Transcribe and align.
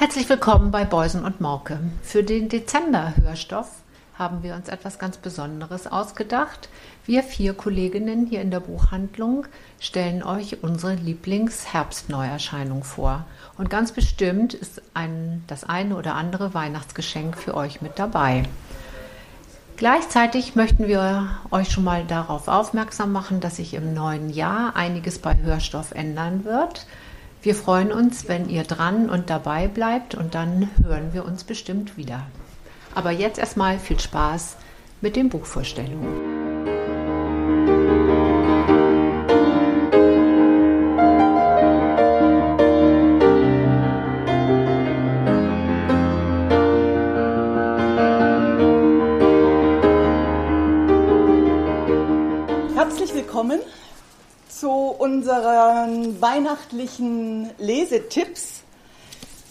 Herzlich 0.00 0.30
willkommen 0.30 0.70
bei 0.70 0.86
Beusen 0.86 1.26
und 1.26 1.42
Morke. 1.42 1.78
Für 2.02 2.24
den 2.24 2.48
Dezember-Hörstoff 2.48 3.68
haben 4.14 4.42
wir 4.42 4.54
uns 4.54 4.70
etwas 4.70 4.98
ganz 4.98 5.18
Besonderes 5.18 5.86
ausgedacht. 5.86 6.70
Wir 7.04 7.22
vier 7.22 7.52
Kolleginnen 7.52 8.24
hier 8.24 8.40
in 8.40 8.50
der 8.50 8.60
Buchhandlung 8.60 9.44
stellen 9.78 10.22
euch 10.22 10.62
unsere 10.62 10.94
Lieblings-Herbstneuerscheinung 10.94 12.82
vor. 12.82 13.26
Und 13.58 13.68
ganz 13.68 13.92
bestimmt 13.92 14.54
ist 14.54 14.80
ein, 14.94 15.44
das 15.48 15.64
eine 15.64 15.94
oder 15.96 16.14
andere 16.14 16.54
Weihnachtsgeschenk 16.54 17.36
für 17.36 17.54
euch 17.54 17.82
mit 17.82 17.98
dabei. 17.98 18.44
Gleichzeitig 19.76 20.56
möchten 20.56 20.88
wir 20.88 21.28
euch 21.50 21.70
schon 21.70 21.84
mal 21.84 22.06
darauf 22.06 22.48
aufmerksam 22.48 23.12
machen, 23.12 23.40
dass 23.40 23.56
sich 23.56 23.74
im 23.74 23.92
neuen 23.92 24.30
Jahr 24.30 24.76
einiges 24.76 25.18
bei 25.18 25.36
Hörstoff 25.36 25.92
ändern 25.92 26.46
wird. 26.46 26.86
Wir 27.42 27.54
freuen 27.54 27.90
uns, 27.90 28.28
wenn 28.28 28.50
ihr 28.50 28.64
dran 28.64 29.08
und 29.08 29.30
dabei 29.30 29.66
bleibt 29.66 30.14
und 30.14 30.34
dann 30.34 30.68
hören 30.84 31.14
wir 31.14 31.24
uns 31.24 31.44
bestimmt 31.44 31.96
wieder. 31.96 32.26
Aber 32.94 33.12
jetzt 33.12 33.38
erstmal 33.38 33.78
viel 33.78 33.98
Spaß 33.98 34.56
mit 35.00 35.16
den 35.16 35.30
Buchvorstellungen. 35.30 36.06
Herzlich 52.74 53.14
willkommen 53.14 53.60
zu 54.60 54.70
unseren 54.70 56.20
weihnachtlichen 56.20 57.50
Lesetipps, 57.56 58.60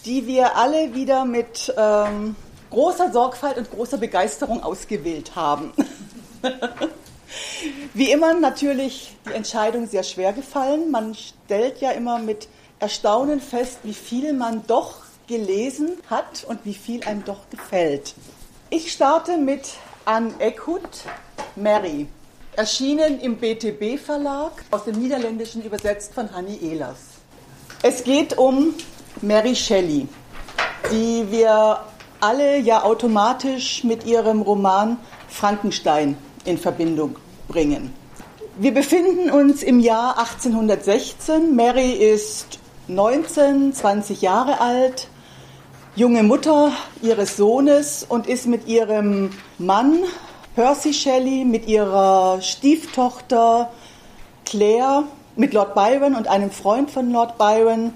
die 0.05 0.27
wir 0.27 0.55
alle 0.55 0.93
wieder 0.93 1.25
mit 1.25 1.73
ähm, 1.75 2.35
großer 2.69 3.11
Sorgfalt 3.11 3.57
und 3.57 3.71
großer 3.71 3.97
Begeisterung 3.97 4.61
ausgewählt 4.61 5.35
haben. 5.35 5.73
Wie 7.95 8.11
immer 8.11 8.35
natürlich 8.35 9.17
die 9.27 9.33
Entscheidung 9.33 9.87
sehr 9.87 10.03
schwer 10.03 10.31
gefallen. 10.31 10.91
Man 10.91 11.15
stellt 11.15 11.81
ja 11.81 11.89
immer 11.89 12.19
mit 12.19 12.47
Erstaunen 12.79 13.41
fest, 13.41 13.79
wie 13.83 13.93
viel 13.95 14.33
man 14.33 14.65
doch 14.67 14.97
gelesen 15.27 15.97
hat 16.09 16.45
und 16.47 16.59
wie 16.65 16.73
viel 16.75 17.03
einem 17.03 17.25
doch 17.25 17.49
gefällt. 17.49 18.13
Ich 18.69 18.91
starte 18.91 19.37
mit 19.37 19.71
Anne 20.05 20.33
Eckhout, 20.39 20.79
Mary 21.55 22.07
erschienen 22.59 23.21
im 23.21 23.37
BTB 23.37 23.97
Verlag, 23.97 24.51
aus 24.69 24.83
dem 24.83 25.01
Niederländischen 25.01 25.63
übersetzt 25.63 26.13
von 26.13 26.29
Hanni 26.35 26.57
Ehlers. 26.61 26.97
Es 27.83 28.03
geht 28.03 28.37
um 28.37 28.73
Mary 29.21 29.55
Shelley, 29.55 30.09
die 30.91 31.25
wir 31.29 31.79
alle 32.19 32.59
ja 32.59 32.83
automatisch 32.83 33.85
mit 33.85 34.05
ihrem 34.05 34.41
Roman 34.41 34.97
Frankenstein 35.29 36.17
in 36.43 36.57
Verbindung 36.57 37.15
bringen. 37.47 37.93
Wir 38.57 38.73
befinden 38.73 39.31
uns 39.31 39.63
im 39.63 39.79
Jahr 39.79 40.19
1816. 40.19 41.55
Mary 41.55 41.91
ist 41.91 42.59
19, 42.89 43.73
20 43.73 44.21
Jahre 44.21 44.59
alt, 44.59 45.07
junge 45.95 46.23
Mutter 46.23 46.73
ihres 47.01 47.37
Sohnes 47.37 48.05
und 48.09 48.27
ist 48.27 48.47
mit 48.47 48.67
ihrem 48.67 49.29
Mann 49.57 50.03
Percy 50.59 50.93
Shelley 50.93 51.45
mit 51.45 51.69
ihrer 51.69 52.41
Stieftochter 52.41 53.71
Claire, 54.43 55.05
mit 55.37 55.53
Lord 55.53 55.73
Byron 55.73 56.15
und 56.15 56.27
einem 56.27 56.51
Freund 56.51 56.91
von 56.91 57.09
Lord 57.11 57.37
Byron 57.37 57.93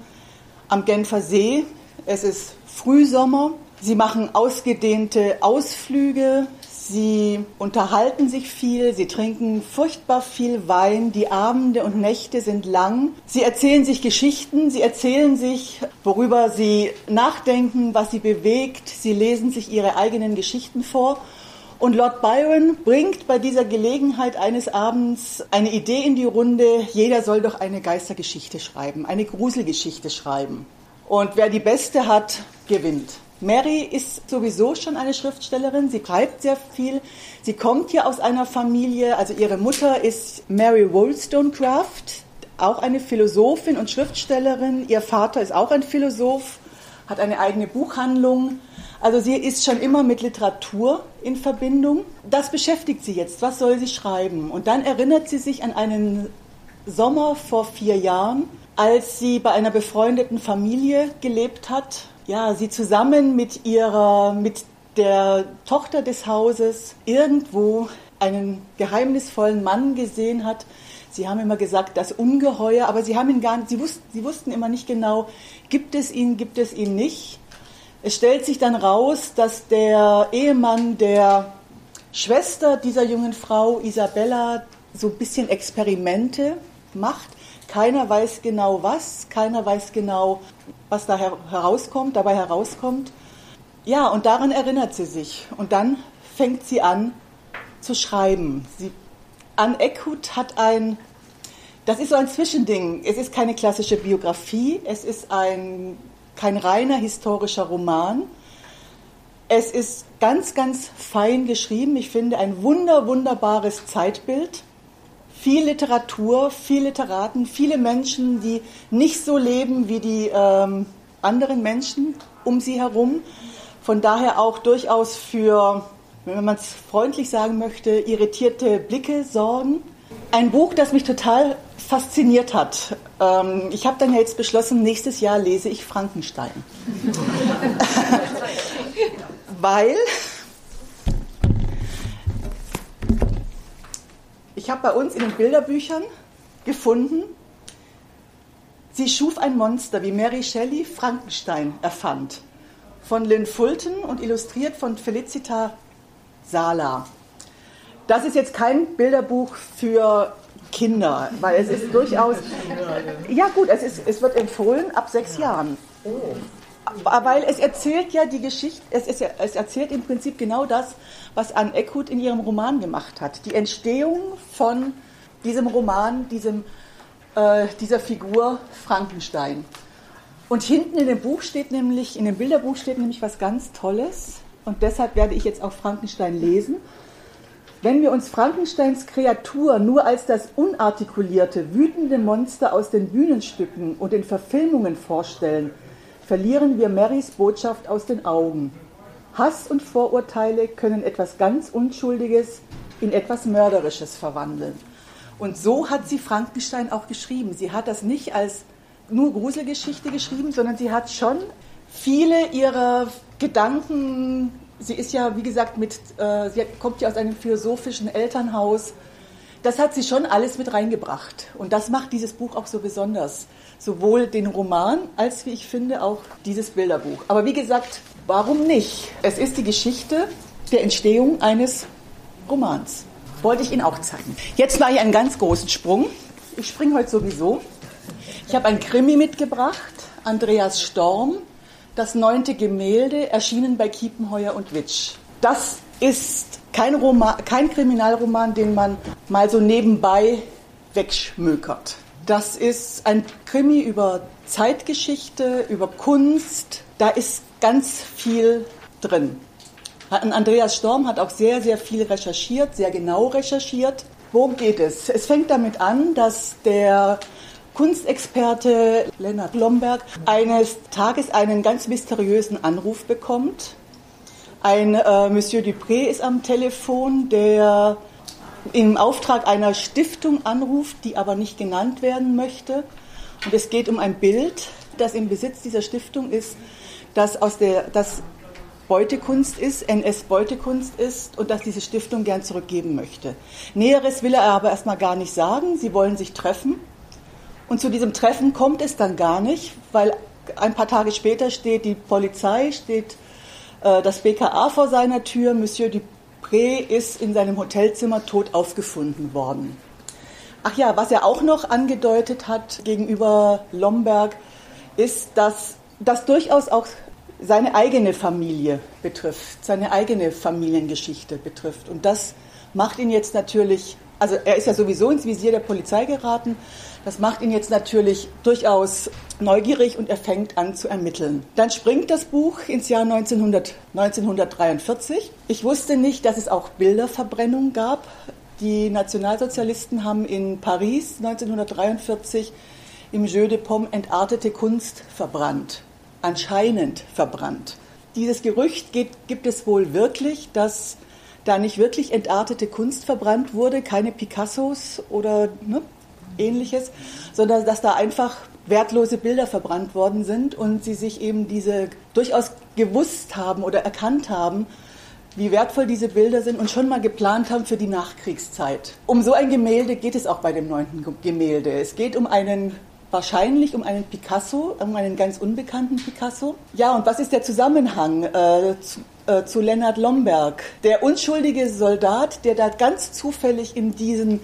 am 0.68 0.86
Genfer 0.86 1.20
See. 1.20 1.66
Es 2.06 2.24
ist 2.24 2.54
Frühsommer. 2.64 3.50
Sie 3.82 3.94
machen 3.94 4.34
ausgedehnte 4.34 5.36
Ausflüge. 5.42 6.46
Sie 6.62 7.40
unterhalten 7.58 8.30
sich 8.30 8.48
viel, 8.48 8.94
sie 8.94 9.08
trinken 9.08 9.60
furchtbar 9.62 10.22
viel 10.22 10.66
Wein, 10.66 11.12
die 11.12 11.30
Abende 11.30 11.84
und 11.84 12.00
Nächte 12.00 12.40
sind 12.40 12.64
lang. 12.64 13.10
Sie 13.26 13.42
erzählen 13.42 13.84
sich 13.84 14.00
Geschichten, 14.00 14.70
sie 14.70 14.80
erzählen 14.80 15.36
sich, 15.36 15.82
worüber 16.02 16.48
sie 16.48 16.92
nachdenken, 17.10 17.92
was 17.92 18.10
sie 18.10 18.20
bewegt, 18.20 18.88
sie 18.88 19.12
lesen 19.12 19.50
sich 19.50 19.70
ihre 19.70 19.96
eigenen 19.96 20.34
Geschichten 20.34 20.82
vor 20.82 21.20
und 21.78 21.94
Lord 21.94 22.22
Byron 22.22 22.76
bringt 22.84 23.26
bei 23.26 23.38
dieser 23.38 23.64
Gelegenheit 23.64 24.36
eines 24.36 24.68
Abends 24.68 25.44
eine 25.50 25.72
Idee 25.72 26.02
in 26.02 26.16
die 26.16 26.24
Runde, 26.24 26.86
jeder 26.92 27.22
soll 27.22 27.40
doch 27.40 27.60
eine 27.60 27.80
Geistergeschichte 27.80 28.60
schreiben, 28.60 29.06
eine 29.06 29.24
Gruselgeschichte 29.24 30.10
schreiben. 30.10 30.66
Und 31.08 31.36
wer 31.36 31.50
die 31.50 31.60
beste 31.60 32.06
hat, 32.06 32.42
gewinnt. 32.66 33.10
Mary 33.40 33.80
ist 33.80 34.30
sowieso 34.30 34.74
schon 34.74 34.96
eine 34.96 35.12
Schriftstellerin, 35.12 35.90
sie 35.90 36.02
schreibt 36.04 36.42
sehr 36.42 36.56
viel. 36.56 37.00
Sie 37.42 37.52
kommt 37.52 37.90
hier 37.90 38.06
aus 38.06 38.20
einer 38.20 38.46
Familie, 38.46 39.18
also 39.18 39.34
ihre 39.34 39.58
Mutter 39.58 40.02
ist 40.02 40.48
Mary 40.48 40.90
Wollstonecraft, 40.92 42.24
auch 42.56 42.78
eine 42.78 43.00
Philosophin 43.00 43.76
und 43.76 43.90
Schriftstellerin. 43.90 44.88
Ihr 44.88 45.02
Vater 45.02 45.42
ist 45.42 45.52
auch 45.52 45.72
ein 45.72 45.82
Philosoph, 45.82 46.58
hat 47.06 47.20
eine 47.20 47.38
eigene 47.38 47.66
Buchhandlung. 47.66 48.60
Also 49.04 49.20
sie 49.20 49.36
ist 49.36 49.66
schon 49.66 49.80
immer 49.80 50.02
mit 50.02 50.22
Literatur 50.22 51.04
in 51.20 51.36
Verbindung. 51.36 52.06
Das 52.30 52.50
beschäftigt 52.50 53.04
sie 53.04 53.12
jetzt. 53.12 53.42
Was 53.42 53.58
soll 53.58 53.78
sie 53.78 53.86
schreiben? 53.86 54.50
Und 54.50 54.66
dann 54.66 54.82
erinnert 54.82 55.28
sie 55.28 55.36
sich 55.36 55.62
an 55.62 55.74
einen 55.74 56.30
Sommer 56.86 57.36
vor 57.36 57.66
vier 57.66 57.98
Jahren, 57.98 58.44
als 58.76 59.18
sie 59.18 59.40
bei 59.40 59.50
einer 59.50 59.70
befreundeten 59.70 60.38
Familie 60.38 61.10
gelebt 61.20 61.68
hat. 61.68 62.06
Ja, 62.26 62.54
sie 62.54 62.70
zusammen 62.70 63.36
mit 63.36 63.66
ihrer, 63.66 64.32
mit 64.32 64.64
der 64.96 65.44
Tochter 65.66 66.00
des 66.00 66.26
Hauses 66.26 66.94
irgendwo 67.04 67.90
einen 68.20 68.62
geheimnisvollen 68.78 69.62
Mann 69.62 69.96
gesehen 69.96 70.46
hat. 70.46 70.64
Sie 71.10 71.28
haben 71.28 71.40
immer 71.40 71.58
gesagt, 71.58 71.98
das 71.98 72.10
Ungeheuer, 72.10 72.88
aber 72.88 73.02
sie 73.02 73.18
haben 73.18 73.28
ihn 73.28 73.42
gar 73.42 73.58
nicht, 73.58 73.68
sie 73.68 73.78
wussten, 73.78 74.02
sie 74.14 74.24
wussten 74.24 74.50
immer 74.50 74.70
nicht 74.70 74.86
genau, 74.86 75.28
gibt 75.68 75.94
es 75.94 76.10
ihn, 76.10 76.38
gibt 76.38 76.56
es 76.56 76.72
ihn 76.72 76.96
nicht. 76.96 77.38
Es 78.06 78.16
stellt 78.16 78.44
sich 78.44 78.58
dann 78.58 78.74
raus, 78.74 79.32
dass 79.34 79.66
der 79.68 80.28
Ehemann 80.30 80.98
der 80.98 81.54
Schwester 82.12 82.76
dieser 82.76 83.02
jungen 83.02 83.32
Frau, 83.32 83.80
Isabella, 83.80 84.64
so 84.92 85.06
ein 85.06 85.16
bisschen 85.16 85.48
Experimente 85.48 86.58
macht. 86.92 87.30
Keiner 87.66 88.06
weiß 88.06 88.42
genau 88.42 88.82
was, 88.82 89.28
keiner 89.30 89.64
weiß 89.64 89.92
genau, 89.92 90.42
was 90.90 91.06
da 91.06 91.16
herauskommt, 91.16 92.14
dabei 92.14 92.36
herauskommt. 92.36 93.10
Ja, 93.86 94.08
und 94.08 94.26
daran 94.26 94.50
erinnert 94.50 94.94
sie 94.94 95.06
sich. 95.06 95.46
Und 95.56 95.72
dann 95.72 95.96
fängt 96.36 96.66
sie 96.66 96.82
an 96.82 97.14
zu 97.80 97.94
schreiben. 97.94 98.66
Sie, 98.76 98.92
Anne 99.56 99.80
Eckhout 99.80 100.36
hat 100.36 100.58
ein, 100.58 100.98
das 101.86 102.00
ist 102.00 102.10
so 102.10 102.16
ein 102.16 102.28
Zwischending. 102.28 103.02
Es 103.02 103.16
ist 103.16 103.32
keine 103.32 103.54
klassische 103.54 103.96
Biografie, 103.96 104.82
es 104.84 105.04
ist 105.04 105.30
ein 105.30 105.96
kein 106.36 106.56
reiner 106.56 106.96
historischer 106.96 107.64
Roman. 107.64 108.22
Es 109.48 109.70
ist 109.70 110.06
ganz, 110.20 110.54
ganz 110.54 110.90
fein 110.96 111.46
geschrieben. 111.46 111.96
Ich 111.96 112.10
finde 112.10 112.38
ein 112.38 112.62
wunder, 112.62 113.06
wunderbares 113.06 113.86
Zeitbild. 113.86 114.62
Viel 115.38 115.66
Literatur, 115.66 116.50
viel 116.50 116.84
Literaten, 116.84 117.44
viele 117.44 117.76
Menschen, 117.76 118.40
die 118.40 118.62
nicht 118.90 119.22
so 119.24 119.36
leben 119.36 119.88
wie 119.88 120.00
die 120.00 120.30
ähm, 120.32 120.86
anderen 121.20 121.62
Menschen 121.62 122.14
um 122.44 122.60
sie 122.60 122.80
herum. 122.80 123.20
Von 123.82 124.00
daher 124.00 124.38
auch 124.38 124.58
durchaus 124.58 125.16
für, 125.16 125.84
wenn 126.24 126.44
man 126.44 126.56
es 126.56 126.68
freundlich 126.72 127.28
sagen 127.28 127.58
möchte, 127.58 127.90
irritierte 127.90 128.78
Blicke 128.78 129.24
sorgen. 129.24 129.82
Ein 130.30 130.50
Buch, 130.50 130.72
das 130.72 130.92
mich 130.92 131.04
total 131.04 131.53
fasziniert 131.94 132.54
hat. 132.54 132.96
Ähm, 133.20 133.68
ich 133.70 133.86
habe 133.86 133.96
dann 134.00 134.12
jetzt 134.14 134.36
beschlossen, 134.36 134.82
nächstes 134.82 135.20
Jahr 135.20 135.38
lese 135.38 135.68
ich 135.68 135.84
Frankenstein. 135.84 136.50
Weil 139.60 139.94
ich 144.56 144.70
habe 144.70 144.82
bei 144.82 144.90
uns 144.90 145.14
in 145.14 145.20
den 145.20 145.30
Bilderbüchern 145.32 146.02
gefunden, 146.64 147.22
Sie 148.92 149.08
schuf 149.08 149.38
ein 149.38 149.56
Monster, 149.56 150.02
wie 150.02 150.12
Mary 150.12 150.42
Shelley 150.42 150.84
Frankenstein 150.84 151.74
erfand. 151.82 152.40
Von 153.02 153.24
Lynn 153.24 153.46
Fulton 153.46 153.98
und 153.98 154.20
illustriert 154.20 154.76
von 154.76 154.96
Felicita 154.96 155.76
Sala. 156.44 157.06
Das 158.08 158.24
ist 158.24 158.34
jetzt 158.34 158.52
kein 158.52 158.96
Bilderbuch 158.96 159.54
für 159.54 160.34
Kinder, 160.74 161.30
weil 161.40 161.54
es 161.62 161.68
ist 161.68 161.94
durchaus. 161.94 162.36
Ja, 163.28 163.48
gut, 163.54 163.68
es, 163.68 163.82
ist, 163.82 164.02
es 164.06 164.20
wird 164.20 164.36
empfohlen 164.36 164.90
ab 164.94 165.08
sechs 165.08 165.38
Jahren. 165.38 165.78
Weil 167.04 167.44
es 167.44 167.60
erzählt 167.60 168.12
ja 168.12 168.26
die 168.26 168.40
Geschichte, 168.40 168.82
es, 168.90 169.06
ist, 169.06 169.22
es 169.38 169.54
erzählt 169.54 169.92
im 169.92 170.02
Prinzip 170.02 170.36
genau 170.36 170.66
das, 170.66 170.96
was 171.34 171.54
Anne 171.54 171.72
Eckhout 171.74 172.10
in 172.10 172.20
ihrem 172.20 172.40
Roman 172.40 172.80
gemacht 172.80 173.20
hat. 173.20 173.46
Die 173.46 173.54
Entstehung 173.54 174.20
von 174.52 174.92
diesem 175.44 175.68
Roman, 175.68 176.28
diesem, 176.28 176.64
äh, 177.36 177.68
dieser 177.80 178.00
Figur 178.00 178.58
Frankenstein. 178.84 179.64
Und 180.48 180.62
hinten 180.62 180.98
in 180.98 181.06
dem 181.06 181.20
Buch 181.20 181.42
steht 181.42 181.70
nämlich, 181.70 182.18
in 182.18 182.24
dem 182.24 182.34
Bilderbuch 182.34 182.76
steht 182.76 182.98
nämlich 182.98 183.22
was 183.22 183.38
ganz 183.38 183.72
Tolles. 183.72 184.40
Und 184.64 184.82
deshalb 184.82 185.14
werde 185.14 185.34
ich 185.34 185.44
jetzt 185.44 185.62
auch 185.62 185.72
Frankenstein 185.72 186.40
lesen. 186.40 186.76
Wenn 187.84 188.00
wir 188.00 188.12
uns 188.12 188.30
Frankensteins 188.30 189.04
Kreatur 189.04 189.78
nur 189.78 190.06
als 190.06 190.24
das 190.24 190.48
unartikulierte, 190.56 191.74
wütende 191.74 192.16
Monster 192.16 192.72
aus 192.72 192.88
den 192.88 193.10
Bühnenstücken 193.10 193.96
und 193.96 194.14
den 194.14 194.24
Verfilmungen 194.24 194.96
vorstellen, 194.96 195.70
verlieren 196.26 196.78
wir 196.78 196.88
Marys 196.88 197.32
Botschaft 197.32 197.86
aus 197.86 198.06
den 198.06 198.24
Augen. 198.24 198.72
Hass 199.34 199.66
und 199.66 199.82
Vorurteile 199.82 200.66
können 200.66 201.02
etwas 201.02 201.36
ganz 201.36 201.68
Unschuldiges 201.68 202.62
in 203.02 203.12
etwas 203.12 203.44
Mörderisches 203.44 204.16
verwandeln. 204.16 204.78
Und 205.38 205.58
so 205.58 205.90
hat 205.90 206.08
sie 206.08 206.18
Frankenstein 206.18 206.90
auch 206.90 207.06
geschrieben. 207.06 207.52
Sie 207.52 207.70
hat 207.70 207.86
das 207.86 208.00
nicht 208.00 208.34
als 208.34 208.62
nur 209.10 209.30
Gruselgeschichte 209.34 210.10
geschrieben, 210.10 210.52
sondern 210.52 210.78
sie 210.78 210.90
hat 210.90 211.10
schon 211.10 211.36
viele 211.90 212.46
ihrer 212.52 213.08
Gedanken, 213.38 214.52
sie 214.78 214.94
ist 214.94 215.12
ja, 215.12 215.36
wie 215.36 215.42
gesagt, 215.42 215.78
mit, 215.78 216.00
äh, 216.16 216.50
sie 216.50 216.64
kommt 216.78 217.00
ja 217.00 217.08
aus 217.08 217.16
einem 217.16 217.34
philosophischen 217.34 218.08
Elternhaus, 218.08 218.94
das 219.62 219.78
hat 219.78 219.94
sie 219.94 220.02
schon 220.02 220.26
alles 220.26 220.58
mit 220.58 220.74
reingebracht. 220.74 221.46
Und 221.56 221.72
das 221.72 221.88
macht 221.88 222.12
dieses 222.12 222.34
Buch 222.34 222.54
auch 222.54 222.66
so 222.66 222.80
besonders. 222.80 223.46
Sowohl 223.78 224.26
den 224.26 224.46
Roman 224.46 224.98
als, 225.16 225.46
wie 225.46 225.52
ich 225.52 225.66
finde, 225.66 226.02
auch 226.02 226.18
dieses 226.44 226.70
Bilderbuch. 226.70 227.24
Aber 227.28 227.46
wie 227.46 227.54
gesagt, 227.54 228.00
warum 228.26 228.66
nicht? 228.66 229.08
Es 229.22 229.38
ist 229.38 229.56
die 229.56 229.64
Geschichte 229.64 230.28
der 230.70 230.82
Entstehung 230.82 231.40
eines 231.40 231.86
Romans. 232.48 233.04
Wollte 233.40 233.62
ich 233.62 233.72
Ihnen 233.72 233.80
auch 233.80 233.98
zeigen. 234.00 234.36
Jetzt 234.56 234.80
mache 234.80 234.92
ich 234.92 235.00
einen 235.00 235.12
ganz 235.12 235.38
großen 235.38 235.68
Sprung. 235.70 236.06
Ich 236.58 236.68
springe 236.68 236.96
heute 236.96 237.08
sowieso. 237.08 237.62
Ich 238.46 238.54
habe 238.54 238.66
ein 238.66 238.78
Krimi 238.80 239.16
mitgebracht, 239.16 239.94
Andreas 240.24 240.82
Storm, 240.82 241.38
das 241.94 242.14
neunte 242.14 242.54
Gemälde, 242.54 243.30
erschienen 243.30 243.76
bei 243.76 243.88
Kiepenheuer 243.88 244.54
und 244.54 244.74
Witsch. 244.74 245.12
Das 245.40 245.78
ist 246.00 246.60
kein, 246.72 246.94
Roman, 246.94 247.36
kein 247.44 247.70
Kriminalroman, 247.70 248.54
den 248.54 248.74
man 248.74 248.96
mal 249.28 249.48
so 249.48 249.60
nebenbei 249.60 250.42
wegschmökert. 250.94 251.96
Das 252.26 252.56
ist 252.56 253.06
ein 253.06 253.24
Krimi 253.44 253.80
über 253.80 254.22
Zeitgeschichte, 254.46 255.66
über 255.68 255.88
Kunst. 255.88 256.82
Da 256.98 257.08
ist 257.08 257.42
ganz 257.60 258.00
viel 258.00 258.64
drin. 259.00 259.38
Andreas 260.10 260.76
Storm 260.76 261.06
hat 261.06 261.18
auch 261.18 261.30
sehr, 261.30 261.60
sehr 261.60 261.76
viel 261.78 262.02
recherchiert, 262.02 262.76
sehr 262.76 262.90
genau 262.90 263.26
recherchiert. 263.28 264.04
Worum 264.32 264.56
geht 264.56 264.80
es? 264.80 265.08
Es 265.08 265.26
fängt 265.26 265.50
damit 265.50 265.80
an, 265.80 266.14
dass 266.14 266.56
der 266.64 267.18
Kunstexperte 267.74 269.06
Lennart 269.18 269.56
Lomberg 269.56 270.04
eines 270.26 270.76
Tages 270.92 271.30
einen 271.30 271.64
ganz 271.64 271.88
mysteriösen 271.88 272.62
Anruf 272.62 273.04
bekommt. 273.04 273.74
Ein 274.62 274.94
äh, 274.94 275.28
Monsieur 275.28 275.60
Dupré 275.60 276.06
ist 276.06 276.22
am 276.22 276.44
Telefon, 276.44 277.28
der 277.30 277.96
im 278.72 278.96
Auftrag 278.96 279.48
einer 279.48 279.74
Stiftung 279.74 280.46
anruft, 280.46 280.98
die 281.02 281.16
aber 281.16 281.34
nicht 281.34 281.58
genannt 281.58 282.00
werden 282.00 282.36
möchte. 282.36 282.84
Und 283.44 283.52
es 283.52 283.70
geht 283.70 283.88
um 283.88 283.98
ein 283.98 284.14
Bild, 284.14 284.68
das 284.96 285.14
im 285.14 285.28
Besitz 285.28 285.60
dieser 285.60 285.82
Stiftung 285.82 286.30
ist, 286.30 286.56
das 287.14 287.42
aus 287.42 287.58
der, 287.58 287.88
das 287.92 288.22
Beutekunst 288.86 289.58
ist, 289.58 289.88
NS-Beutekunst 289.88 291.00
ist 291.00 291.36
und 291.38 291.50
dass 291.50 291.62
diese 291.62 291.80
Stiftung 291.80 292.22
gern 292.22 292.44
zurückgeben 292.44 292.94
möchte. 292.94 293.34
Näheres 293.74 294.22
will 294.22 294.34
er 294.34 294.44
aber 294.44 294.70
erstmal 294.70 294.96
gar 294.96 295.16
nicht 295.16 295.34
sagen. 295.34 295.76
Sie 295.76 295.92
wollen 295.92 296.16
sich 296.16 296.34
treffen 296.34 296.78
und 297.68 297.80
zu 297.80 297.90
diesem 297.90 298.12
Treffen 298.12 298.52
kommt 298.52 298.82
es 298.82 298.96
dann 298.96 299.16
gar 299.16 299.40
nicht, 299.40 299.72
weil 299.92 300.12
ein 300.56 300.74
paar 300.74 300.88
Tage 300.88 301.12
später 301.12 301.50
steht 301.50 301.84
die 301.84 301.94
Polizei, 301.94 302.72
steht 302.72 303.16
äh, 303.82 304.02
das 304.02 304.20
BKA 304.20 304.68
vor 304.68 304.88
seiner 304.88 305.24
Tür. 305.24 305.54
Monsieur 305.54 305.88
Dupré 305.90 306.78
ist 306.78 307.20
in 307.22 307.34
seinem 307.34 307.56
Hotelzimmer 307.56 308.26
tot 308.26 308.52
aufgefunden 308.52 309.32
worden. 309.32 309.76
Ach 310.62 310.76
ja, 310.76 310.96
was 310.96 311.10
er 311.10 311.24
auch 311.24 311.42
noch 311.42 311.68
angedeutet 311.68 312.48
hat 312.48 312.80
gegenüber 312.84 313.64
Lomberg, 313.72 314.36
ist, 314.96 315.30
dass 315.34 315.76
das 316.00 316.24
durchaus 316.24 316.68
auch 316.68 316.86
seine 317.40 317.74
eigene 317.74 318.14
Familie 318.14 318.80
betrifft, 319.02 319.64
seine 319.64 319.92
eigene 319.92 320.32
Familiengeschichte 320.32 321.36
betrifft. 321.36 321.88
Und 321.88 322.04
das 322.04 322.34
macht 322.72 322.98
ihn 322.98 323.10
jetzt 323.10 323.34
natürlich, 323.34 323.96
also 324.18 324.36
er 324.44 324.56
ist 324.56 324.66
ja 324.66 324.74
sowieso 324.74 325.10
ins 325.10 325.26
Visier 325.26 325.50
der 325.50 325.60
Polizei 325.60 326.04
geraten, 326.04 326.56
das 327.04 327.18
macht 327.18 327.42
ihn 327.42 327.50
jetzt 327.50 327.70
natürlich 327.70 328.28
durchaus 328.42 329.10
neugierig 329.40 329.98
und 329.98 330.08
er 330.08 330.16
fängt 330.16 330.56
an 330.56 330.74
zu 330.74 330.88
ermitteln. 330.88 331.44
Dann 331.54 331.70
springt 331.70 332.10
das 332.10 332.24
Buch 332.24 332.60
ins 332.68 332.88
Jahr 332.88 333.02
1900, 333.02 333.74
1943. 333.94 335.30
Ich 335.48 335.64
wusste 335.64 335.96
nicht, 335.96 336.24
dass 336.24 336.38
es 336.38 336.48
auch 336.48 336.70
Bilderverbrennung 336.70 337.72
gab. 337.72 338.06
Die 338.60 338.88
Nationalsozialisten 338.90 340.04
haben 340.04 340.24
in 340.24 340.60
Paris 340.60 341.16
1943 341.18 342.52
im 343.12 343.24
Jeu 343.26 343.48
de 343.48 343.58
Pomme 343.58 343.88
entartete 343.90 344.50
Kunst 344.50 345.04
verbrannt, 345.14 345.82
anscheinend 346.22 347.04
verbrannt. 347.14 347.76
Dieses 348.16 348.42
Gerücht 348.42 348.92
geht, 348.92 349.10
gibt 349.26 349.46
es 349.46 349.66
wohl 349.66 349.92
wirklich, 349.92 350.50
dass 350.52 350.96
da 351.44 351.58
nicht 351.58 351.78
wirklich 351.78 352.12
entartete 352.12 352.66
Kunst 352.66 353.04
verbrannt 353.04 353.54
wurde, 353.54 353.82
keine 353.82 354.12
Picassos 354.12 355.02
oder 355.10 355.48
ne, 355.66 355.82
ähnliches, 356.38 356.90
sondern 357.32 357.64
dass 357.64 357.80
da 357.80 357.94
einfach 357.94 358.36
wertlose 358.66 359.18
Bilder 359.18 359.46
verbrannt 359.46 359.94
worden 359.94 360.24
sind 360.24 360.54
und 360.54 360.84
sie 360.84 360.94
sich 360.94 361.20
eben 361.20 361.48
diese 361.48 361.88
durchaus 362.14 362.52
gewusst 362.76 363.36
haben 363.36 363.62
oder 363.62 363.84
erkannt 363.84 364.30
haben, 364.30 364.66
wie 365.36 365.50
wertvoll 365.50 365.86
diese 365.86 366.08
Bilder 366.08 366.42
sind 366.42 366.58
und 366.58 366.70
schon 366.70 366.88
mal 366.88 367.00
geplant 367.00 367.50
haben 367.50 367.66
für 367.66 367.76
die 367.76 367.86
Nachkriegszeit. 367.86 368.94
Um 369.06 369.22
so 369.22 369.32
ein 369.32 369.50
Gemälde 369.50 369.96
geht 369.96 370.14
es 370.14 370.26
auch 370.26 370.38
bei 370.38 370.52
dem 370.52 370.68
neunten 370.68 371.04
Gemälde. 371.22 371.72
Es 371.72 371.96
geht 371.96 372.16
um 372.16 372.26
einen 372.26 372.76
wahrscheinlich 373.10 373.74
um 373.74 373.82
einen 373.82 374.04
Picasso, 374.04 374.76
um 374.78 374.96
einen 374.96 375.16
ganz 375.16 375.38
unbekannten 375.38 375.96
Picasso. 375.96 376.56
Ja, 376.74 376.96
und 376.96 377.06
was 377.06 377.20
ist 377.20 377.32
der 377.32 377.42
Zusammenhang 377.42 378.24
äh, 378.24 378.74
zu, 378.80 379.00
äh, 379.26 379.44
zu 379.44 379.60
Lennart 379.60 379.98
Lomberg? 379.98 380.62
Der 380.82 381.02
unschuldige 381.02 381.70
Soldat, 381.70 382.44
der 382.44 382.54
da 382.54 382.68
ganz 382.68 383.12
zufällig 383.12 383.76
in 383.76 383.94
diesen 383.94 384.40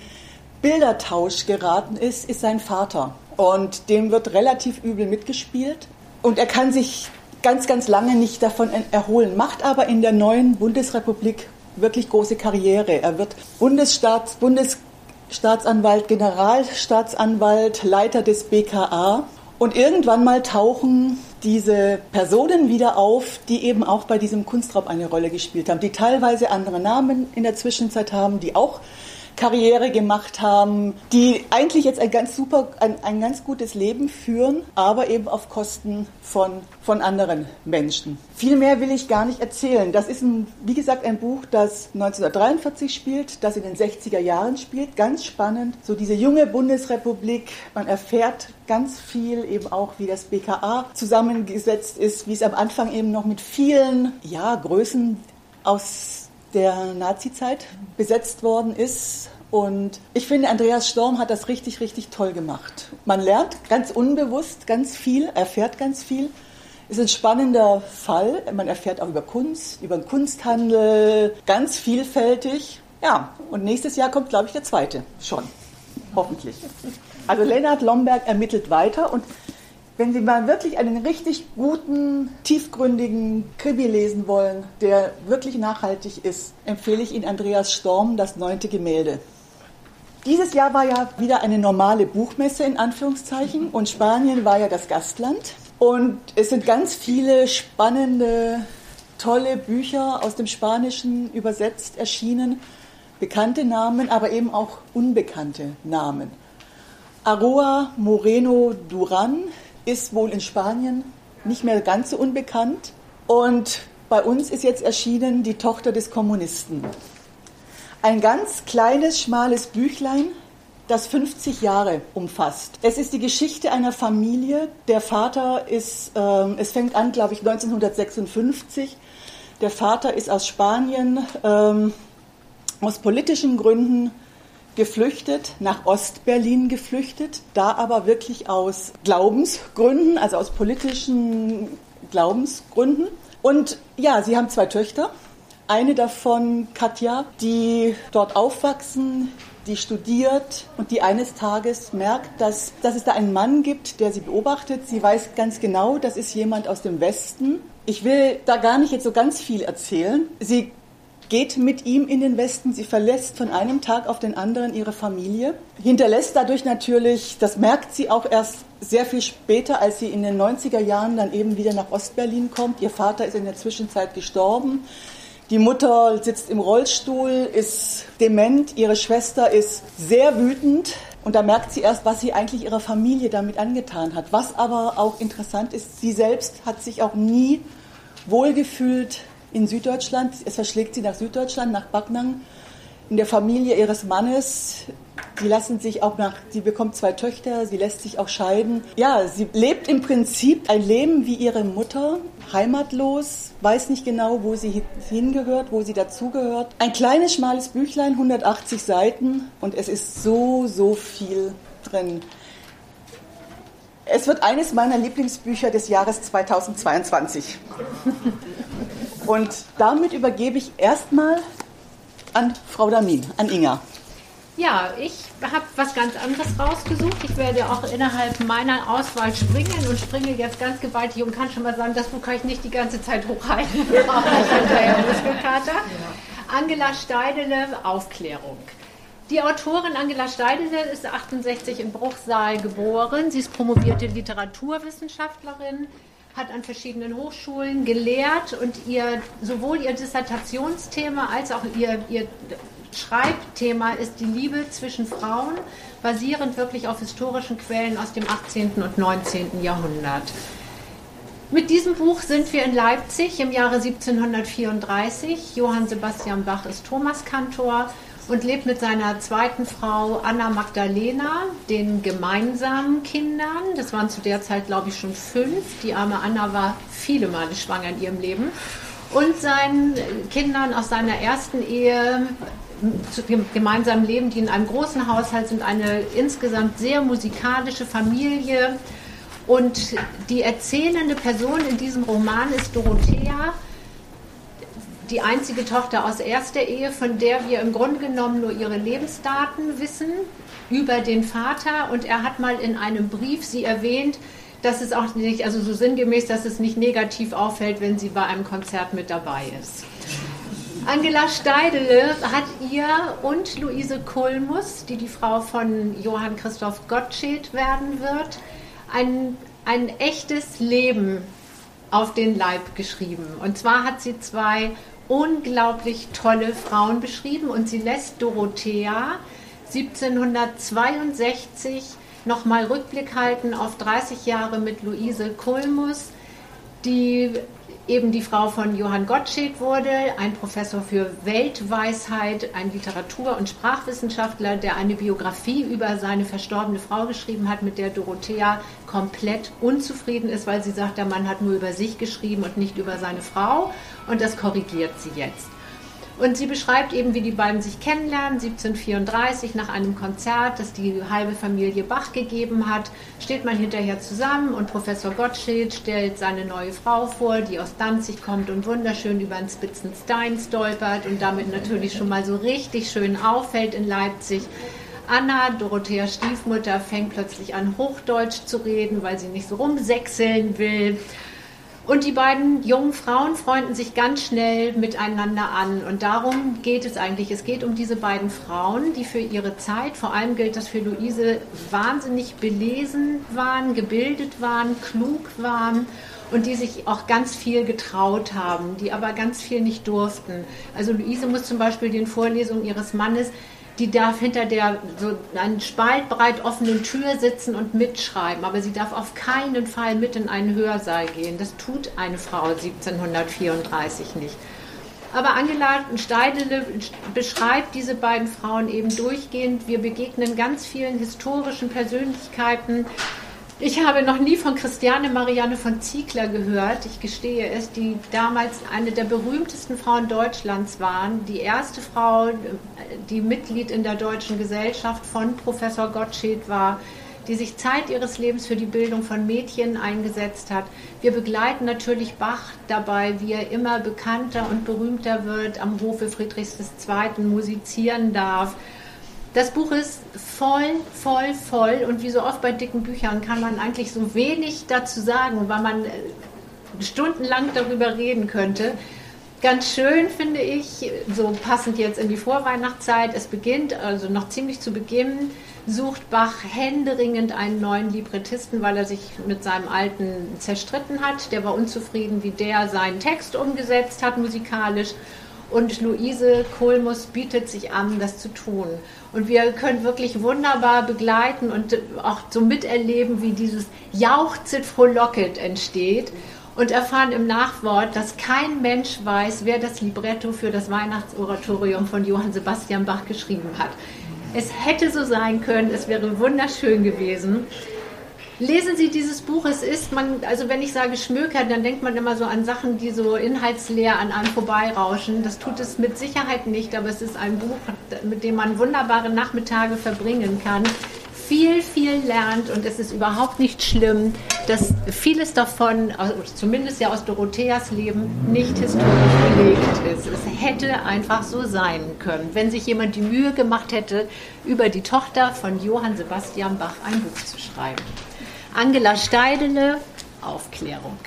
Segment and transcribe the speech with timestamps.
[0.63, 3.15] Bildertausch geraten ist, ist sein Vater.
[3.37, 5.89] Und dem wird relativ übel mitgespielt.
[6.23, 7.09] Und er kann sich
[7.43, 13.03] ganz, ganz lange nicht davon erholen, macht aber in der neuen Bundesrepublik wirklich große Karriere.
[13.03, 19.25] Er wird Bundesstaats, Bundesstaatsanwalt, Generalstaatsanwalt, Leiter des BKA.
[19.59, 25.07] Und irgendwann mal tauchen diese Personen wieder auf, die eben auch bei diesem Kunstraub eine
[25.07, 28.81] Rolle gespielt haben, die teilweise andere Namen in der Zwischenzeit haben, die auch
[29.41, 34.65] Karriere gemacht haben, die eigentlich jetzt ein ganz super, ein, ein ganz gutes Leben führen,
[34.75, 38.19] aber eben auf Kosten von, von anderen Menschen.
[38.37, 39.93] Viel mehr will ich gar nicht erzählen.
[39.93, 44.59] Das ist, ein, wie gesagt, ein Buch, das 1943 spielt, das in den 60er Jahren
[44.59, 44.95] spielt.
[44.95, 45.75] Ganz spannend.
[45.83, 47.51] So diese junge Bundesrepublik.
[47.75, 52.93] Man erfährt ganz viel eben auch, wie das BKA zusammengesetzt ist, wie es am Anfang
[52.93, 55.17] eben noch mit vielen ja, Größen
[55.65, 56.20] aus
[56.55, 57.67] der Nazizeit
[57.97, 59.31] besetzt worden ist.
[59.51, 62.89] Und ich finde, Andreas Storm hat das richtig, richtig toll gemacht.
[63.05, 66.31] Man lernt ganz unbewusst ganz viel, erfährt ganz viel.
[66.89, 68.43] Ist ein spannender Fall.
[68.53, 72.81] Man erfährt auch über Kunst, über den Kunsthandel, ganz vielfältig.
[73.03, 75.45] Ja, und nächstes Jahr kommt, glaube ich, der zweite schon.
[76.15, 76.57] Hoffentlich.
[77.27, 79.25] Also Lennart Lomberg ermittelt weiter und
[80.01, 86.55] wenn Sie mal wirklich einen richtig guten, tiefgründigen Krimi lesen wollen, der wirklich nachhaltig ist,
[86.65, 89.19] empfehle ich Ihnen Andreas Storm, das neunte Gemälde.
[90.25, 94.89] Dieses Jahr war ja wieder eine normale Buchmesse in Anführungszeichen und Spanien war ja das
[94.89, 95.53] Gastland.
[95.79, 98.61] Und es sind ganz viele spannende,
[99.19, 102.59] tolle Bücher aus dem Spanischen übersetzt erschienen.
[103.19, 106.31] Bekannte Namen, aber eben auch unbekannte Namen.
[107.23, 109.41] Aroa Moreno Duran
[109.85, 111.05] ist wohl in Spanien
[111.45, 112.93] nicht mehr ganz so unbekannt.
[113.27, 116.85] Und bei uns ist jetzt erschienen Die Tochter des Kommunisten.
[118.03, 120.27] Ein ganz kleines, schmales Büchlein,
[120.89, 122.79] das 50 Jahre umfasst.
[122.83, 124.69] Es ist die Geschichte einer Familie.
[124.89, 128.97] Der Vater ist, äh, es fängt an, glaube ich, 1956.
[129.61, 131.93] Der Vater ist aus Spanien ähm,
[132.81, 134.11] aus politischen Gründen
[134.77, 141.69] geflüchtet, nach Ostberlin geflüchtet, da aber wirklich aus Glaubensgründen, also aus politischen
[142.11, 143.09] Glaubensgründen.
[143.43, 145.11] Und ja, sie haben zwei Töchter.
[145.67, 149.31] Eine davon, Katja, die dort aufwachsen,
[149.67, 154.13] die studiert und die eines Tages merkt, dass, dass es da einen Mann gibt, der
[154.13, 154.89] sie beobachtet.
[154.89, 157.61] Sie weiß ganz genau, das ist jemand aus dem Westen.
[157.87, 160.23] Ich will da gar nicht jetzt so ganz viel erzählen.
[160.41, 160.73] Sie
[161.31, 162.75] geht mit ihm in den Westen.
[162.75, 167.95] Sie verlässt von einem Tag auf den anderen ihre Familie, hinterlässt dadurch natürlich, das merkt
[167.95, 171.73] sie auch erst sehr viel später, als sie in den 90er Jahren dann eben wieder
[171.73, 172.83] nach Ostberlin kommt.
[172.83, 174.85] Ihr Vater ist in der Zwischenzeit gestorben.
[175.51, 180.95] Die Mutter sitzt im Rollstuhl, ist dement, ihre Schwester ist sehr wütend.
[181.23, 184.33] Und da merkt sie erst, was sie eigentlich ihrer Familie damit angetan hat.
[184.33, 187.61] Was aber auch interessant ist, sie selbst hat sich auch nie
[188.27, 189.21] wohlgefühlt
[189.53, 190.35] in Süddeutschland.
[190.45, 192.41] Es verschlägt sie nach Süddeutschland, nach Backnang.
[193.09, 194.85] In der Familie ihres Mannes.
[195.41, 198.83] Sie lassen sich auch nach, sie bekommt zwei Töchter, sie lässt sich auch scheiden.
[198.97, 202.19] Ja, sie lebt im Prinzip ein Leben wie ihre Mutter,
[202.53, 206.75] heimatlos, weiß nicht genau, wo sie hingehört, wo sie dazugehört.
[206.79, 211.55] Ein kleines, schmales Büchlein, 180 Seiten und es ist so, so viel
[211.85, 212.21] drin.
[214.05, 217.59] Es wird eines meiner Lieblingsbücher des Jahres 2022.
[219.31, 221.37] Und damit übergebe ich erstmal
[222.35, 223.81] an Frau Damin, an Inga.
[224.57, 227.17] Ja, ich habe was ganz anderes rausgesucht.
[227.23, 231.63] Ich werde auch innerhalb meiner Auswahl springen und springe jetzt ganz gewaltig und kann schon
[231.63, 233.79] mal sagen, das Buch kann ich nicht die ganze Zeit hochhalten.
[233.89, 235.79] Muskelkater.
[236.49, 238.59] Angela Steidele, Aufklärung.
[239.31, 243.31] Die Autorin Angela Steidele ist 68 in Bruchsal geboren.
[243.31, 245.87] Sie ist promovierte Literaturwissenschaftlerin,
[246.37, 252.29] hat an verschiedenen Hochschulen gelehrt und ihr sowohl ihr Dissertationsthema als auch ihr, ihr
[252.95, 255.55] Schreibthema ist die Liebe zwischen Frauen,
[256.03, 258.73] basierend wirklich auf historischen Quellen aus dem 18.
[258.77, 259.63] und 19.
[259.63, 260.25] Jahrhundert.
[261.53, 265.57] Mit diesem Buch sind wir in Leipzig im Jahre 1734.
[265.57, 267.91] Johann Sebastian Bach ist Thomaskantor
[268.29, 273.75] und lebt mit seiner zweiten Frau Anna Magdalena, den gemeinsamen Kindern.
[273.77, 275.65] Das waren zu der Zeit, glaube ich, schon fünf.
[275.83, 278.53] Die arme Anna war viele Male schwanger in ihrem Leben.
[279.13, 279.95] Und seinen
[280.31, 282.29] Kindern aus seiner ersten Ehe
[283.53, 288.79] gemeinsamen Leben, die in einem großen Haushalt sind, eine insgesamt sehr musikalische Familie.
[289.47, 289.97] Und
[290.29, 293.55] die erzählende Person in diesem Roman ist Dorothea,
[295.11, 299.81] die einzige Tochter aus erster Ehe, von der wir im Grunde genommen nur ihre Lebensdaten
[299.81, 300.11] wissen
[300.71, 301.91] über den Vater.
[301.93, 304.19] Und er hat mal in einem Brief sie erwähnt,
[304.63, 308.25] dass es auch nicht, also so sinngemäß, dass es nicht negativ auffällt, wenn sie bei
[308.25, 309.85] einem Konzert mit dabei ist.
[310.87, 312.87] Angela Steidele hat ihr
[313.23, 318.39] und Luise Kulmus, die die Frau von Johann Christoph Gottsched werden wird,
[318.93, 321.23] ein, ein echtes Leben
[321.91, 323.27] auf den Leib geschrieben.
[323.43, 324.71] Und zwar hat sie zwei
[325.11, 327.51] unglaublich tolle Frauen beschrieben.
[327.51, 329.17] Und sie lässt Dorothea
[329.75, 331.85] 1762
[332.25, 336.11] nochmal Rückblick halten auf 30 Jahre mit Luise Kulmus,
[336.85, 337.33] die
[337.89, 344.57] eben die Frau von Johann Gottsched wurde, ein Professor für Weltweisheit, ein Literatur- und Sprachwissenschaftler,
[344.57, 350.47] der eine Biografie über seine verstorbene Frau geschrieben hat, mit der Dorothea komplett unzufrieden ist,
[350.47, 353.73] weil sie sagt, der Mann hat nur über sich geschrieben und nicht über seine Frau.
[354.07, 355.49] Und das korrigiert sie jetzt.
[356.21, 361.03] Und sie beschreibt eben, wie die beiden sich kennenlernen, 1734 nach einem Konzert, das die
[361.09, 366.73] halbe Familie Bach gegeben hat, steht man hinterher zusammen und Professor Gottschild stellt seine neue
[366.73, 371.95] Frau vor, die aus Danzig kommt und wunderschön über den Spitzenstein stolpert und damit natürlich
[371.95, 374.43] schon mal so richtig schön auffällt in Leipzig.
[375.09, 380.99] Anna, Dorotheas Stiefmutter, fängt plötzlich an, Hochdeutsch zu reden, weil sie nicht so rumsechseln will.
[381.87, 385.83] Und die beiden jungen Frauen freunden sich ganz schnell miteinander an.
[385.83, 387.31] Und darum geht es eigentlich.
[387.31, 390.79] Es geht um diese beiden Frauen, die für ihre Zeit, vor allem gilt das für
[390.79, 395.87] Luise, wahnsinnig belesen waren, gebildet waren, klug waren
[396.31, 400.45] und die sich auch ganz viel getraut haben, die aber ganz viel nicht durften.
[400.77, 403.31] Also Luise muss zum Beispiel den Vorlesungen ihres Mannes
[403.81, 408.93] die darf hinter der so einen spaltbreit offenen Tür sitzen und mitschreiben, aber sie darf
[408.93, 411.39] auf keinen Fall mit in einen Hörsaal gehen.
[411.39, 414.37] Das tut eine Frau 1734 nicht.
[415.15, 416.65] Aber Angela Steidele
[417.15, 419.67] beschreibt diese beiden Frauen eben durchgehend.
[419.67, 422.85] Wir begegnen ganz vielen historischen Persönlichkeiten,
[423.61, 426.87] ich habe noch nie von Christiane Marianne von Ziegler gehört.
[426.87, 431.25] Ich gestehe es, die damals eine der berühmtesten Frauen Deutschlands waren.
[431.27, 432.31] Die erste Frau,
[433.11, 436.81] die Mitglied in der Deutschen Gesellschaft von Professor Gottschild war,
[437.29, 440.65] die sich Zeit ihres Lebens für die Bildung von Mädchen eingesetzt hat.
[441.03, 446.57] Wir begleiten natürlich Bach dabei, wie er immer bekannter und berühmter wird, am Hofe Friedrichs
[446.59, 447.25] II.
[447.25, 448.55] musizieren darf
[449.35, 453.59] das Buch ist voll, voll, voll und wie so oft bei dicken Büchern kann man
[453.59, 455.91] eigentlich so wenig dazu sagen, weil man äh,
[456.81, 458.73] stundenlang darüber reden könnte.
[459.43, 464.61] Ganz schön finde ich, so passend jetzt in die Vorweihnachtszeit, es beginnt, also noch ziemlich
[464.61, 465.31] zu Beginn,
[465.67, 471.33] sucht Bach händeringend einen neuen Librettisten, weil er sich mit seinem alten zerstritten hat.
[471.33, 474.95] Der war unzufrieden, wie der seinen Text umgesetzt hat musikalisch
[475.51, 478.67] und Luise Kohlmus bietet sich an, das zu tun.
[479.13, 486.13] Und wir können wirklich wunderbar begleiten und auch so miterleben, wie dieses Jauchzit frohlocket entsteht
[486.57, 492.05] und erfahren im Nachwort, dass kein Mensch weiß, wer das Libretto für das Weihnachtsoratorium von
[492.05, 493.71] Johann Sebastian Bach geschrieben hat.
[494.35, 497.47] Es hätte so sein können, es wäre wunderschön gewesen.
[498.41, 499.45] Lesen Sie dieses Buch.
[499.45, 502.79] Es ist, man, also wenn ich sage Schmökern, dann denkt man immer so an Sachen,
[502.79, 505.23] die so inhaltsleer an einem vorbeirauschen.
[505.23, 507.57] Das tut es mit Sicherheit nicht, aber es ist ein Buch,
[508.03, 510.63] mit dem man wunderbare Nachmittage verbringen kann.
[511.29, 514.15] Viel, viel lernt und es ist überhaupt nicht schlimm,
[514.49, 515.93] dass vieles davon,
[516.35, 518.87] zumindest ja aus Dorotheas Leben, nicht historisch
[519.37, 520.07] belegt ist.
[520.07, 524.09] Es hätte einfach so sein können, wenn sich jemand die Mühe gemacht hätte,
[524.47, 527.85] über die Tochter von Johann Sebastian Bach ein Buch zu schreiben.
[528.55, 529.81] Angela Steidele,
[530.21, 530.99] Aufklärung.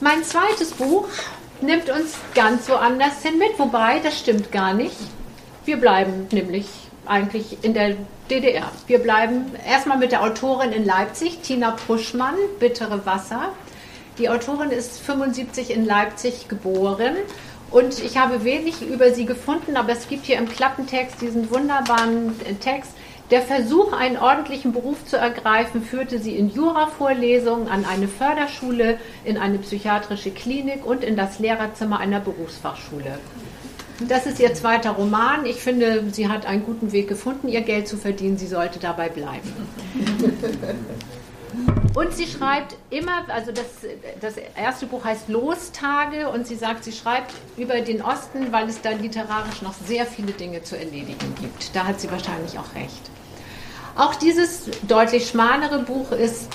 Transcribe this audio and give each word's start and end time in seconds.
Mein 0.00 0.24
zweites 0.24 0.72
Buch 0.72 1.08
nimmt 1.60 1.88
uns 1.88 2.14
ganz 2.34 2.68
woanders 2.68 3.22
hin 3.22 3.38
mit, 3.38 3.58
wobei 3.58 4.00
das 4.00 4.18
stimmt 4.18 4.52
gar 4.52 4.74
nicht. 4.74 4.96
Wir 5.64 5.78
bleiben 5.78 6.28
nämlich 6.32 6.66
eigentlich 7.06 7.64
in 7.64 7.74
der 7.74 7.96
DDR. 8.28 8.70
Wir 8.86 8.98
bleiben 8.98 9.52
erstmal 9.66 9.98
mit 9.98 10.12
der 10.12 10.22
Autorin 10.22 10.72
in 10.72 10.84
Leipzig, 10.84 11.40
Tina 11.42 11.70
Puschmann, 11.70 12.34
Bittere 12.58 13.06
Wasser. 13.06 13.52
Die 14.18 14.28
Autorin 14.28 14.70
ist 14.70 14.98
75 15.00 15.70
in 15.70 15.84
Leipzig 15.84 16.48
geboren 16.48 17.16
und 17.70 18.02
ich 18.02 18.16
habe 18.16 18.44
wenig 18.44 18.82
über 18.82 19.12
sie 19.12 19.26
gefunden, 19.26 19.76
aber 19.76 19.92
es 19.92 20.08
gibt 20.08 20.26
hier 20.26 20.38
im 20.38 20.48
Klappentext 20.48 21.20
diesen 21.20 21.50
wunderbaren 21.50 22.34
Text, 22.60 22.92
der 23.30 23.42
Versuch, 23.42 23.92
einen 23.92 24.16
ordentlichen 24.16 24.72
Beruf 24.72 25.04
zu 25.04 25.16
ergreifen, 25.16 25.82
führte 25.82 26.18
sie 26.18 26.36
in 26.36 26.50
Jura-Vorlesungen 26.50 27.68
an 27.68 27.84
eine 27.84 28.06
Förderschule, 28.06 28.98
in 29.24 29.36
eine 29.36 29.58
psychiatrische 29.58 30.30
Klinik 30.30 30.86
und 30.86 31.02
in 31.02 31.16
das 31.16 31.38
Lehrerzimmer 31.38 31.98
einer 31.98 32.20
Berufsfachschule. 32.20 33.18
Das 34.08 34.26
ist 34.26 34.38
ihr 34.38 34.52
zweiter 34.54 34.90
Roman. 34.90 35.46
Ich 35.46 35.56
finde, 35.56 36.04
sie 36.12 36.28
hat 36.28 36.46
einen 36.46 36.64
guten 36.64 36.92
Weg 36.92 37.08
gefunden, 37.08 37.48
ihr 37.48 37.62
Geld 37.62 37.88
zu 37.88 37.96
verdienen. 37.96 38.36
Sie 38.36 38.46
sollte 38.46 38.78
dabei 38.78 39.08
bleiben. 39.08 39.52
Und 41.94 42.12
sie 42.12 42.26
schreibt 42.26 42.76
immer, 42.90 43.24
also 43.28 43.52
das, 43.52 43.64
das 44.20 44.34
erste 44.54 44.84
Buch 44.84 45.02
heißt 45.04 45.30
Lostage 45.30 46.28
und 46.28 46.46
sie 46.46 46.56
sagt, 46.56 46.84
sie 46.84 46.92
schreibt 46.92 47.32
über 47.56 47.80
den 47.80 48.02
Osten, 48.02 48.52
weil 48.52 48.68
es 48.68 48.82
da 48.82 48.90
literarisch 48.90 49.62
noch 49.62 49.72
sehr 49.72 50.04
viele 50.04 50.32
Dinge 50.32 50.62
zu 50.62 50.76
erledigen 50.76 51.34
gibt. 51.40 51.74
Da 51.74 51.86
hat 51.86 51.98
sie 51.98 52.10
wahrscheinlich 52.10 52.58
auch 52.58 52.74
recht. 52.74 53.10
Auch 53.96 54.14
dieses 54.14 54.68
deutlich 54.86 55.28
schmalere 55.28 55.78
Buch 55.78 56.12
ist 56.12 56.50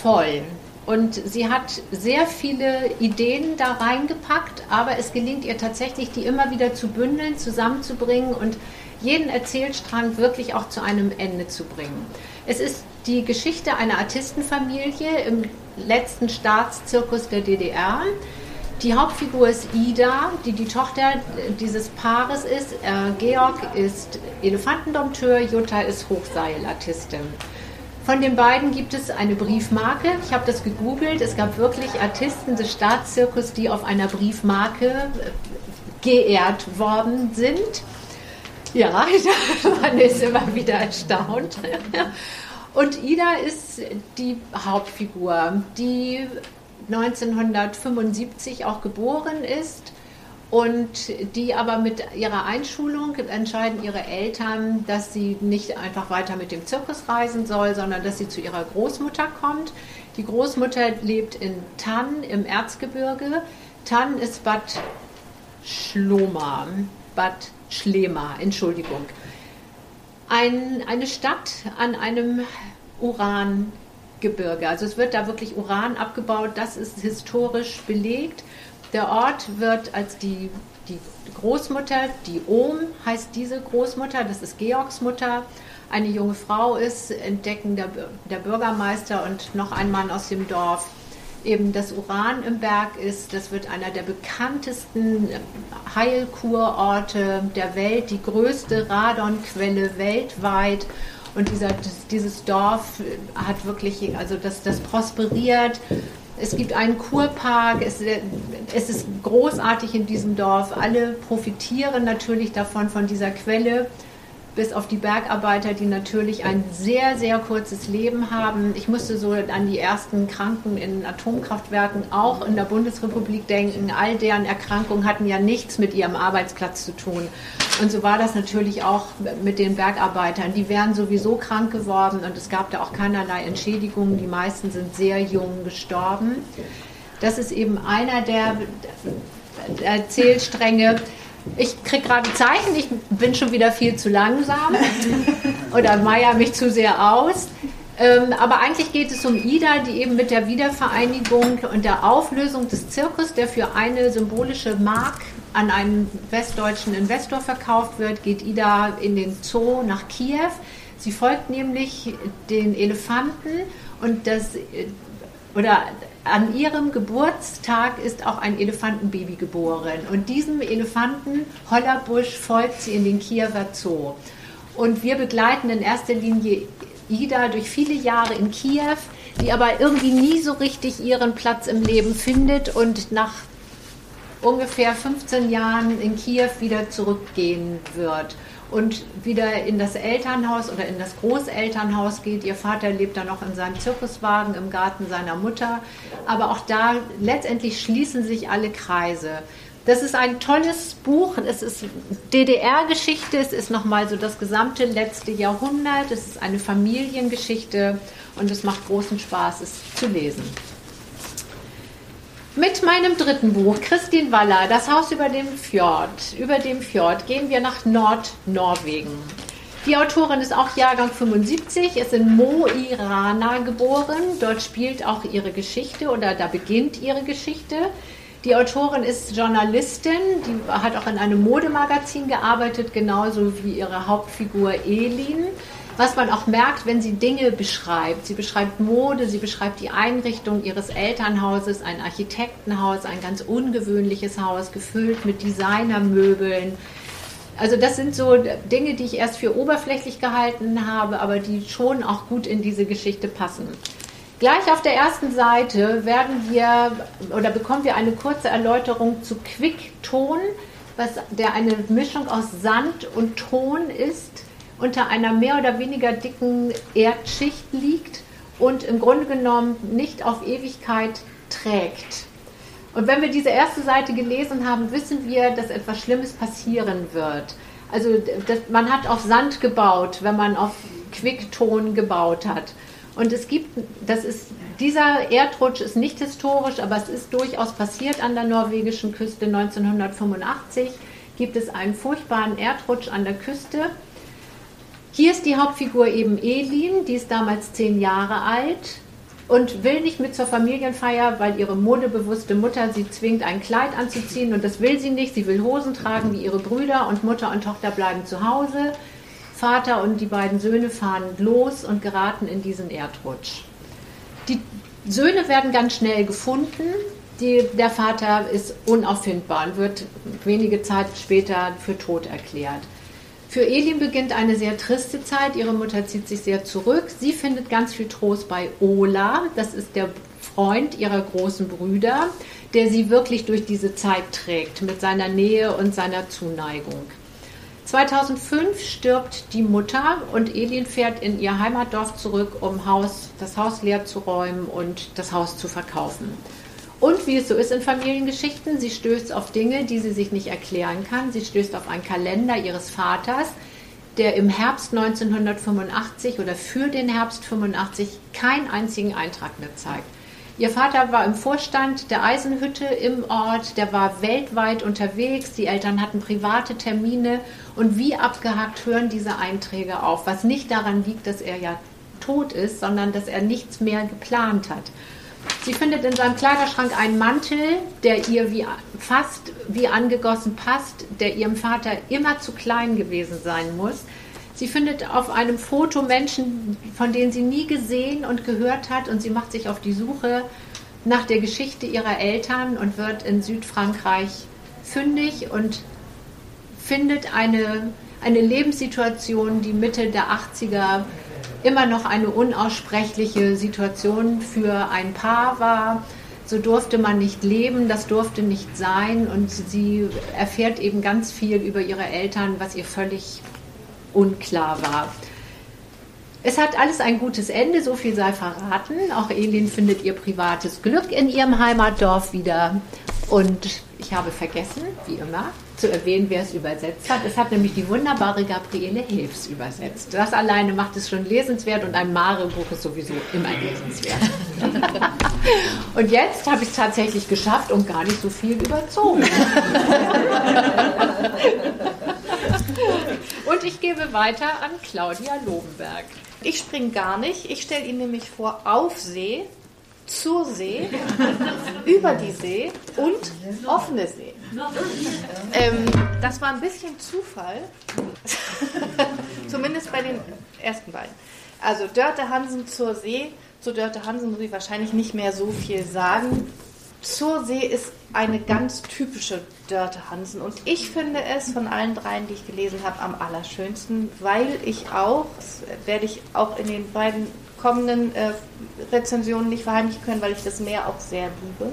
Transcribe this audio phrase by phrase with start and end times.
[0.00, 0.42] voll.
[0.86, 6.50] Und sie hat sehr viele Ideen da reingepackt, aber es gelingt ihr tatsächlich, die immer
[6.50, 8.56] wieder zu bündeln, zusammenzubringen und
[9.00, 12.06] jeden Erzählstrang wirklich auch zu einem Ende zu bringen.
[12.46, 15.44] Es ist die Geschichte einer Artistenfamilie im
[15.76, 18.02] letzten Staatszirkus der DDR.
[18.84, 21.14] Die Hauptfigur ist Ida, die die Tochter
[21.58, 22.74] dieses Paares ist.
[22.82, 27.20] Äh, Georg ist Elefantendompteur, Jutta ist Hochseilartistin.
[28.04, 30.08] Von den beiden gibt es eine Briefmarke.
[30.22, 31.22] Ich habe das gegoogelt.
[31.22, 35.30] Es gab wirklich Artisten des Staatszirkus, die auf einer Briefmarke äh,
[36.02, 37.82] geehrt worden sind.
[38.74, 39.06] Ja,
[39.80, 41.56] man ist immer wieder erstaunt.
[42.74, 43.80] Und Ida ist
[44.18, 46.28] die Hauptfigur, die
[46.88, 49.92] 1975 auch geboren ist
[50.50, 56.52] und die aber mit ihrer Einschulung entscheiden ihre Eltern, dass sie nicht einfach weiter mit
[56.52, 59.72] dem Zirkus reisen soll, sondern dass sie zu ihrer Großmutter kommt.
[60.16, 63.42] Die Großmutter lebt in Tann im Erzgebirge.
[63.84, 64.62] Tann ist Bad
[65.64, 66.68] Schloma,
[67.16, 69.06] Bad Schlema, Entschuldigung.
[70.28, 72.42] Ein, eine Stadt an einem
[74.24, 74.68] Urangebirge.
[74.68, 78.44] Also es wird da wirklich Uran abgebaut, das ist historisch belegt.
[78.92, 80.50] Der Ort wird als die,
[80.88, 80.98] die
[81.34, 85.42] Großmutter, die Ohm heißt diese Großmutter, das ist Georgs Mutter,
[85.90, 87.88] eine junge Frau ist, entdecken der,
[88.30, 90.88] der Bürgermeister und noch ein Mann aus dem Dorf
[91.44, 93.34] eben das Uran im Berg ist.
[93.34, 95.28] Das wird einer der bekanntesten
[95.94, 100.86] Heilkurorte der Welt, die größte Radonquelle weltweit.
[101.34, 101.68] Und dieser,
[102.10, 103.00] dieses Dorf
[103.34, 105.80] hat wirklich, also das, das prosperiert.
[106.36, 108.00] Es gibt einen Kurpark, es,
[108.74, 110.76] es ist großartig in diesem Dorf.
[110.76, 113.86] Alle profitieren natürlich davon, von dieser Quelle
[114.56, 118.72] bis auf die Bergarbeiter, die natürlich ein sehr, sehr kurzes Leben haben.
[118.76, 123.90] Ich musste so an die ersten Kranken in Atomkraftwerken auch in der Bundesrepublik denken.
[123.90, 127.26] All deren Erkrankungen hatten ja nichts mit ihrem Arbeitsplatz zu tun.
[127.82, 129.06] Und so war das natürlich auch
[129.42, 130.54] mit den Bergarbeitern.
[130.54, 134.18] Die wären sowieso krank geworden und es gab da auch keinerlei Entschädigungen.
[134.18, 136.36] Die meisten sind sehr jung gestorben.
[137.20, 138.56] Das ist eben einer der
[139.82, 140.96] Erzählstränge.
[141.56, 144.74] Ich kriege gerade Zeichen, ich bin schon wieder viel zu langsam
[145.76, 147.48] oder meier mich zu sehr aus.
[147.96, 152.68] Ähm, aber eigentlich geht es um Ida, die eben mit der Wiedervereinigung und der Auflösung
[152.68, 155.20] des Zirkus, der für eine symbolische Mark
[155.52, 160.50] an einen westdeutschen Investor verkauft wird, geht Ida in den Zoo nach Kiew.
[160.98, 162.14] Sie folgt nämlich
[162.50, 163.50] den Elefanten
[164.00, 164.56] und das
[165.54, 165.82] oder
[166.24, 170.00] an ihrem Geburtstag ist auch ein Elefantenbaby geboren.
[170.10, 174.14] Und diesem Elefanten Hollerbusch folgt sie in den Kiewer Zoo.
[174.74, 176.62] Und wir begleiten in erster Linie
[177.08, 178.96] Ida durch viele Jahre in Kiew,
[179.40, 183.34] die aber irgendwie nie so richtig ihren Platz im Leben findet und nach
[184.40, 188.36] ungefähr 15 Jahren in Kiew wieder zurückgehen wird
[188.70, 192.44] und wieder in das Elternhaus oder in das Großelternhaus geht.
[192.44, 195.80] Ihr Vater lebt da noch in seinem Zirkuswagen im Garten seiner Mutter.
[196.26, 199.42] Aber auch da letztendlich schließen sich alle Kreise.
[199.86, 201.36] Das ist ein tolles Buch.
[201.36, 201.84] Es ist
[202.32, 203.36] DDR-Geschichte.
[203.36, 206.10] Es ist nochmal so das gesamte letzte Jahrhundert.
[206.10, 207.98] Es ist eine Familiengeschichte
[208.36, 210.42] und es macht großen Spaß, es zu lesen.
[212.56, 217.50] Mit meinem dritten Buch, Christine Waller, Das Haus über dem Fjord, über dem Fjord, gehen
[217.50, 219.10] wir nach Nordnorwegen.
[219.86, 224.38] Die Autorin ist auch Jahrgang 75, ist in Mo i Rana geboren.
[224.38, 227.74] Dort spielt auch ihre Geschichte oder da beginnt ihre Geschichte.
[228.44, 230.12] Die Autorin ist Journalistin,
[230.46, 235.48] die hat auch in einem Modemagazin gearbeitet, genauso wie ihre Hauptfigur Elin
[235.96, 238.26] was man auch merkt, wenn sie Dinge beschreibt.
[238.26, 244.72] Sie beschreibt Mode, sie beschreibt die Einrichtung ihres Elternhauses, ein Architektenhaus, ein ganz ungewöhnliches Haus,
[244.72, 246.76] gefüllt mit Designermöbeln.
[247.56, 248.36] Also das sind so
[248.70, 252.84] Dinge, die ich erst für oberflächlich gehalten habe, aber die schon auch gut in diese
[252.84, 253.68] Geschichte passen.
[254.40, 256.92] Gleich auf der ersten Seite werden wir
[257.30, 260.40] oder bekommen wir eine kurze Erläuterung zu Quickton,
[260.96, 264.43] was der eine Mischung aus Sand und Ton ist
[264.78, 268.22] unter einer mehr oder weniger dicken Erdschicht liegt
[268.58, 272.26] und im Grunde genommen nicht auf Ewigkeit trägt.
[272.94, 277.54] Und wenn wir diese erste Seite gelesen haben, wissen wir, dass etwas Schlimmes passieren wird.
[277.90, 278.10] Also
[278.46, 280.72] das, man hat auf Sand gebaut, wenn man auf
[281.12, 282.72] Quickton gebaut hat.
[283.16, 284.48] Und es gibt, das ist,
[284.80, 290.90] dieser Erdrutsch ist nicht historisch, aber es ist durchaus passiert an der norwegischen Küste 1985.
[291.36, 293.90] Gibt es einen furchtbaren Erdrutsch an der Küste
[295.14, 298.98] hier ist die Hauptfigur eben Elin, die ist damals zehn Jahre alt
[299.46, 304.52] und will nicht mit zur Familienfeier, weil ihre modebewusste Mutter sie zwingt, ein Kleid anzuziehen
[304.52, 305.34] und das will sie nicht.
[305.34, 308.92] Sie will Hosen tragen wie ihre Brüder und Mutter und Tochter bleiben zu Hause.
[309.54, 313.62] Vater und die beiden Söhne fahren los und geraten in diesen Erdrutsch.
[314.48, 314.60] Die
[315.08, 316.82] Söhne werden ganz schnell gefunden.
[317.38, 320.06] Die, der Vater ist unauffindbar und wird
[320.44, 322.82] wenige Zeit später für tot erklärt.
[323.54, 325.54] Für Elin beginnt eine sehr triste Zeit.
[325.54, 327.04] Ihre Mutter zieht sich sehr zurück.
[327.20, 329.44] Sie findet ganz viel Trost bei Ola.
[329.54, 330.08] Das ist der
[330.40, 332.30] Freund ihrer großen Brüder,
[332.74, 337.04] der sie wirklich durch diese Zeit trägt mit seiner Nähe und seiner Zuneigung.
[337.84, 343.82] 2005 stirbt die Mutter und Elin fährt in ihr Heimatdorf zurück, um Haus, das Haus
[343.82, 346.36] leer zu räumen und das Haus zu verkaufen.
[347.00, 350.46] Und wie es so ist in Familiengeschichten, sie stößt auf Dinge, die sie sich nicht
[350.46, 351.32] erklären kann.
[351.32, 353.48] Sie stößt auf einen Kalender ihres Vaters,
[354.16, 360.04] der im Herbst 1985 oder für den Herbst 85 keinen einzigen Eintrag mehr zeigt.
[360.56, 366.00] Ihr Vater war im Vorstand der Eisenhütte im Ort, der war weltweit unterwegs, die Eltern
[366.00, 367.40] hatten private Termine
[367.74, 371.80] und wie abgehakt hören diese Einträge auf, was nicht daran liegt, dass er ja
[372.20, 374.92] tot ist, sondern dass er nichts mehr geplant hat.
[375.64, 378.66] Sie findet in seinem Kleiderschrank einen Mantel, der ihr wie
[378.98, 384.04] fast wie angegossen passt, der ihrem Vater immer zu klein gewesen sein muss.
[384.54, 389.20] Sie findet auf einem Foto Menschen, von denen sie nie gesehen und gehört hat, und
[389.20, 390.42] sie macht sich auf die Suche
[391.04, 394.30] nach der Geschichte ihrer Eltern und wird in Südfrankreich
[394.82, 395.80] fündig und
[396.78, 401.04] findet eine, eine Lebenssituation, die Mitte der 80er
[401.64, 406.02] immer noch eine unaussprechliche Situation für ein Paar war.
[406.46, 411.56] So durfte man nicht leben, das durfte nicht sein und sie erfährt eben ganz viel
[411.56, 413.40] über ihre Eltern, was ihr völlig
[414.12, 415.08] unklar war.
[416.42, 418.96] Es hat alles ein gutes Ende, so viel sei verraten.
[419.16, 422.82] Auch Elin findet ihr privates Glück in ihrem Heimatdorf wieder.
[423.30, 427.20] Und ich habe vergessen, wie immer, zu erwähnen, wer es übersetzt hat.
[427.26, 430.14] Es hat nämlich die wunderbare Gabriele Hilfs übersetzt.
[430.14, 434.20] Das alleine macht es schon lesenswert und ein Mare-Buch ist sowieso immer lesenswert.
[435.94, 439.24] und jetzt habe ich es tatsächlich geschafft und gar nicht so viel überzogen.
[443.46, 446.04] Und ich gebe weiter an Claudia Lobenberg.
[446.42, 447.50] Ich springe gar nicht.
[447.50, 449.44] Ich stelle Ihnen nämlich vor, auf See,
[450.06, 450.88] zur See,
[451.84, 453.32] über die See und
[453.66, 454.34] offene See.
[455.52, 455.86] Ähm,
[456.20, 457.62] das war ein bisschen Zufall.
[459.48, 460.20] Zumindest bei den
[460.60, 461.14] ersten beiden.
[461.60, 463.32] Also Dörte Hansen zur See.
[463.60, 466.52] Zu Dörte Hansen muss ich wahrscheinlich nicht mehr so viel sagen.
[467.00, 470.40] Zur See ist eine ganz typische Dörte Hansen.
[470.40, 474.90] Und ich finde es von allen dreien, die ich gelesen habe, am allerschönsten, weil ich
[474.90, 477.26] auch, das werde ich auch in den beiden
[477.64, 478.32] kommenden äh,
[478.92, 481.72] Rezensionen nicht verheimlichen können, weil ich das Meer auch sehr liebe.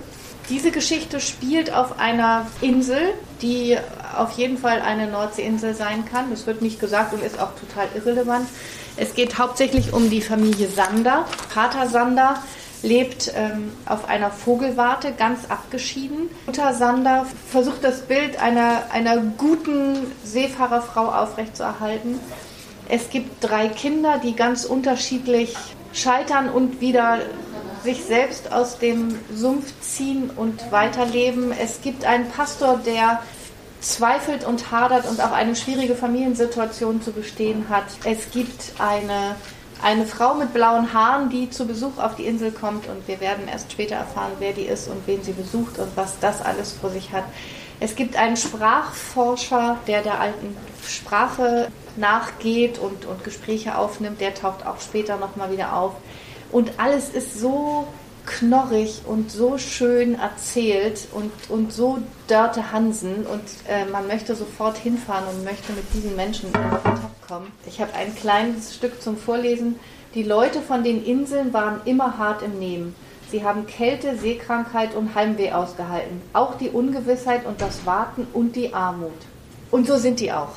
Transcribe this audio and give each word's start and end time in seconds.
Diese 0.50 0.72
Geschichte 0.72 1.20
spielt 1.20 1.74
auf 1.74 2.00
einer 2.00 2.48
Insel, 2.62 3.14
die 3.42 3.78
auf 4.18 4.32
jeden 4.32 4.58
Fall 4.58 4.82
eine 4.82 5.08
Nordseeinsel 5.12 5.76
sein 5.76 6.06
kann. 6.06 6.30
Das 6.30 6.48
wird 6.48 6.62
nicht 6.62 6.80
gesagt 6.80 7.14
und 7.14 7.22
ist 7.22 7.40
auch 7.40 7.52
total 7.60 7.88
irrelevant. 7.94 8.48
Es 8.96 9.16
geht 9.16 9.38
hauptsächlich 9.38 9.92
um 9.92 10.10
die 10.10 10.22
Familie 10.22 10.70
Sander. 10.70 11.26
Vater 11.50 11.90
Sander 11.90 12.42
lebt 12.84 13.34
ähm, 13.36 13.74
auf 13.86 14.08
einer 14.08 14.32
Vogelwarte, 14.32 15.12
ganz 15.12 15.42
abgeschieden. 15.50 16.30
Mutter 16.46 16.74
Sander 16.74 17.26
versucht 17.50 17.84
das 17.84 18.02
Bild 18.04 18.42
einer, 18.42 18.84
einer 18.94 19.18
guten 19.18 19.98
Seefahrerfrau 20.24 21.08
aufrechtzuerhalten. 21.08 22.18
Es 22.88 23.10
gibt 23.10 23.44
drei 23.44 23.68
Kinder, 23.68 24.20
die 24.24 24.36
ganz 24.36 24.66
unterschiedlich 24.66 25.56
scheitern 25.94 26.50
und 26.50 26.82
wieder 26.82 27.20
sich 27.84 28.04
selbst 28.04 28.52
aus 28.52 28.78
dem 28.78 29.18
Sumpf 29.34 29.74
ziehen 29.82 30.30
und 30.36 30.72
weiterleben. 30.72 31.52
Es 31.52 31.82
gibt 31.82 32.06
einen 32.06 32.30
Pastor, 32.30 32.80
der 32.86 33.22
zweifelt 33.80 34.46
und 34.46 34.72
hadert 34.72 35.10
und 35.10 35.20
auch 35.22 35.32
eine 35.32 35.56
schwierige 35.56 35.96
Familiensituation 35.96 37.02
zu 37.02 37.12
bestehen 37.12 37.66
hat. 37.70 37.86
Es 38.04 38.30
gibt 38.32 38.74
eine 38.78 39.36
eine 39.84 40.06
Frau 40.06 40.36
mit 40.36 40.54
blauen 40.54 40.94
Haaren, 40.94 41.30
die 41.30 41.50
zu 41.50 41.66
Besuch 41.66 41.98
auf 41.98 42.16
die 42.16 42.26
Insel 42.26 42.52
kommt 42.52 42.88
und 42.88 43.08
wir 43.08 43.20
werden 43.20 43.48
erst 43.48 43.72
später 43.72 43.96
erfahren, 43.96 44.34
wer 44.40 44.54
die 44.54 44.66
ist 44.66 44.88
und 44.88 45.08
wen 45.08 45.24
sie 45.24 45.32
besucht 45.32 45.80
und 45.80 45.90
was 45.96 46.20
das 46.20 46.42
alles 46.42 46.74
vor 46.74 46.92
sich 46.92 47.12
hat. 47.12 47.24
Es 47.82 47.96
gibt 47.96 48.16
einen 48.16 48.38
Sprachforscher, 48.38 49.80
der 49.88 50.04
der 50.04 50.20
alten 50.20 50.56
Sprache 50.88 51.70
nachgeht 51.98 52.78
und, 52.78 53.06
und 53.06 53.24
Gespräche 53.24 53.76
aufnimmt, 53.76 54.22
der 54.22 54.36
taucht 54.36 54.68
auch 54.68 54.80
später 54.80 55.18
nochmal 55.18 55.52
wieder 55.52 55.76
auf. 55.76 55.94
Und 56.52 56.74
alles 56.78 57.10
ist 57.10 57.40
so 57.40 57.88
knorrig 58.28 59.02
und 59.08 59.32
so 59.32 59.58
schön 59.58 60.14
erzählt 60.14 61.08
und, 61.12 61.32
und 61.50 61.74
so 61.74 61.98
Dörte 62.28 62.72
Hansen 62.72 63.26
und 63.26 63.42
äh, 63.68 63.86
man 63.86 64.06
möchte 64.06 64.36
sofort 64.36 64.78
hinfahren 64.78 65.28
und 65.28 65.44
möchte 65.44 65.74
mit 65.74 65.92
diesen 65.96 66.16
Menschen 66.16 66.50
in 66.50 66.54
Kontakt 66.54 67.28
kommen. 67.28 67.52
Ich 67.66 67.82
habe 67.82 67.96
ein 67.96 68.16
kleines 68.16 68.76
Stück 68.76 69.02
zum 69.02 69.18
Vorlesen. 69.18 69.80
Die 70.14 70.22
Leute 70.24 70.62
von 70.62 70.84
den 70.84 71.04
Inseln 71.04 71.52
waren 71.52 71.82
immer 71.86 72.20
hart 72.20 72.44
im 72.44 72.60
Nehmen. 72.60 72.96
Sie 73.32 73.44
haben 73.44 73.66
Kälte, 73.66 74.18
Seekrankheit 74.18 74.94
und 74.94 75.16
Heimweh 75.16 75.52
ausgehalten. 75.52 76.22
Auch 76.34 76.56
die 76.56 76.70
Ungewissheit 76.70 77.46
und 77.46 77.62
das 77.62 77.86
Warten 77.86 78.28
und 78.34 78.56
die 78.56 78.74
Armut. 78.74 79.12
Und 79.72 79.88
so 79.88 79.98
sind 79.98 80.20
die 80.20 80.32
auch 80.32 80.56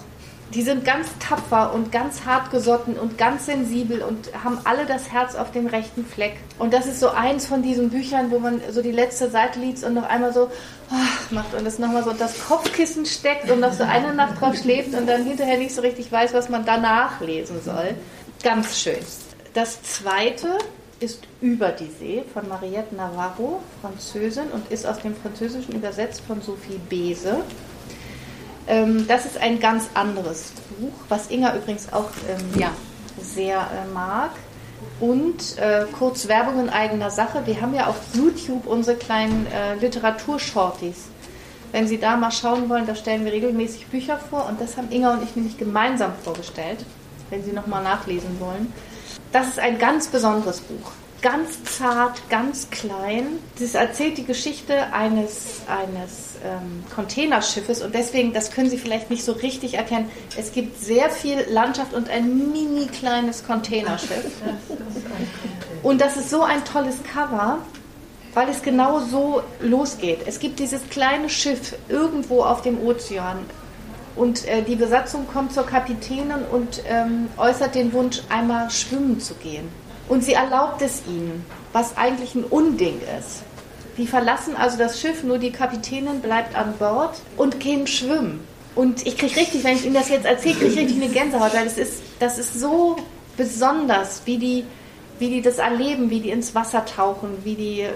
die 0.54 0.62
sind 0.62 0.84
ganz 0.84 1.08
tapfer 1.18 1.72
und 1.72 1.90
ganz 1.90 2.24
hart 2.26 2.50
gesotten 2.50 2.94
und 2.94 3.18
ganz 3.18 3.46
sensibel 3.46 4.02
und 4.02 4.30
haben 4.44 4.58
alle 4.64 4.86
das 4.86 5.10
Herz 5.10 5.34
auf 5.34 5.50
dem 5.50 5.66
rechten 5.66 6.04
Fleck. 6.04 6.36
Und 6.58 6.72
das 6.72 6.86
ist 6.86 7.00
so 7.00 7.08
eins 7.08 7.46
von 7.46 7.62
diesen 7.62 7.90
Büchern, 7.90 8.30
wo 8.30 8.38
man 8.38 8.60
so 8.70 8.80
die 8.80 8.92
letzte 8.92 9.30
Seite 9.30 9.58
liest 9.58 9.84
und 9.84 9.94
noch 9.94 10.08
einmal 10.08 10.32
so 10.32 10.50
oh, 10.90 11.34
macht 11.34 11.54
und 11.54 11.64
das 11.64 11.78
nochmal 11.78 12.04
so 12.04 12.12
das 12.12 12.44
Kopfkissen 12.46 13.04
steckt 13.06 13.50
und 13.50 13.60
noch 13.60 13.72
so 13.72 13.84
eine 13.84 14.14
Nacht 14.14 14.40
drauf 14.40 14.56
schläft 14.56 14.94
und 14.94 15.08
dann 15.08 15.24
hinterher 15.24 15.58
nicht 15.58 15.74
so 15.74 15.80
richtig 15.80 16.12
weiß, 16.12 16.32
was 16.34 16.48
man 16.48 16.64
danach 16.64 17.20
lesen 17.20 17.60
soll. 17.62 17.94
Ganz 18.42 18.78
schön. 18.78 18.98
Das 19.54 19.82
zweite 19.82 20.58
ist 21.00 21.20
Über 21.40 21.70
die 21.70 21.90
See 21.98 22.24
von 22.32 22.48
Mariette 22.48 22.94
Navarro, 22.94 23.60
Französin, 23.80 24.48
und 24.52 24.70
ist 24.70 24.86
aus 24.86 24.98
dem 24.98 25.14
Französischen 25.14 25.74
übersetzt 25.74 26.22
von 26.26 26.40
Sophie 26.40 26.80
Bese. 26.88 27.38
Ähm, 28.66 29.06
das 29.06 29.26
ist 29.26 29.38
ein 29.38 29.60
ganz 29.60 29.88
anderes 29.94 30.52
Buch, 30.78 30.92
was 31.08 31.30
Inga 31.30 31.56
übrigens 31.56 31.92
auch 31.92 32.10
ähm, 32.28 32.60
ja. 32.60 32.70
sehr 33.20 33.58
äh, 33.58 33.92
mag. 33.92 34.30
Und 35.00 35.58
äh, 35.58 35.86
kurz 35.98 36.28
Werbung 36.28 36.60
in 36.60 36.70
eigener 36.70 37.10
Sache. 37.10 37.42
Wir 37.46 37.60
haben 37.60 37.74
ja 37.74 37.86
auf 37.86 37.96
YouTube 38.14 38.66
unsere 38.66 38.96
kleinen 38.96 39.46
äh, 39.46 39.74
Literaturshorties. 39.76 41.08
Wenn 41.72 41.88
Sie 41.88 41.98
da 41.98 42.16
mal 42.16 42.30
schauen 42.30 42.68
wollen, 42.68 42.86
da 42.86 42.94
stellen 42.94 43.24
wir 43.24 43.32
regelmäßig 43.32 43.86
Bücher 43.88 44.16
vor 44.16 44.46
und 44.46 44.60
das 44.60 44.76
haben 44.76 44.92
Inga 44.92 45.14
und 45.14 45.24
ich 45.24 45.34
nämlich 45.34 45.58
gemeinsam 45.58 46.12
vorgestellt, 46.22 46.84
wenn 47.30 47.42
Sie 47.42 47.52
nochmal 47.52 47.82
nachlesen 47.82 48.38
wollen. 48.38 48.72
Das 49.32 49.48
ist 49.48 49.58
ein 49.58 49.78
ganz 49.78 50.08
besonderes 50.08 50.60
Buch 50.60 50.92
ganz 51.24 51.64
zart, 51.64 52.28
ganz 52.28 52.68
klein. 52.68 53.38
Das 53.58 53.74
erzählt 53.74 54.18
die 54.18 54.26
Geschichte 54.26 54.92
eines, 54.92 55.62
eines 55.66 56.34
ähm, 56.44 56.84
Containerschiffes 56.94 57.80
und 57.80 57.94
deswegen, 57.94 58.34
das 58.34 58.50
können 58.50 58.68
Sie 58.68 58.76
vielleicht 58.76 59.08
nicht 59.08 59.24
so 59.24 59.32
richtig 59.32 59.72
erkennen, 59.72 60.10
es 60.36 60.52
gibt 60.52 60.78
sehr 60.84 61.08
viel 61.08 61.38
Landschaft 61.48 61.94
und 61.94 62.10
ein 62.10 62.52
mini 62.52 62.88
kleines 62.88 63.44
Containerschiff. 63.46 64.32
Und 65.82 66.00
das 66.00 66.16
ist 66.16 66.30
so 66.30 66.42
ein 66.42 66.64
tolles 66.64 66.96
Cover, 67.12 67.58
weil 68.32 68.48
es 68.48 68.62
genau 68.62 69.00
so 69.00 69.42
losgeht. 69.60 70.20
Es 70.24 70.40
gibt 70.40 70.58
dieses 70.58 70.88
kleine 70.88 71.28
Schiff 71.28 71.76
irgendwo 71.90 72.42
auf 72.42 72.62
dem 72.62 72.82
Ozean 72.86 73.40
und 74.16 74.46
äh, 74.46 74.62
die 74.62 74.76
Besatzung 74.76 75.26
kommt 75.26 75.52
zur 75.52 75.66
Kapitänin 75.66 76.44
und 76.50 76.82
ähm, 76.88 77.28
äußert 77.36 77.74
den 77.74 77.92
Wunsch, 77.92 78.22
einmal 78.28 78.70
schwimmen 78.70 79.20
zu 79.20 79.34
gehen. 79.34 79.68
Und 80.08 80.22
sie 80.22 80.34
erlaubt 80.34 80.82
es 80.82 81.02
ihnen, 81.06 81.44
was 81.72 81.96
eigentlich 81.96 82.34
ein 82.34 82.44
Unding 82.44 83.00
ist. 83.18 83.42
Die 83.96 84.06
verlassen 84.06 84.56
also 84.56 84.76
das 84.76 85.00
Schiff, 85.00 85.22
nur 85.22 85.38
die 85.38 85.50
Kapitänin 85.50 86.20
bleibt 86.20 86.56
an 86.56 86.74
Bord 86.78 87.20
und 87.36 87.60
gehen 87.60 87.86
schwimmen. 87.86 88.40
Und 88.74 89.06
ich 89.06 89.16
kriege 89.16 89.36
richtig, 89.36 89.62
wenn 89.62 89.76
ich 89.76 89.84
Ihnen 89.84 89.94
das 89.94 90.08
jetzt 90.08 90.26
erzähle, 90.26 90.56
kriege 90.56 90.70
ich 90.72 90.78
richtig 90.78 91.02
eine 91.02 91.12
Gänsehaut, 91.12 91.54
weil 91.54 91.64
das 91.64 91.78
ist, 91.78 92.02
das 92.18 92.38
ist 92.38 92.58
so 92.58 92.96
besonders, 93.36 94.22
wie 94.24 94.38
die 94.38 94.64
wie 95.18 95.30
die 95.30 95.42
das 95.42 95.58
erleben, 95.58 96.10
wie 96.10 96.20
die 96.20 96.30
ins 96.30 96.54
Wasser 96.54 96.84
tauchen, 96.84 97.30
wie 97.44 97.54
die 97.54 97.86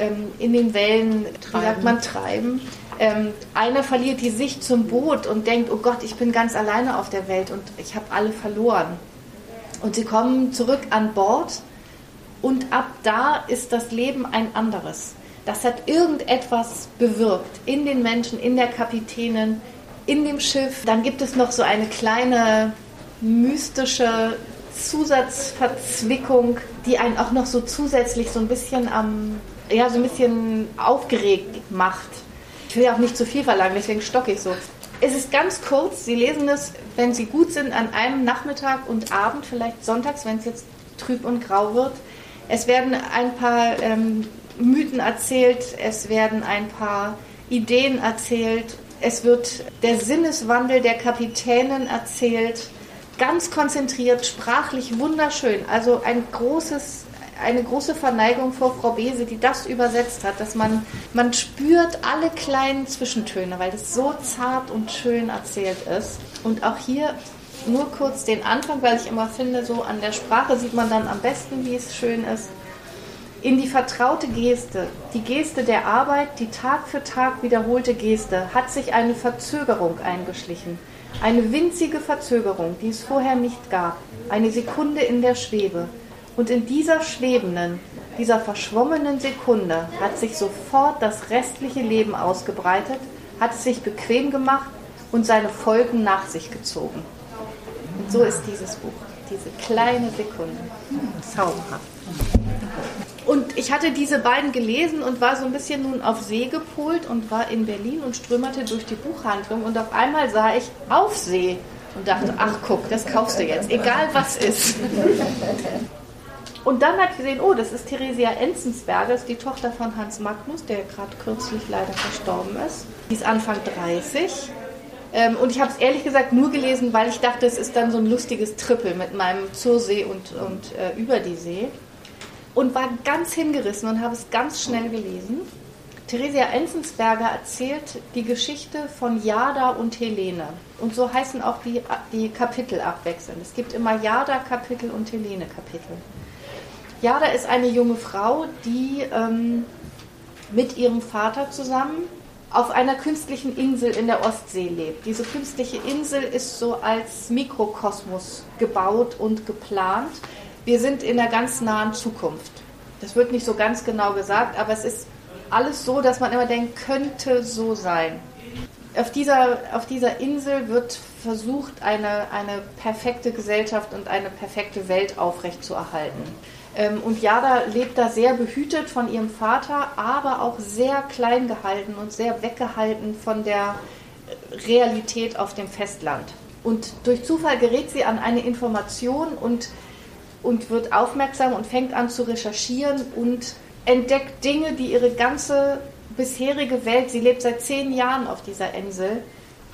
ähm, 0.00 0.32
in 0.38 0.52
den 0.52 0.72
Wellen, 0.74 1.26
treiben. 1.40 1.60
wie 1.60 1.66
sagt 1.66 1.84
man, 1.84 2.00
treiben. 2.00 2.60
Ähm, 3.02 3.34
einer 3.52 3.82
verliert 3.82 4.20
die 4.20 4.30
Sicht 4.30 4.62
zum 4.62 4.86
Boot 4.86 5.26
und 5.26 5.48
denkt, 5.48 5.72
oh 5.72 5.78
Gott, 5.78 6.04
ich 6.04 6.14
bin 6.14 6.30
ganz 6.30 6.54
alleine 6.54 7.00
auf 7.00 7.10
der 7.10 7.26
Welt 7.26 7.50
und 7.50 7.64
ich 7.76 7.96
habe 7.96 8.04
alle 8.10 8.30
verloren. 8.30 8.96
Und 9.82 9.96
sie 9.96 10.04
kommen 10.04 10.52
zurück 10.52 10.78
an 10.90 11.12
Bord 11.12 11.62
und 12.42 12.72
ab 12.72 12.86
da 13.02 13.42
ist 13.48 13.72
das 13.72 13.90
Leben 13.90 14.24
ein 14.24 14.54
anderes. 14.54 15.14
Das 15.44 15.64
hat 15.64 15.88
irgendetwas 15.88 16.86
bewirkt 17.00 17.58
in 17.66 17.86
den 17.86 18.04
Menschen, 18.04 18.38
in 18.38 18.54
der 18.54 18.68
Kapitänin, 18.68 19.60
in 20.06 20.24
dem 20.24 20.38
Schiff. 20.38 20.84
Dann 20.86 21.02
gibt 21.02 21.22
es 21.22 21.34
noch 21.34 21.50
so 21.50 21.64
eine 21.64 21.86
kleine 21.86 22.72
mystische 23.20 24.36
Zusatzverzwickung, 24.80 26.58
die 26.86 27.00
einen 27.00 27.18
auch 27.18 27.32
noch 27.32 27.46
so 27.46 27.62
zusätzlich 27.62 28.30
so 28.30 28.38
ein 28.38 28.46
bisschen 28.46 28.86
am, 28.86 29.40
ja, 29.72 29.90
so 29.90 29.96
ein 29.96 30.04
bisschen 30.04 30.68
aufgeregt 30.76 31.68
macht. 31.72 32.21
Ich 32.72 32.76
will 32.76 32.84
ja 32.84 32.94
auch 32.94 32.98
nicht 32.98 33.18
zu 33.18 33.26
viel 33.26 33.44
verlangen, 33.44 33.74
deswegen 33.76 34.00
stocke 34.00 34.32
ich 34.32 34.40
so. 34.40 34.56
Es 35.02 35.14
ist 35.14 35.30
ganz 35.30 35.60
kurz, 35.60 36.06
Sie 36.06 36.14
lesen 36.14 36.48
es, 36.48 36.72
wenn 36.96 37.12
Sie 37.12 37.26
gut 37.26 37.52
sind, 37.52 37.70
an 37.70 37.92
einem 37.92 38.24
Nachmittag 38.24 38.88
und 38.88 39.12
Abend, 39.12 39.44
vielleicht 39.44 39.84
sonntags, 39.84 40.24
wenn 40.24 40.38
es 40.38 40.46
jetzt 40.46 40.64
trüb 40.96 41.26
und 41.26 41.46
grau 41.46 41.74
wird. 41.74 41.92
Es 42.48 42.66
werden 42.66 42.96
ein 43.14 43.36
paar 43.36 43.78
ähm, 43.82 44.26
Mythen 44.58 45.00
erzählt, 45.00 45.62
es 45.84 46.08
werden 46.08 46.42
ein 46.42 46.66
paar 46.68 47.18
Ideen 47.50 47.98
erzählt, 47.98 48.78
es 49.02 49.22
wird 49.22 49.64
der 49.82 49.98
Sinneswandel 50.00 50.80
der 50.80 50.94
Kapitänin 50.94 51.86
erzählt 51.88 52.70
ganz 53.18 53.50
konzentriert, 53.50 54.24
sprachlich 54.24 54.98
wunderschön. 54.98 55.66
Also 55.70 56.00
ein 56.06 56.24
großes, 56.32 57.01
eine 57.42 57.62
große 57.62 57.94
Verneigung 57.94 58.52
vor 58.52 58.74
Frau 58.80 58.92
Bese, 58.92 59.26
die 59.26 59.38
das 59.38 59.66
übersetzt 59.66 60.24
hat, 60.24 60.40
dass 60.40 60.54
man, 60.54 60.86
man 61.12 61.32
spürt 61.32 61.98
alle 62.02 62.30
kleinen 62.30 62.86
Zwischentöne, 62.86 63.58
weil 63.58 63.70
das 63.70 63.94
so 63.94 64.14
zart 64.22 64.70
und 64.70 64.90
schön 64.90 65.28
erzählt 65.28 65.86
ist. 65.86 66.18
Und 66.44 66.64
auch 66.64 66.78
hier 66.78 67.14
nur 67.66 67.90
kurz 67.90 68.24
den 68.24 68.42
Anfang, 68.44 68.82
weil 68.82 68.96
ich 68.96 69.06
immer 69.06 69.28
finde, 69.28 69.64
so 69.64 69.82
an 69.82 70.00
der 70.00 70.12
Sprache 70.12 70.56
sieht 70.56 70.74
man 70.74 70.90
dann 70.90 71.08
am 71.08 71.20
besten, 71.20 71.64
wie 71.64 71.76
es 71.76 71.94
schön 71.94 72.24
ist. 72.24 72.48
In 73.42 73.60
die 73.60 73.66
vertraute 73.66 74.28
Geste, 74.28 74.86
die 75.14 75.20
Geste 75.20 75.64
der 75.64 75.86
Arbeit, 75.86 76.38
die 76.38 76.50
Tag 76.50 76.86
für 76.86 77.02
Tag 77.02 77.42
wiederholte 77.42 77.94
Geste, 77.94 78.54
hat 78.54 78.70
sich 78.70 78.94
eine 78.94 79.14
Verzögerung 79.14 79.98
eingeschlichen. 80.00 80.78
Eine 81.20 81.52
winzige 81.52 81.98
Verzögerung, 81.98 82.76
die 82.80 82.88
es 82.88 83.02
vorher 83.02 83.34
nicht 83.34 83.70
gab, 83.70 83.98
eine 84.28 84.50
Sekunde 84.50 85.02
in 85.02 85.22
der 85.22 85.34
Schwebe. 85.34 85.88
Und 86.36 86.48
in 86.48 86.66
dieser 86.66 87.02
schwebenden, 87.02 87.78
dieser 88.18 88.40
verschwommenen 88.40 89.20
Sekunde 89.20 89.88
hat 90.00 90.18
sich 90.18 90.36
sofort 90.36 91.02
das 91.02 91.30
restliche 91.30 91.80
Leben 91.80 92.14
ausgebreitet, 92.14 92.98
hat 93.38 93.52
es 93.52 93.64
sich 93.64 93.82
bequem 93.82 94.30
gemacht 94.30 94.70
und 95.10 95.26
seine 95.26 95.48
Folgen 95.48 96.02
nach 96.02 96.26
sich 96.26 96.50
gezogen. 96.50 97.02
Und 97.98 98.10
so 98.10 98.22
ist 98.22 98.42
dieses 98.46 98.76
Buch, 98.76 98.92
diese 99.30 99.50
kleine 99.64 100.10
Sekunde. 100.10 100.56
Zauberhaft. 101.34 101.82
Und 103.26 103.56
ich 103.56 103.70
hatte 103.70 103.92
diese 103.92 104.18
beiden 104.18 104.52
gelesen 104.52 105.02
und 105.02 105.20
war 105.20 105.36
so 105.36 105.44
ein 105.44 105.52
bisschen 105.52 105.82
nun 105.82 106.02
auf 106.02 106.22
See 106.22 106.46
gepolt 106.46 107.08
und 107.08 107.30
war 107.30 107.50
in 107.50 107.66
Berlin 107.66 108.00
und 108.04 108.16
strömerte 108.16 108.64
durch 108.64 108.84
die 108.84 108.96
Buchhandlung 108.96 109.62
und 109.62 109.78
auf 109.78 109.92
einmal 109.92 110.28
sah 110.30 110.54
ich 110.56 110.64
auf 110.88 111.16
See 111.16 111.58
und 111.94 112.08
dachte, 112.08 112.34
ach 112.36 112.54
guck, 112.66 112.88
das 112.88 113.06
kaufst 113.06 113.38
du 113.38 113.44
jetzt, 113.44 113.70
egal 113.70 114.08
was 114.12 114.36
ist. 114.36 114.76
Und 116.64 116.82
dann 116.82 116.96
hat 116.98 117.16
gesehen, 117.16 117.40
oh, 117.40 117.54
das 117.54 117.72
ist 117.72 117.88
Theresia 117.88 118.30
Enzensberger, 118.30 119.14
ist 119.14 119.28
die 119.28 119.34
Tochter 119.34 119.72
von 119.72 119.96
Hans 119.96 120.20
Magnus, 120.20 120.64
der 120.64 120.84
gerade 120.84 121.16
kürzlich 121.22 121.62
leider 121.68 121.92
verstorben 121.92 122.56
ist. 122.66 122.86
Die 123.10 123.14
ist 123.14 123.24
Anfang 123.24 123.56
30. 123.76 124.50
Ähm, 125.12 125.36
und 125.36 125.50
ich 125.50 125.60
habe 125.60 125.70
es 125.70 125.78
ehrlich 125.78 126.04
gesagt 126.04 126.32
nur 126.32 126.50
gelesen, 126.50 126.92
weil 126.92 127.08
ich 127.08 127.20
dachte, 127.20 127.46
es 127.46 127.58
ist 127.58 127.74
dann 127.74 127.90
so 127.90 127.98
ein 127.98 128.06
lustiges 128.06 128.56
Trippel 128.56 128.94
mit 128.94 129.14
meinem 129.14 129.52
Zur 129.52 129.80
See 129.80 130.04
und, 130.04 130.32
und 130.32 130.74
äh, 130.78 130.98
über 130.98 131.18
die 131.18 131.34
See 131.34 131.68
und 132.54 132.74
war 132.74 132.88
ganz 133.04 133.32
hingerissen 133.32 133.88
und 133.88 134.00
habe 134.00 134.14
es 134.14 134.30
ganz 134.30 134.62
schnell 134.62 134.88
gelesen. 134.88 135.40
Theresia 136.06 136.44
Enzensberger 136.46 137.24
erzählt 137.26 138.00
die 138.14 138.22
Geschichte 138.22 138.88
von 138.98 139.22
Jada 139.24 139.70
und 139.70 139.98
Helene. 139.98 140.48
Und 140.78 140.94
so 140.94 141.12
heißen 141.12 141.42
auch 141.42 141.62
die, 141.62 141.80
die 142.12 142.28
Kapitel 142.28 142.80
abwechselnd. 142.80 143.40
Es 143.40 143.54
gibt 143.54 143.72
immer 143.72 144.00
Jada-Kapitel 144.02 144.90
und 144.90 145.10
Helene-Kapitel. 145.10 145.96
Jada 147.02 147.26
ist 147.26 147.46
eine 147.46 147.66
junge 147.66 147.96
Frau, 147.96 148.46
die 148.64 149.02
ähm, 149.12 149.64
mit 150.52 150.76
ihrem 150.76 151.02
Vater 151.02 151.50
zusammen 151.50 152.08
auf 152.50 152.70
einer 152.70 152.94
künstlichen 152.94 153.56
Insel 153.56 153.90
in 153.90 154.06
der 154.06 154.24
Ostsee 154.24 154.68
lebt. 154.68 155.04
Diese 155.04 155.24
künstliche 155.24 155.78
Insel 155.78 156.22
ist 156.22 156.58
so 156.58 156.76
als 156.76 157.28
Mikrokosmos 157.30 158.44
gebaut 158.58 159.16
und 159.18 159.46
geplant 159.46 160.12
wir 160.64 160.78
sind 160.78 161.02
in 161.02 161.16
der 161.16 161.26
ganz 161.26 161.60
nahen 161.60 161.92
Zukunft. 161.92 162.52
Das 163.00 163.16
wird 163.16 163.32
nicht 163.32 163.44
so 163.44 163.54
ganz 163.54 163.84
genau 163.84 164.12
gesagt, 164.12 164.56
aber 164.56 164.72
es 164.72 164.84
ist 164.84 165.08
alles 165.50 165.84
so, 165.84 166.00
dass 166.00 166.20
man 166.20 166.32
immer 166.32 166.46
denkt, 166.46 166.76
könnte 166.76 167.42
so 167.42 167.74
sein. 167.74 168.20
Auf 168.94 169.10
dieser, 169.10 169.58
auf 169.72 169.86
dieser 169.86 170.20
Insel 170.20 170.68
wird 170.68 171.00
versucht, 171.20 171.82
eine, 171.82 172.30
eine 172.30 172.62
perfekte 172.80 173.32
Gesellschaft 173.32 173.92
und 173.92 174.06
eine 174.06 174.30
perfekte 174.30 174.86
Welt 174.86 175.18
aufrechtzuerhalten. 175.18 176.22
Ähm, 176.76 177.00
und 177.02 177.20
Jada 177.20 177.62
lebt 177.72 177.98
da 177.98 178.08
sehr 178.08 178.34
behütet 178.34 178.88
von 178.88 179.12
ihrem 179.12 179.30
Vater, 179.30 179.92
aber 179.96 180.42
auch 180.42 180.58
sehr 180.58 181.02
klein 181.02 181.48
gehalten 181.48 181.94
und 181.94 182.12
sehr 182.12 182.42
weggehalten 182.42 183.14
von 183.14 183.44
der 183.44 183.74
Realität 184.66 185.38
auf 185.38 185.54
dem 185.54 185.68
Festland. 185.68 186.32
Und 186.64 186.92
durch 187.04 187.24
Zufall 187.24 187.58
gerät 187.58 187.90
sie 187.90 188.04
an 188.04 188.18
eine 188.18 188.40
Information 188.40 189.28
und 189.28 189.68
und 190.42 190.70
wird 190.70 190.92
aufmerksam 190.92 191.52
und 191.52 191.66
fängt 191.66 191.94
an 191.94 192.08
zu 192.08 192.24
recherchieren 192.24 193.00
und 193.16 193.54
entdeckt 193.84 194.44
Dinge, 194.44 194.72
die 194.72 194.92
ihre 194.92 195.10
ganze 195.10 195.80
bisherige 196.16 196.84
Welt, 196.84 197.10
sie 197.10 197.20
lebt 197.20 197.42
seit 197.42 197.62
zehn 197.62 197.92
Jahren 197.92 198.26
auf 198.26 198.42
dieser 198.42 198.74
Insel, 198.74 199.22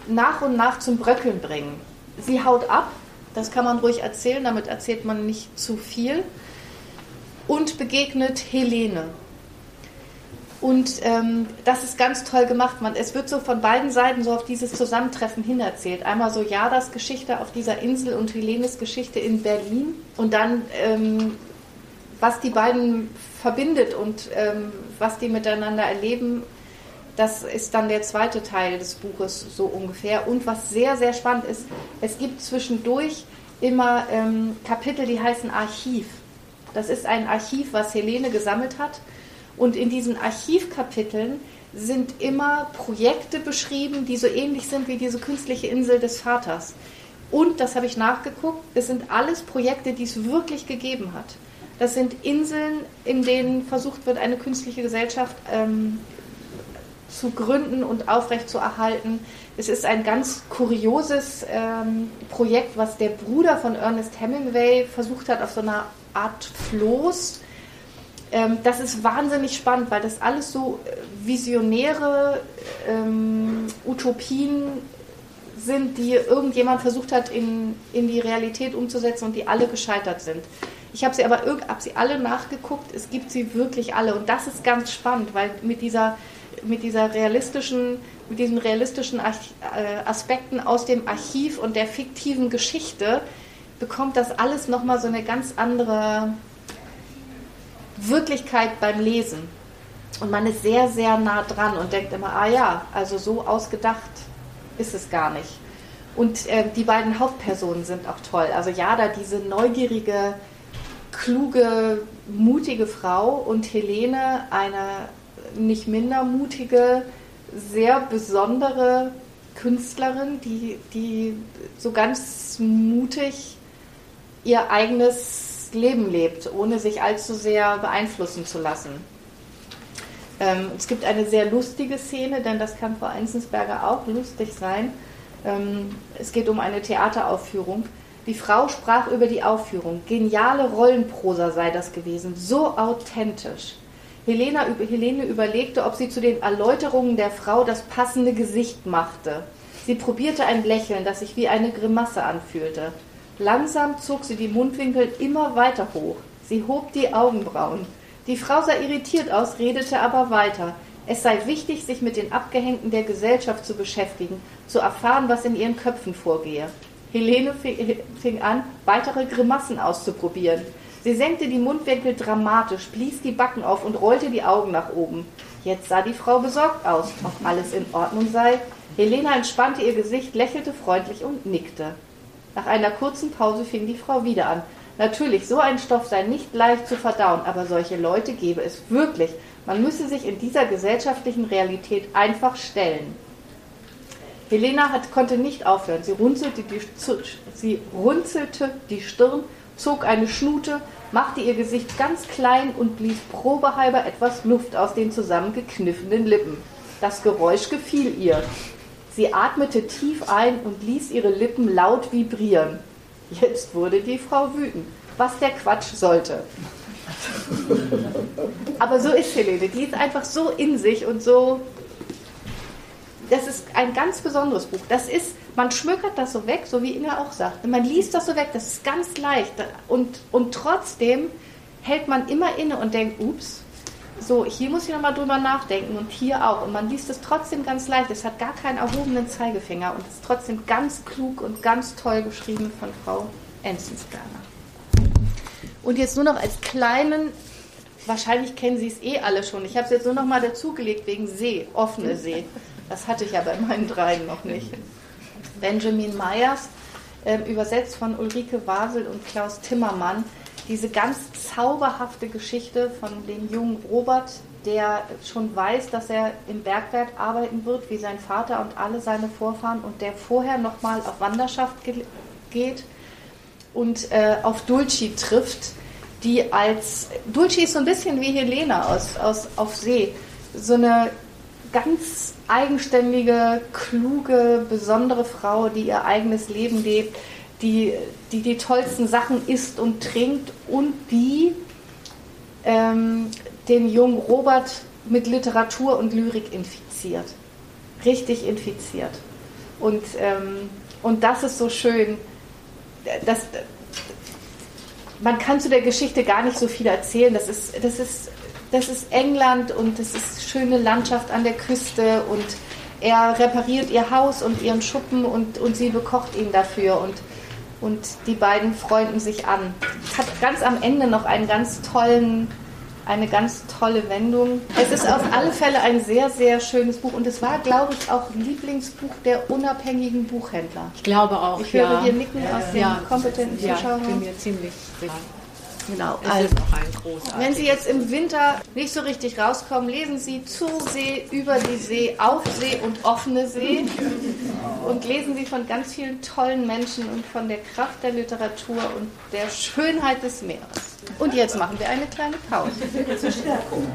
nach 0.06 0.42
und 0.42 0.56
nach 0.56 0.78
zum 0.78 0.98
Bröckeln 0.98 1.40
bringen. 1.40 1.80
Sie 2.20 2.44
haut 2.44 2.68
ab, 2.70 2.90
das 3.34 3.50
kann 3.50 3.64
man 3.64 3.78
ruhig 3.78 4.02
erzählen, 4.02 4.44
damit 4.44 4.66
erzählt 4.66 5.04
man 5.04 5.26
nicht 5.26 5.58
zu 5.58 5.76
viel, 5.76 6.22
und 7.48 7.78
begegnet 7.78 8.44
Helene. 8.52 9.08
Und 10.60 11.00
ähm, 11.02 11.46
das 11.64 11.84
ist 11.84 11.98
ganz 11.98 12.24
toll 12.24 12.46
gemacht. 12.46 12.80
Man, 12.80 12.96
es 12.96 13.14
wird 13.14 13.28
so 13.28 13.38
von 13.38 13.60
beiden 13.60 13.90
Seiten 13.90 14.24
so 14.24 14.32
auf 14.32 14.44
dieses 14.44 14.72
Zusammentreffen 14.72 15.44
hin 15.44 15.60
erzählt. 15.60 16.04
Einmal 16.04 16.32
so 16.32 16.42
Jadas 16.42 16.90
Geschichte 16.90 17.40
auf 17.40 17.52
dieser 17.52 17.80
Insel 17.80 18.14
und 18.14 18.34
Helenes 18.34 18.78
Geschichte 18.78 19.20
in 19.20 19.42
Berlin. 19.42 19.94
Und 20.16 20.34
dann, 20.34 20.62
ähm, 20.82 21.36
was 22.18 22.40
die 22.40 22.50
beiden 22.50 23.08
verbindet 23.40 23.94
und 23.94 24.30
ähm, 24.34 24.72
was 24.98 25.18
die 25.18 25.28
miteinander 25.28 25.84
erleben, 25.84 26.42
das 27.14 27.44
ist 27.44 27.74
dann 27.74 27.88
der 27.88 28.02
zweite 28.02 28.42
Teil 28.42 28.78
des 28.78 28.94
Buches 28.94 29.46
so 29.56 29.66
ungefähr. 29.66 30.26
Und 30.26 30.44
was 30.46 30.70
sehr, 30.70 30.96
sehr 30.96 31.12
spannend 31.12 31.44
ist, 31.44 31.66
es 32.00 32.18
gibt 32.18 32.42
zwischendurch 32.42 33.24
immer 33.60 34.06
ähm, 34.10 34.56
Kapitel, 34.64 35.06
die 35.06 35.20
heißen 35.20 35.50
Archiv. 35.50 36.06
Das 36.78 36.90
ist 36.90 37.06
ein 37.06 37.26
Archiv, 37.26 37.72
was 37.72 37.92
Helene 37.92 38.30
gesammelt 38.30 38.78
hat 38.78 39.00
und 39.56 39.74
in 39.74 39.90
diesen 39.90 40.16
Archivkapiteln 40.16 41.40
sind 41.74 42.22
immer 42.22 42.70
Projekte 42.72 43.40
beschrieben, 43.40 44.06
die 44.06 44.16
so 44.16 44.28
ähnlich 44.28 44.68
sind 44.68 44.86
wie 44.86 44.96
diese 44.96 45.18
künstliche 45.18 45.66
Insel 45.66 45.98
des 45.98 46.20
Vaters. 46.20 46.74
Und, 47.32 47.58
das 47.58 47.74
habe 47.74 47.86
ich 47.86 47.96
nachgeguckt, 47.96 48.62
es 48.76 48.86
sind 48.86 49.10
alles 49.10 49.42
Projekte, 49.42 49.92
die 49.92 50.04
es 50.04 50.22
wirklich 50.22 50.68
gegeben 50.68 51.14
hat. 51.14 51.34
Das 51.80 51.94
sind 51.94 52.14
Inseln, 52.24 52.84
in 53.04 53.22
denen 53.22 53.66
versucht 53.66 54.06
wird, 54.06 54.16
eine 54.16 54.36
künstliche 54.36 54.82
Gesellschaft 54.82 55.34
ähm, 55.52 55.98
zu 57.08 57.32
gründen 57.32 57.82
und 57.82 58.08
aufrechtzuerhalten. 58.08 59.18
Es 59.58 59.68
ist 59.68 59.84
ein 59.84 60.04
ganz 60.04 60.44
kurioses 60.50 61.44
ähm, 61.50 62.12
Projekt, 62.30 62.76
was 62.76 62.96
der 62.96 63.08
Bruder 63.08 63.56
von 63.56 63.74
Ernest 63.74 64.20
Hemingway 64.20 64.86
versucht 64.86 65.28
hat, 65.28 65.42
auf 65.42 65.50
so 65.50 65.60
einer 65.60 65.86
Art 66.14 66.48
Floß. 66.70 67.40
Ähm, 68.30 68.58
das 68.62 68.78
ist 68.78 69.02
wahnsinnig 69.02 69.56
spannend, 69.56 69.90
weil 69.90 70.00
das 70.00 70.22
alles 70.22 70.52
so 70.52 70.78
äh, 70.84 71.26
visionäre 71.26 72.40
ähm, 72.88 73.66
Utopien 73.84 74.62
sind, 75.58 75.98
die 75.98 76.12
irgendjemand 76.12 76.80
versucht 76.80 77.10
hat, 77.10 77.28
in, 77.30 77.74
in 77.92 78.06
die 78.06 78.20
Realität 78.20 78.76
umzusetzen 78.76 79.24
und 79.24 79.34
die 79.34 79.48
alle 79.48 79.66
gescheitert 79.66 80.20
sind. 80.20 80.44
Ich 80.92 81.04
habe 81.04 81.16
sie 81.16 81.24
aber 81.24 81.42
hab 81.66 81.82
sie 81.82 81.96
alle 81.96 82.20
nachgeguckt, 82.20 82.94
es 82.94 83.10
gibt 83.10 83.32
sie 83.32 83.54
wirklich 83.54 83.96
alle. 83.96 84.14
Und 84.14 84.28
das 84.28 84.46
ist 84.46 84.62
ganz 84.62 84.92
spannend, 84.92 85.34
weil 85.34 85.50
mit 85.62 85.80
dieser, 85.82 86.16
mit 86.64 86.82
dieser 86.82 87.14
realistischen, 87.14 87.98
mit 88.28 88.38
diesen 88.38 88.58
realistischen 88.58 89.20
äh, 89.20 89.22
Aspekten 90.04 90.60
aus 90.60 90.84
dem 90.84 91.06
Archiv 91.08 91.58
und 91.58 91.76
der 91.76 91.86
fiktiven 91.86 92.50
Geschichte 92.50 93.22
bekommt 93.78 94.16
das 94.16 94.38
alles 94.38 94.68
nochmal 94.68 95.00
so 95.00 95.06
eine 95.06 95.22
ganz 95.22 95.54
andere 95.56 96.34
Wirklichkeit 97.96 98.80
beim 98.80 99.00
Lesen. 99.00 99.48
Und 100.20 100.30
man 100.30 100.46
ist 100.46 100.62
sehr, 100.62 100.88
sehr 100.88 101.16
nah 101.16 101.42
dran 101.42 101.76
und 101.76 101.92
denkt 101.92 102.12
immer, 102.12 102.32
ah 102.32 102.48
ja, 102.48 102.86
also 102.92 103.18
so 103.18 103.46
ausgedacht 103.46 104.10
ist 104.78 104.94
es 104.94 105.10
gar 105.10 105.30
nicht. 105.30 105.58
Und 106.16 106.48
äh, 106.48 106.64
die 106.74 106.82
beiden 106.82 107.18
Hauptpersonen 107.18 107.84
sind 107.84 108.08
auch 108.08 108.18
toll. 108.28 108.48
Also 108.54 108.70
Jada, 108.70 109.08
diese 109.08 109.38
neugierige, 109.38 110.34
kluge, 111.12 112.02
mutige 112.26 112.86
Frau 112.86 113.34
und 113.34 113.72
Helene, 113.72 114.48
eine 114.50 115.08
nicht 115.56 115.88
minder 115.88 116.24
mutige, 116.24 117.02
sehr 117.56 118.00
besondere 118.00 119.12
Künstlerin, 119.54 120.40
die, 120.40 120.78
die 120.94 121.36
so 121.78 121.92
ganz 121.92 122.58
mutig 122.58 123.56
ihr 124.44 124.70
eigenes 124.70 125.70
Leben 125.72 126.10
lebt, 126.10 126.52
ohne 126.52 126.78
sich 126.78 127.02
allzu 127.02 127.34
sehr 127.34 127.78
beeinflussen 127.78 128.46
zu 128.46 128.60
lassen. 128.60 128.90
Ähm, 130.40 130.70
es 130.76 130.86
gibt 130.86 131.04
eine 131.04 131.26
sehr 131.26 131.50
lustige 131.50 131.98
Szene, 131.98 132.40
denn 132.42 132.58
das 132.58 132.78
kann 132.78 132.96
Frau 132.96 133.06
Einzensberger 133.06 133.88
auch 133.88 134.06
lustig 134.06 134.52
sein. 134.52 134.92
Ähm, 135.44 135.96
es 136.18 136.32
geht 136.32 136.48
um 136.48 136.60
eine 136.60 136.80
Theateraufführung. 136.80 137.84
Die 138.26 138.34
Frau 138.34 138.68
sprach 138.68 139.08
über 139.08 139.26
die 139.26 139.42
Aufführung. 139.42 140.02
Geniale 140.06 140.68
Rollenprosa 140.68 141.50
sei 141.50 141.70
das 141.70 141.92
gewesen, 141.92 142.34
so 142.36 142.76
authentisch. 142.76 143.74
Helena, 144.28 144.66
Helene 144.90 145.24
überlegte, 145.24 145.86
ob 145.86 145.94
sie 145.94 146.10
zu 146.10 146.20
den 146.20 146.42
Erläuterungen 146.42 147.16
der 147.16 147.30
Frau 147.30 147.64
das 147.64 147.80
passende 147.80 148.34
Gesicht 148.34 148.84
machte. 148.84 149.42
Sie 149.86 149.94
probierte 149.94 150.44
ein 150.44 150.64
Lächeln, 150.64 151.02
das 151.06 151.20
sich 151.20 151.34
wie 151.36 151.48
eine 151.48 151.70
Grimasse 151.70 152.22
anfühlte. 152.22 152.92
Langsam 153.38 153.98
zog 153.98 154.24
sie 154.24 154.36
die 154.36 154.48
Mundwinkel 154.48 155.10
immer 155.18 155.56
weiter 155.56 155.88
hoch. 155.94 156.16
Sie 156.46 156.62
hob 156.68 156.92
die 156.92 157.14
Augenbrauen. 157.14 157.86
Die 158.26 158.36
Frau 158.36 158.60
sah 158.60 158.74
irritiert 158.74 159.32
aus, 159.32 159.58
redete 159.58 159.98
aber 159.98 160.28
weiter. 160.28 160.74
Es 161.06 161.22
sei 161.22 161.46
wichtig, 161.46 161.84
sich 161.84 162.02
mit 162.02 162.18
den 162.18 162.30
Abgehängten 162.30 162.90
der 162.90 163.04
Gesellschaft 163.04 163.64
zu 163.64 163.72
beschäftigen, 163.72 164.42
zu 164.66 164.78
erfahren, 164.78 165.30
was 165.30 165.46
in 165.46 165.56
ihren 165.56 165.76
Köpfen 165.78 166.12
vorgehe. 166.12 166.68
Helene 167.12 167.54
fing 168.20 168.42
an, 168.42 168.62
weitere 168.84 169.24
Grimassen 169.24 169.78
auszuprobieren. 169.78 170.60
Sie 171.08 171.16
senkte 171.16 171.48
die 171.48 171.58
Mundwinkel 171.58 172.14
dramatisch, 172.14 172.88
blies 172.88 173.22
die 173.22 173.32
Backen 173.32 173.64
auf 173.64 173.82
und 173.82 173.94
rollte 173.94 174.28
die 174.28 174.42
Augen 174.42 174.72
nach 174.72 174.92
oben. 174.92 175.24
Jetzt 175.64 175.88
sah 175.88 176.02
die 176.02 176.12
Frau 176.12 176.40
besorgt 176.40 176.84
aus, 176.84 177.14
ob 177.24 177.32
alles 177.46 177.72
in 177.72 177.86
Ordnung 177.94 178.30
sei. 178.30 178.60
Helena 178.94 179.34
entspannte 179.34 179.80
ihr 179.80 179.94
Gesicht, 179.94 180.34
lächelte 180.34 180.74
freundlich 180.74 181.24
und 181.24 181.46
nickte. 181.46 181.94
Nach 182.54 182.66
einer 182.66 182.90
kurzen 182.90 183.30
Pause 183.30 183.64
fing 183.64 183.86
die 183.86 183.96
Frau 183.96 184.24
wieder 184.24 184.50
an. 184.50 184.62
Natürlich, 184.98 185.48
so 185.48 185.58
ein 185.58 185.78
Stoff 185.78 186.08
sei 186.08 186.24
nicht 186.24 186.54
leicht 186.54 186.86
zu 186.86 186.96
verdauen, 186.96 187.40
aber 187.46 187.64
solche 187.64 187.96
Leute 187.96 188.34
gäbe 188.34 188.60
es 188.62 188.82
wirklich. 188.90 189.30
Man 189.64 189.82
müsse 189.82 190.08
sich 190.08 190.28
in 190.28 190.38
dieser 190.38 190.66
gesellschaftlichen 190.66 191.46
Realität 191.46 192.14
einfach 192.14 192.56
stellen. 192.56 193.16
Helena 194.50 194.90
hat, 194.90 195.10
konnte 195.10 195.38
nicht 195.38 195.64
aufhören. 195.64 196.02
Sie 196.02 196.12
runzelte, 196.12 196.62
die, 196.62 196.80
sie 197.54 197.80
runzelte 197.94 198.74
die 198.90 199.00
Stirn, 199.00 199.44
zog 199.78 200.04
eine 200.04 200.28
Schnute, 200.28 200.82
machte 201.12 201.40
ihr 201.40 201.54
Gesicht 201.54 201.96
ganz 201.96 202.28
klein 202.28 202.74
und 202.76 202.98
blies 202.98 203.18
probehalber 203.32 204.04
etwas 204.04 204.44
Luft 204.44 204.76
aus 204.76 204.92
den 204.94 205.10
zusammengekniffenen 205.10 206.26
Lippen. 206.26 206.58
Das 207.00 207.22
Geräusch 207.22 207.70
gefiel 207.70 208.18
ihr. 208.18 208.42
Sie 209.14 209.32
atmete 209.32 209.86
tief 209.86 210.28
ein 210.28 210.60
und 210.64 210.82
ließ 210.82 211.10
ihre 211.12 211.30
Lippen 211.30 211.74
laut 211.74 212.12
vibrieren. 212.12 212.78
Jetzt 213.30 213.74
wurde 213.74 214.00
die 214.00 214.18
Frau 214.18 214.54
wütend, 214.54 214.86
was 215.16 215.38
der 215.38 215.50
Quatsch 215.50 215.94
sollte. 215.94 216.42
Aber 218.78 219.00
so 219.00 219.12
ist 219.12 219.34
Helene, 219.34 219.68
die 219.68 219.84
ist 219.84 219.94
einfach 219.94 220.24
so 220.24 220.50
in 220.50 220.78
sich 220.78 221.06
und 221.06 221.22
so. 221.22 221.60
Das 223.30 223.46
ist 223.46 223.66
ein 223.74 223.92
ganz 223.92 224.20
besonderes 224.20 224.66
Buch. 224.66 224.80
Das 224.88 225.08
ist, 225.08 225.32
man 225.54 225.70
schmückert 225.70 226.16
das 226.16 226.32
so 226.32 226.46
weg, 226.46 226.62
so 226.64 226.82
wie 226.82 226.96
Inga 226.96 227.18
auch 227.18 227.32
sagt. 227.32 227.66
Man 227.66 227.84
liest 227.84 228.14
das 228.14 228.26
so 228.26 228.36
weg, 228.36 228.50
das 228.52 228.74
ist 228.74 228.84
ganz 228.84 229.16
leicht. 229.18 229.52
Und, 229.86 230.20
und 230.32 230.54
trotzdem 230.54 231.30
hält 231.82 232.08
man 232.08 232.28
immer 232.28 232.56
inne 232.56 232.78
und 232.78 232.94
denkt, 232.94 233.20
ups, 233.20 233.62
so, 234.20 234.44
hier 234.44 234.68
muss 234.70 234.88
ich 234.88 234.94
nochmal 234.94 235.14
drüber 235.14 235.38
nachdenken 235.38 235.96
und 235.96 236.10
hier 236.10 236.48
auch. 236.48 236.62
Und 236.64 236.72
man 236.72 236.88
liest 236.88 237.08
es 237.10 237.20
trotzdem 237.20 237.64
ganz 237.64 237.86
leicht. 237.86 238.10
Es 238.10 238.24
hat 238.24 238.38
gar 238.38 238.54
keinen 238.54 238.78
erhobenen 238.78 239.28
Zeigefinger 239.28 239.94
und 239.94 240.00
ist 240.00 240.24
trotzdem 240.24 240.64
ganz 240.66 241.04
klug 241.04 241.40
und 241.40 241.62
ganz 241.62 241.94
toll 241.94 242.22
geschrieben 242.22 242.72
von 242.80 242.88
Frau 243.04 243.26
Enzensberger. 243.62 244.24
Und 245.82 245.98
jetzt 245.98 246.16
nur 246.16 246.24
noch 246.24 246.36
als 246.36 246.60
kleinen, 246.60 247.32
wahrscheinlich 248.06 248.56
kennen 248.56 248.78
Sie 248.78 248.88
es 248.88 249.02
eh 249.02 249.20
alle 249.20 249.44
schon. 249.44 249.64
Ich 249.64 249.76
habe 249.76 249.84
es 249.84 249.90
jetzt 249.90 250.04
nur 250.04 250.14
noch 250.14 250.24
mal 250.24 250.40
dazugelegt 250.40 251.06
wegen 251.06 251.26
See, 251.26 251.68
offene 251.74 252.16
See. 252.16 252.44
Das 252.88 253.06
hatte 253.06 253.24
ich 253.24 253.32
ja 253.32 253.42
bei 253.42 253.56
meinen 253.56 253.88
dreien 253.88 254.26
noch 254.26 254.44
nicht. 254.44 254.72
Benjamin 255.60 256.16
Meyers, 256.16 256.68
äh, 257.24 257.38
übersetzt 257.50 257.96
von 257.96 258.18
Ulrike 258.18 258.66
Wasel 258.66 259.06
und 259.06 259.26
Klaus 259.26 259.60
Timmermann 259.60 260.24
diese 260.68 260.88
ganz 260.88 261.18
zauberhafte 261.54 262.28
Geschichte 262.28 262.90
von 262.90 263.26
dem 263.26 263.50
jungen 263.50 263.82
Robert, 263.90 264.30
der 264.64 265.02
schon 265.24 265.54
weiß, 265.56 265.90
dass 265.90 266.10
er 266.10 266.32
im 266.46 266.62
Bergwerk 266.62 267.08
arbeiten 267.16 267.64
wird, 267.64 267.88
wie 267.90 267.96
sein 267.96 268.18
Vater 268.18 268.60
und 268.60 268.76
alle 268.76 269.00
seine 269.00 269.28
Vorfahren, 269.28 269.80
und 269.80 270.00
der 270.02 270.12
vorher 270.12 270.58
nochmal 270.58 271.00
auf 271.00 271.20
Wanderschaft 271.20 271.74
geht 272.50 272.84
und 273.72 274.12
äh, 274.12 274.36
auf 274.42 274.62
Dulci 274.66 275.14
trifft, 275.16 275.72
die 276.22 276.52
als 276.52 277.08
Dulci 277.32 277.62
ist 277.62 277.72
so 277.72 277.78
ein 277.78 277.84
bisschen 277.84 278.20
wie 278.20 278.32
Helena 278.32 278.88
aus, 278.88 279.16
aus 279.16 279.48
auf 279.56 279.74
See, 279.74 280.14
so 280.54 280.74
eine 280.74 281.10
ganz 281.72 282.34
eigenständige, 282.46 283.60
kluge, 283.72 284.66
besondere 284.68 285.24
Frau, 285.24 285.68
die 285.68 285.82
ihr 285.82 286.04
eigenes 286.04 286.48
Leben 286.48 286.82
lebt, 286.82 287.16
die, 287.62 287.92
die 288.32 288.42
die 288.42 288.56
tollsten 288.56 289.08
Sachen 289.08 289.46
isst 289.48 289.78
und 289.78 290.02
trinkt 290.02 290.52
und 290.68 290.94
die 291.10 291.52
ähm, 292.64 293.30
den 293.68 293.88
jungen 293.88 294.18
Robert 294.18 294.82
mit 295.04 295.26
Literatur 295.26 295.98
und 295.98 296.12
Lyrik 296.12 296.52
infiziert. 296.52 297.26
Richtig 298.04 298.46
infiziert. 298.46 299.10
Und, 299.80 300.02
ähm, 300.18 300.70
und 301.02 301.22
das 301.22 301.42
ist 301.42 301.58
so 301.58 301.68
schön. 301.68 302.18
Das, 303.24 303.40
man 305.20 305.38
kann 305.38 305.60
zu 305.60 305.68
der 305.68 305.80
Geschichte 305.80 306.24
gar 306.24 306.42
nicht 306.42 306.58
so 306.58 306.68
viel 306.68 306.86
erzählen. 306.86 307.32
Das 307.32 307.48
ist, 307.48 307.82
das 307.82 307.98
ist, 307.98 308.30
das 308.70 308.88
ist 308.88 309.12
England 309.12 309.72
und 309.72 309.98
das 309.98 310.14
ist 310.14 310.48
schöne 310.48 310.78
Landschaft 310.78 311.30
an 311.30 311.44
der 311.44 311.54
Küste 311.54 312.22
und 312.30 312.44
er 313.00 313.38
repariert 313.38 313.90
ihr 313.90 314.10
Haus 314.10 314.42
und 314.42 314.60
ihren 314.62 314.82
Schuppen 314.82 315.24
und, 315.24 315.58
und 315.58 315.76
sie 315.76 315.90
bekocht 315.90 316.36
ihn 316.36 316.50
dafür. 316.52 317.00
Und 317.00 317.14
und 317.80 318.00
die 318.26 318.34
beiden 318.34 318.74
freunden 318.74 319.20
sich 319.20 319.46
an. 319.46 319.74
Es 320.04 320.18
hat 320.18 320.26
ganz 320.40 320.62
am 320.62 320.82
Ende 320.82 321.06
noch 321.06 321.24
einen 321.24 321.46
ganz 321.46 321.80
tollen, 321.80 322.48
eine 323.06 323.28
ganz 323.28 323.62
tolle 323.78 324.08
Wendung. 324.08 324.60
Es 324.76 324.90
ist 324.90 325.08
auf 325.08 325.22
alle 325.32 325.52
Fälle 325.52 325.80
ein 325.80 326.04
sehr, 326.04 326.28
sehr 326.28 326.60
schönes 326.60 326.98
Buch 326.98 327.12
und 327.12 327.26
es 327.26 327.40
war, 327.40 327.58
glaube 327.60 327.94
ich, 327.94 328.10
auch 328.10 328.30
Lieblingsbuch 328.34 329.12
der 329.24 329.48
unabhängigen 329.50 330.24
Buchhändler. 330.26 330.90
Ich 330.96 331.04
glaube 331.04 331.38
auch. 331.38 331.60
Ich 331.60 331.72
höre 331.72 331.92
ja. 331.92 332.02
hier 332.02 332.12
Nicken 332.14 332.42
aus 332.46 332.72
den 332.72 332.80
ja. 332.80 333.00
kompetenten 333.08 333.58
Zuschauern. 333.58 333.82
Ja, 333.84 333.96
ich 333.96 334.06
bin 334.08 334.20
mir 334.20 334.38
ziemlich 334.38 334.72
sicher. 335.00 335.12
Genau. 335.88 336.18
Es 336.22 336.30
also. 336.30 336.56
Wenn 337.38 337.54
Sie 337.54 337.66
jetzt 337.66 337.86
im 337.86 338.10
Winter 338.10 338.60
nicht 338.74 338.92
so 338.92 339.00
richtig 339.00 339.38
rauskommen, 339.38 339.88
lesen 339.88 340.18
Sie 340.18 340.44
zur 340.44 340.80
See, 340.90 341.26
über 341.30 341.58
die 341.58 341.76
See, 341.76 342.16
auf 342.18 342.42
See 342.58 342.78
und 342.84 343.04
offene 343.04 343.48
See 343.48 343.86
und 344.86 345.04
lesen 345.04 345.34
Sie 345.34 345.46
von 345.46 345.66
ganz 345.66 345.94
vielen 345.94 346.20
tollen 346.20 346.66
Menschen 346.66 347.08
und 347.08 347.24
von 347.26 347.48
der 347.48 347.58
Kraft 347.58 348.02
der 348.02 348.12
Literatur 348.12 348.76
und 348.96 349.10
der 349.32 349.48
Schönheit 349.50 350.22
des 350.22 350.42
Meeres. 350.42 350.98
Und 351.18 351.34
jetzt 351.34 351.56
machen 351.56 351.78
wir 351.78 351.88
eine 351.88 352.06
kleine 352.06 352.36
Pause 352.50 352.72
zur 353.18 353.30
Stärkung. 353.30 353.86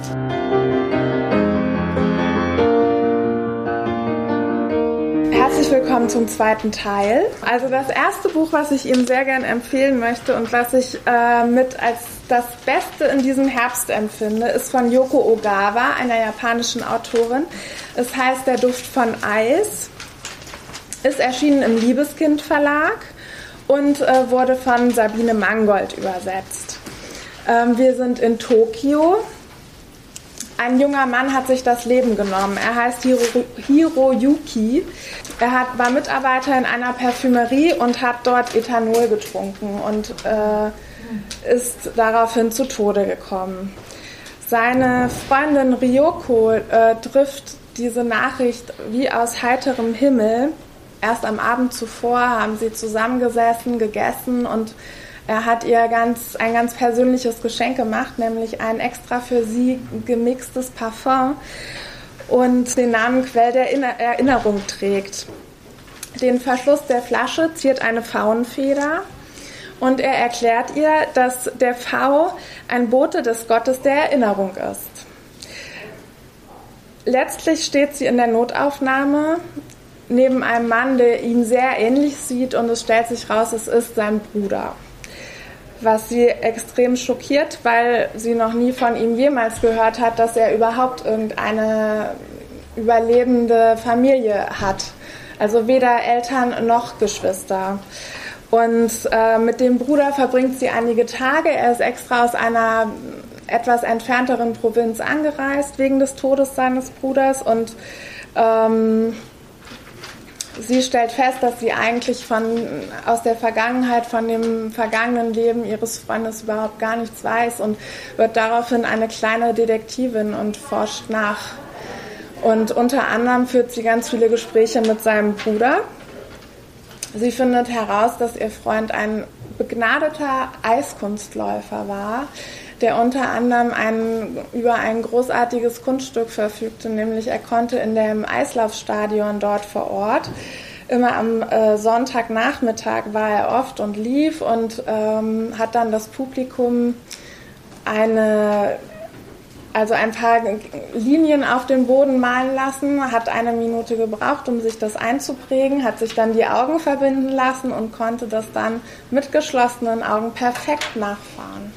Herzlich 5.44 5.72
willkommen 5.72 6.08
zum 6.08 6.30
zweiten 6.30 6.72
Teil. 6.72 7.26
Also 7.42 7.68
das 7.68 7.90
erste 7.90 8.30
Buch, 8.30 8.54
was 8.54 8.72
ich 8.72 8.86
Ihnen 8.86 9.06
sehr 9.06 9.26
gerne 9.26 9.46
empfehlen 9.46 10.00
möchte 10.00 10.38
und 10.38 10.54
was 10.54 10.74
ich 10.74 10.98
äh, 11.06 11.44
mit 11.46 11.78
als 11.82 11.98
das 12.30 12.46
Beste 12.66 13.04
in 13.14 13.24
diesem 13.24 13.50
Herbst 13.50 13.90
empfinde, 13.90 14.48
ist 14.48 14.72
von 14.72 14.90
Yoko 14.90 15.18
Ogawa, 15.18 15.96
einer 16.00 16.18
japanischen 16.18 16.82
Autorin. 16.82 17.44
Es 17.98 18.16
heißt 18.16 18.48
Der 18.48 18.56
Duft 18.56 18.88
von 18.88 19.10
Eis, 19.22 19.90
ist 21.04 21.20
erschienen 21.20 21.62
im 21.62 21.76
Liebeskind 21.76 22.42
Verlag 22.42 23.00
und 23.68 24.00
äh, 24.00 24.32
wurde 24.32 24.56
von 24.56 24.92
Sabine 24.92 25.34
Mangold 25.34 25.98
übersetzt. 25.98 26.80
Ähm, 27.50 27.78
wir 27.78 27.98
sind 27.98 28.20
in 28.20 28.40
Tokio 28.40 29.18
ein 30.58 30.80
junger 30.80 31.06
Mann 31.06 31.34
hat 31.34 31.48
sich 31.48 31.64
das 31.64 31.86
Leben 31.86 32.16
genommen. 32.16 32.58
Er 32.58 32.76
heißt 32.76 33.04
Hiro, 33.04 33.44
Hiroyuki. 33.68 34.86
Er 35.40 35.52
hat, 35.52 35.78
war 35.78 35.90
Mitarbeiter 35.90 36.58
in 36.58 36.66
einer 36.66 36.94
Parfümerie 36.94 37.74
und 37.74 38.02
hat 38.02 38.18
dort 38.24 38.56
Ethanol 38.56 39.08
getrunken 39.08 39.82
und 39.82 40.14
äh, 40.26 41.54
ist 41.54 41.92
daraufhin 41.96 42.52
zu 42.52 42.68
Tode 42.68 43.06
gekommen. 43.06 43.74
Seine 44.48 45.10
Freundin 45.28 45.74
Ryoko 45.74 46.52
äh, 46.52 46.96
trifft 47.02 47.56
diese 47.78 48.04
Nachricht 48.04 48.74
wie 48.92 49.10
aus 49.10 49.42
heiterem 49.42 49.94
Himmel. 49.94 50.50
Erst 51.02 51.26
am 51.26 51.40
Abend 51.40 51.74
zuvor 51.74 52.20
haben 52.20 52.58
sie 52.58 52.72
zusammengesessen, 52.72 53.80
gegessen 53.80 54.46
und 54.46 54.74
er 55.28 55.46
hat 55.46 55.64
ihr 55.64 55.88
ganz, 55.88 56.36
ein 56.36 56.54
ganz 56.54 56.74
persönliches 56.74 57.42
Geschenk 57.42 57.78
gemacht, 57.78 58.20
nämlich 58.20 58.60
ein 58.60 58.80
extra 58.80 59.22
für 59.22 59.46
sie 59.46 59.80
gemixtes 60.06 60.70
Parfum 60.70 61.38
und 62.28 62.76
den 62.78 62.92
Namen 62.92 63.26
Quell 63.26 63.54
der 63.54 63.72
Erinnerung 64.00 64.62
trägt. 64.68 65.28
Den 66.22 66.40
Verschluss 66.40 66.86
der 66.88 67.02
Flasche 67.02 67.52
ziert 67.56 67.82
eine 67.82 68.02
Faunfeder 68.04 69.04
und 69.80 70.00
er 70.00 70.14
erklärt 70.14 70.76
ihr, 70.76 70.92
dass 71.14 71.50
der 71.60 71.74
V 71.74 72.34
ein 72.68 72.90
Bote 72.90 73.22
des 73.22 73.48
Gottes 73.48 73.82
der 73.82 73.96
Erinnerung 73.96 74.52
ist. 74.56 75.06
Letztlich 77.06 77.66
steht 77.66 77.96
sie 77.96 78.06
in 78.06 78.18
der 78.18 78.28
Notaufnahme 78.28 79.40
neben 80.10 80.44
einem 80.44 80.68
Mann, 80.68 80.98
der 80.98 81.24
ihn 81.24 81.46
sehr 81.46 81.80
ähnlich 81.80 82.18
sieht 82.18 82.56
und 82.56 82.70
es 82.70 82.82
stellt 82.82 83.08
sich 83.08 83.30
raus, 83.30 83.54
es 83.54 83.68
ist 83.68 83.96
sein 83.96 84.20
Bruder. 84.20 84.76
Was 85.84 86.10
sie 86.10 86.28
extrem 86.28 86.96
schockiert, 86.96 87.60
weil 87.64 88.10
sie 88.16 88.36
noch 88.36 88.54
nie 88.54 88.72
von 88.72 88.96
ihm 88.96 89.16
jemals 89.16 89.62
gehört 89.62 90.00
hat, 90.00 90.18
dass 90.18 90.38
er 90.38 90.56
überhaupt 90.56 91.06
irgendeine 91.06 92.12
überlebende 92.76 93.78
Familie 93.78 94.48
hat. 94.62 94.86
Also 95.40 95.68
weder 95.68 96.02
Eltern 96.04 96.66
noch 96.66 97.00
Geschwister. 97.00 97.80
Und 98.50 98.92
äh, 99.12 99.40
mit 99.40 99.60
dem 99.60 99.80
Bruder 99.80 100.14
verbringt 100.14 100.60
sie 100.60 100.70
einige 100.70 101.06
Tage. 101.06 101.50
Er 101.50 101.72
ist 101.72 101.82
extra 101.82 102.24
aus 102.24 102.36
einer 102.36 102.88
etwas 103.48 103.84
entfernteren 103.84 104.54
Provinz 104.54 105.00
angereist 105.00 105.78
wegen 105.80 106.00
des 106.00 106.16
Todes 106.16 106.56
seines 106.56 106.92
Bruders 106.92 107.42
und 107.42 107.76
ähm, 108.36 109.16
sie 110.62 110.82
stellt 110.82 111.12
fest, 111.12 111.38
dass 111.42 111.60
sie 111.60 111.74
eigentlich 111.74 112.26
von, 112.26 112.44
aus 113.06 113.24
der 113.24 113.36
Vergangenheit, 113.36 114.06
von 114.06 114.28
dem 114.28 114.72
vergangenen 114.72 115.34
Leben 115.34 115.66
ihres 115.66 115.98
Freundes 115.98 116.44
überhaupt 116.44 116.80
gar 116.80 116.96
nichts 116.96 117.24
weiß 117.24 117.60
und 117.60 117.78
wird 118.18 118.36
daraufhin 118.36 118.86
eine 118.86 119.08
kleine 119.08 119.54
Detektivin 119.54 120.34
und 120.34 120.58
forscht 120.58 121.10
nach. 121.10 121.40
Und 122.42 122.72
unter 122.72 123.08
anderem 123.08 123.48
führt 123.48 123.72
sie 123.72 123.84
ganz 123.84 124.10
viele 124.10 124.30
Gespräche 124.30 124.82
mit 124.82 125.02
seinem 125.02 125.36
Bruder 125.36 125.82
Sie 127.16 127.32
findet 127.32 127.70
heraus, 127.70 128.18
dass 128.18 128.36
ihr 128.36 128.50
Freund 128.50 128.92
ein 128.92 129.26
begnadeter 129.60 130.52
Eiskunstläufer 130.64 131.88
war, 131.88 132.28
der 132.84 133.02
unter 133.02 133.30
anderem 133.30 133.72
ein, 133.74 134.38
über 134.54 134.76
ein 134.76 135.02
großartiges 135.02 135.84
Kunststück 135.84 136.30
verfügte, 136.30 136.90
nämlich 136.90 137.28
er 137.28 137.40
konnte 137.40 137.78
in 137.78 137.96
dem 137.96 138.26
Eislaufstadion 138.26 139.40
dort 139.40 139.66
vor 139.66 139.90
Ort 139.90 140.30
immer 140.90 141.16
am 141.16 141.42
äh, 141.42 141.78
Sonntagnachmittag 141.78 143.14
war 143.14 143.30
er 143.30 143.60
oft 143.60 143.80
und 143.80 143.98
lief 143.98 144.42
und 144.42 144.84
ähm, 144.86 145.54
hat 145.58 145.76
dann 145.76 145.92
das 145.92 146.08
Publikum 146.08 146.96
eine 147.86 148.78
also 149.76 149.96
ein 149.96 150.12
paar 150.12 150.40
Linien 150.94 151.44
auf 151.44 151.66
den 151.66 151.88
Boden 151.88 152.20
malen 152.20 152.54
lassen, 152.54 153.12
hat 153.12 153.28
eine 153.28 153.54
Minute 153.54 153.98
gebraucht, 153.98 154.48
um 154.48 154.62
sich 154.62 154.78
das 154.78 154.96
einzuprägen, 154.96 155.84
hat 155.84 155.98
sich 155.98 156.14
dann 156.14 156.34
die 156.34 156.46
Augen 156.46 156.80
verbinden 156.80 157.30
lassen 157.30 157.72
und 157.72 157.92
konnte 157.92 158.28
das 158.28 158.46
dann 158.54 158.82
mit 159.10 159.32
geschlossenen 159.32 160.04
Augen 160.04 160.32
perfekt 160.34 160.96
nachfahren. 160.96 161.74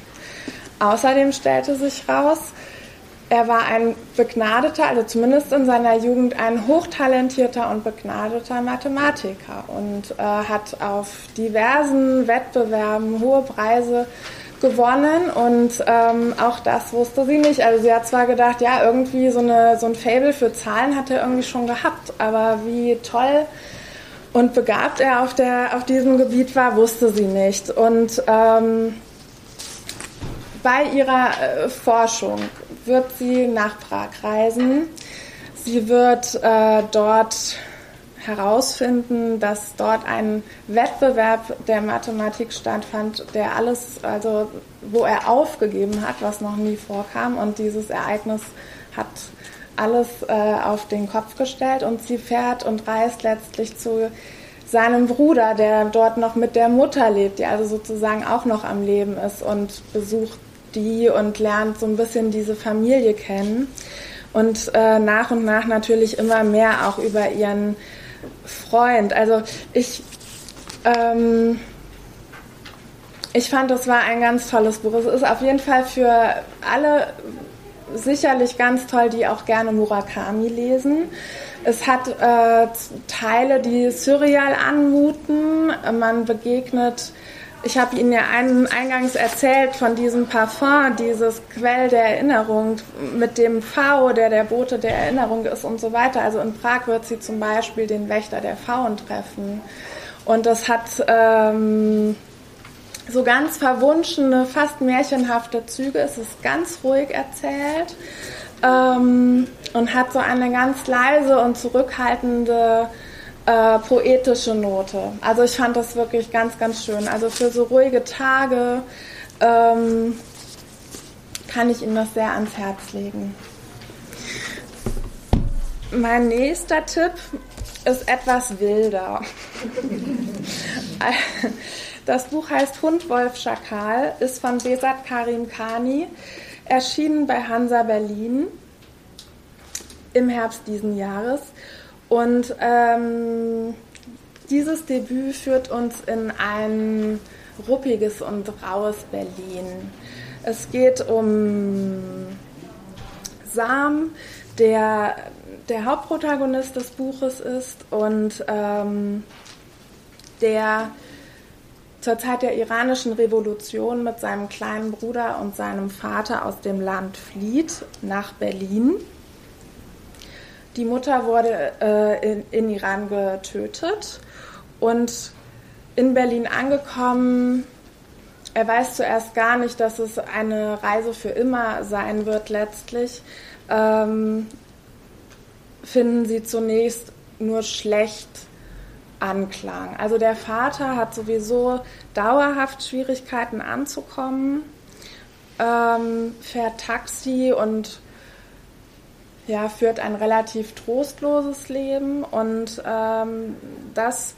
Außerdem 0.79 1.31
stellte 1.31 1.75
sich 1.75 2.07
raus, 2.07 2.53
er 3.29 3.47
war 3.47 3.65
ein 3.65 3.95
begnadeter, 4.15 4.87
also 4.87 5.03
zumindest 5.03 5.51
in 5.51 5.65
seiner 5.65 5.97
Jugend 5.97 6.39
ein 6.39 6.65
hochtalentierter 6.65 7.69
und 7.71 7.83
begnadeter 7.83 8.61
Mathematiker 8.61 9.65
und 9.67 10.11
äh, 10.17 10.23
hat 10.23 10.77
auf 10.81 11.09
diversen 11.35 12.25
Wettbewerben 12.27 13.19
hohe 13.19 13.41
Preise 13.41 14.07
gewonnen 14.61 15.29
und 15.29 15.71
ähm, 15.85 16.33
auch 16.41 16.59
das 16.59 16.93
wusste 16.93 17.25
sie 17.25 17.37
nicht. 17.37 17.61
Also 17.61 17.83
sie 17.83 17.93
hat 17.93 18.07
zwar 18.07 18.27
gedacht, 18.27 18.61
ja, 18.61 18.83
irgendwie 18.83 19.29
so, 19.29 19.39
eine, 19.39 19.77
so 19.77 19.87
ein 19.87 19.95
Fable 19.95 20.31
für 20.31 20.53
Zahlen 20.53 20.95
hat 20.95 21.11
er 21.11 21.21
irgendwie 21.21 21.43
schon 21.43 21.67
gehabt, 21.67 22.13
aber 22.17 22.59
wie 22.65 22.97
toll 23.03 23.45
und 24.33 24.53
begabt 24.53 24.99
er 24.99 25.21
auf, 25.23 25.33
der, 25.33 25.75
auf 25.75 25.83
diesem 25.83 26.17
Gebiet 26.17 26.55
war, 26.55 26.75
wusste 26.75 27.11
sie 27.11 27.25
nicht. 27.25 27.71
Und 27.71 28.21
ähm, 28.27 28.95
bei 30.67 30.83
ihrer 30.83 31.29
äh, 31.29 31.69
Forschung 31.69 32.39
wird 32.83 33.17
sie 33.17 33.47
nach 33.47 33.79
Prag 33.79 34.09
reisen. 34.21 34.89
Sie 35.55 35.87
wird 35.87 36.35
äh, 36.43 36.83
dort 36.91 37.55
herausfinden, 38.17 39.39
dass 39.39 39.75
dort 39.77 40.05
ein 40.05 40.43
Wettbewerb 40.67 41.65
der 41.67 41.79
Mathematik 41.79 42.51
stattfand, 42.51 43.23
der 43.33 43.55
alles, 43.55 44.03
also 44.03 44.51
wo 44.81 45.05
er 45.05 45.29
aufgegeben 45.29 46.05
hat, 46.05 46.15
was 46.19 46.41
noch 46.41 46.57
nie 46.57 46.75
vorkam. 46.75 47.37
Und 47.37 47.59
dieses 47.59 47.89
Ereignis 47.89 48.41
hat 48.97 49.07
alles 49.77 50.07
äh, 50.27 50.33
auf 50.33 50.85
den 50.89 51.07
Kopf 51.07 51.37
gestellt 51.37 51.83
und 51.83 52.05
sie 52.05 52.17
fährt 52.17 52.65
und 52.65 52.85
reist 52.85 53.23
letztlich 53.23 53.77
zu 53.77 54.11
seinem 54.65 55.07
Bruder, 55.07 55.55
der 55.55 55.85
dort 55.85 56.17
noch 56.17 56.35
mit 56.35 56.57
der 56.57 56.67
Mutter 56.67 57.09
lebt, 57.09 57.39
die 57.39 57.45
also 57.45 57.77
sozusagen 57.77 58.25
auch 58.25 58.43
noch 58.43 58.65
am 58.65 58.83
Leben 58.83 59.15
ist 59.15 59.41
und 59.41 59.81
besucht 59.93 60.37
die 60.75 61.09
und 61.09 61.39
lernt 61.39 61.79
so 61.79 61.85
ein 61.85 61.97
bisschen 61.97 62.31
diese 62.31 62.55
Familie 62.55 63.13
kennen 63.13 63.67
und 64.33 64.71
äh, 64.73 64.99
nach 64.99 65.31
und 65.31 65.45
nach 65.45 65.65
natürlich 65.65 66.17
immer 66.17 66.43
mehr 66.43 66.87
auch 66.87 66.99
über 66.99 67.31
ihren 67.31 67.75
Freund. 68.45 69.13
Also 69.13 69.41
ich, 69.73 70.03
ähm, 70.85 71.59
ich 73.33 73.49
fand, 73.49 73.71
das 73.71 73.87
war 73.87 74.01
ein 74.01 74.21
ganz 74.21 74.49
tolles 74.49 74.79
Buch. 74.79 74.93
Es 74.93 75.05
ist 75.05 75.25
auf 75.25 75.41
jeden 75.41 75.59
Fall 75.59 75.85
für 75.85 76.35
alle 76.71 77.07
sicherlich 77.95 78.57
ganz 78.57 78.85
toll, 78.87 79.09
die 79.09 79.27
auch 79.27 79.45
gerne 79.45 79.71
Murakami 79.71 80.49
lesen. 80.49 81.09
Es 81.63 81.87
hat 81.87 82.07
äh, 82.07 82.67
Teile, 83.07 83.59
die 83.59 83.91
surreal 83.91 84.53
anmuten. 84.53 85.73
Man 85.99 86.25
begegnet 86.25 87.11
ich 87.63 87.77
habe 87.77 87.95
Ihnen 87.95 88.11
ja 88.11 88.21
eingangs 88.29 89.15
erzählt 89.15 89.75
von 89.75 89.95
diesem 89.95 90.27
Parfum, 90.27 90.95
dieses 90.97 91.41
Quell 91.49 91.89
der 91.89 92.03
Erinnerung 92.03 92.77
mit 93.15 93.37
dem 93.37 93.61
V, 93.61 94.13
der 94.13 94.29
der 94.29 94.43
Bote 94.43 94.79
der 94.79 94.95
Erinnerung 94.95 95.45
ist 95.45 95.63
und 95.63 95.79
so 95.79 95.91
weiter. 95.91 96.21
Also 96.21 96.39
in 96.39 96.53
Prag 96.53 96.87
wird 96.87 97.05
sie 97.05 97.19
zum 97.19 97.39
Beispiel 97.39 97.87
den 97.87 98.09
Wächter 98.09 98.41
der 98.41 98.55
Pfauen 98.55 98.97
treffen. 98.97 99.61
Und 100.25 100.45
das 100.45 100.67
hat 100.67 100.85
ähm, 101.07 102.15
so 103.09 103.23
ganz 103.23 103.57
verwunschene, 103.57 104.45
fast 104.45 104.81
märchenhafte 104.81 105.65
Züge. 105.65 105.99
Es 105.99 106.17
ist 106.17 106.41
ganz 106.43 106.79
ruhig 106.83 107.09
erzählt 107.09 107.95
ähm, 108.63 109.47
und 109.73 109.93
hat 109.93 110.11
so 110.13 110.19
eine 110.19 110.51
ganz 110.51 110.87
leise 110.87 111.39
und 111.39 111.57
zurückhaltende 111.57 112.89
äh, 113.47 113.79
poetische 113.79 114.53
Note. 114.53 115.13
Also 115.21 115.43
ich 115.43 115.55
fand 115.55 115.75
das 115.75 115.95
wirklich 115.95 116.31
ganz, 116.31 116.59
ganz 116.59 116.85
schön. 116.85 117.07
Also 117.07 117.29
für 117.29 117.49
so 117.49 117.63
ruhige 117.63 118.03
Tage 118.03 118.83
ähm, 119.39 120.19
kann 121.47 121.69
ich 121.69 121.81
Ihnen 121.81 121.95
das 121.95 122.13
sehr 122.13 122.31
ans 122.33 122.55
Herz 122.57 122.93
legen. 122.93 123.33
Mein 125.91 126.27
nächster 126.27 126.85
Tipp 126.85 127.13
ist 127.85 128.07
etwas 128.07 128.59
wilder. 128.59 129.21
Das 132.05 132.29
Buch 132.29 132.49
heißt 132.49 132.81
Hund, 132.83 133.09
Wolf, 133.09 133.35
Schakal, 133.35 134.13
ist 134.21 134.39
von 134.39 134.59
Besat 134.59 135.05
Karim 135.05 135.49
Kani, 135.49 136.07
erschienen 136.63 137.27
bei 137.27 137.43
Hansa 137.43 137.83
Berlin 137.83 138.47
im 140.13 140.29
Herbst 140.29 140.61
diesen 140.67 140.95
Jahres. 140.95 141.41
Und 142.09 142.55
ähm, 142.59 143.73
dieses 144.49 144.85
Debüt 144.85 145.35
führt 145.35 145.69
uns 145.69 145.95
in 146.05 146.31
ein 146.31 147.19
ruppiges 147.67 148.21
und 148.21 148.51
raues 148.63 148.97
Berlin. 149.11 149.91
Es 150.43 150.69
geht 150.71 151.07
um 151.09 152.27
Sam, 153.51 154.11
der 154.57 155.15
der 155.69 155.83
Hauptprotagonist 155.83 156.75
des 156.77 156.91
Buches 156.91 157.41
ist 157.41 157.85
und 157.89 158.43
ähm, 158.47 159.23
der 160.39 160.91
zur 161.99 162.17
Zeit 162.17 162.41
der 162.41 162.55
iranischen 162.55 163.13
Revolution 163.13 164.03
mit 164.03 164.19
seinem 164.19 164.47
kleinen 164.47 164.91
Bruder 164.91 165.39
und 165.41 165.55
seinem 165.57 165.89
Vater 165.89 166.45
aus 166.45 166.61
dem 166.61 166.79
Land 166.79 167.17
flieht 167.17 167.83
nach 168.01 168.31
Berlin 168.33 168.95
die 170.77 170.85
Mutter 170.85 171.25
wurde 171.25 171.73
äh, 171.81 172.31
in, 172.31 172.45
in 172.51 172.69
Iran 172.69 173.09
getötet 173.09 174.19
und 174.79 175.31
in 175.95 176.13
Berlin 176.13 176.47
angekommen 176.47 177.65
er 178.57 178.67
weiß 178.67 178.95
zuerst 178.95 179.35
gar 179.35 179.55
nicht, 179.57 179.79
dass 179.79 179.99
es 179.99 180.17
eine 180.17 180.81
Reise 180.81 181.13
für 181.13 181.29
immer 181.29 181.83
sein 181.83 182.25
wird 182.25 182.49
letztlich. 182.49 183.21
Ähm, 183.69 184.47
finden 185.83 186.25
sie 186.25 186.41
zunächst 186.41 187.11
nur 187.37 187.61
schlecht 187.61 188.27
Anklang. 189.19 189.95
Also 189.97 190.17
der 190.17 190.35
Vater 190.35 190.95
hat 190.95 191.13
sowieso 191.13 191.81
dauerhaft 192.15 192.81
Schwierigkeiten 192.81 193.61
anzukommen, 193.61 194.63
ähm, 195.59 196.33
fährt 196.41 196.79
Taxi 196.79 197.53
und 197.55 197.99
ja, 199.47 199.69
führt 199.69 199.99
ein 199.99 200.15
relativ 200.15 200.73
trostloses 200.73 201.69
Leben 201.69 202.23
und 202.23 202.81
ähm, 202.85 203.55
das 203.93 204.35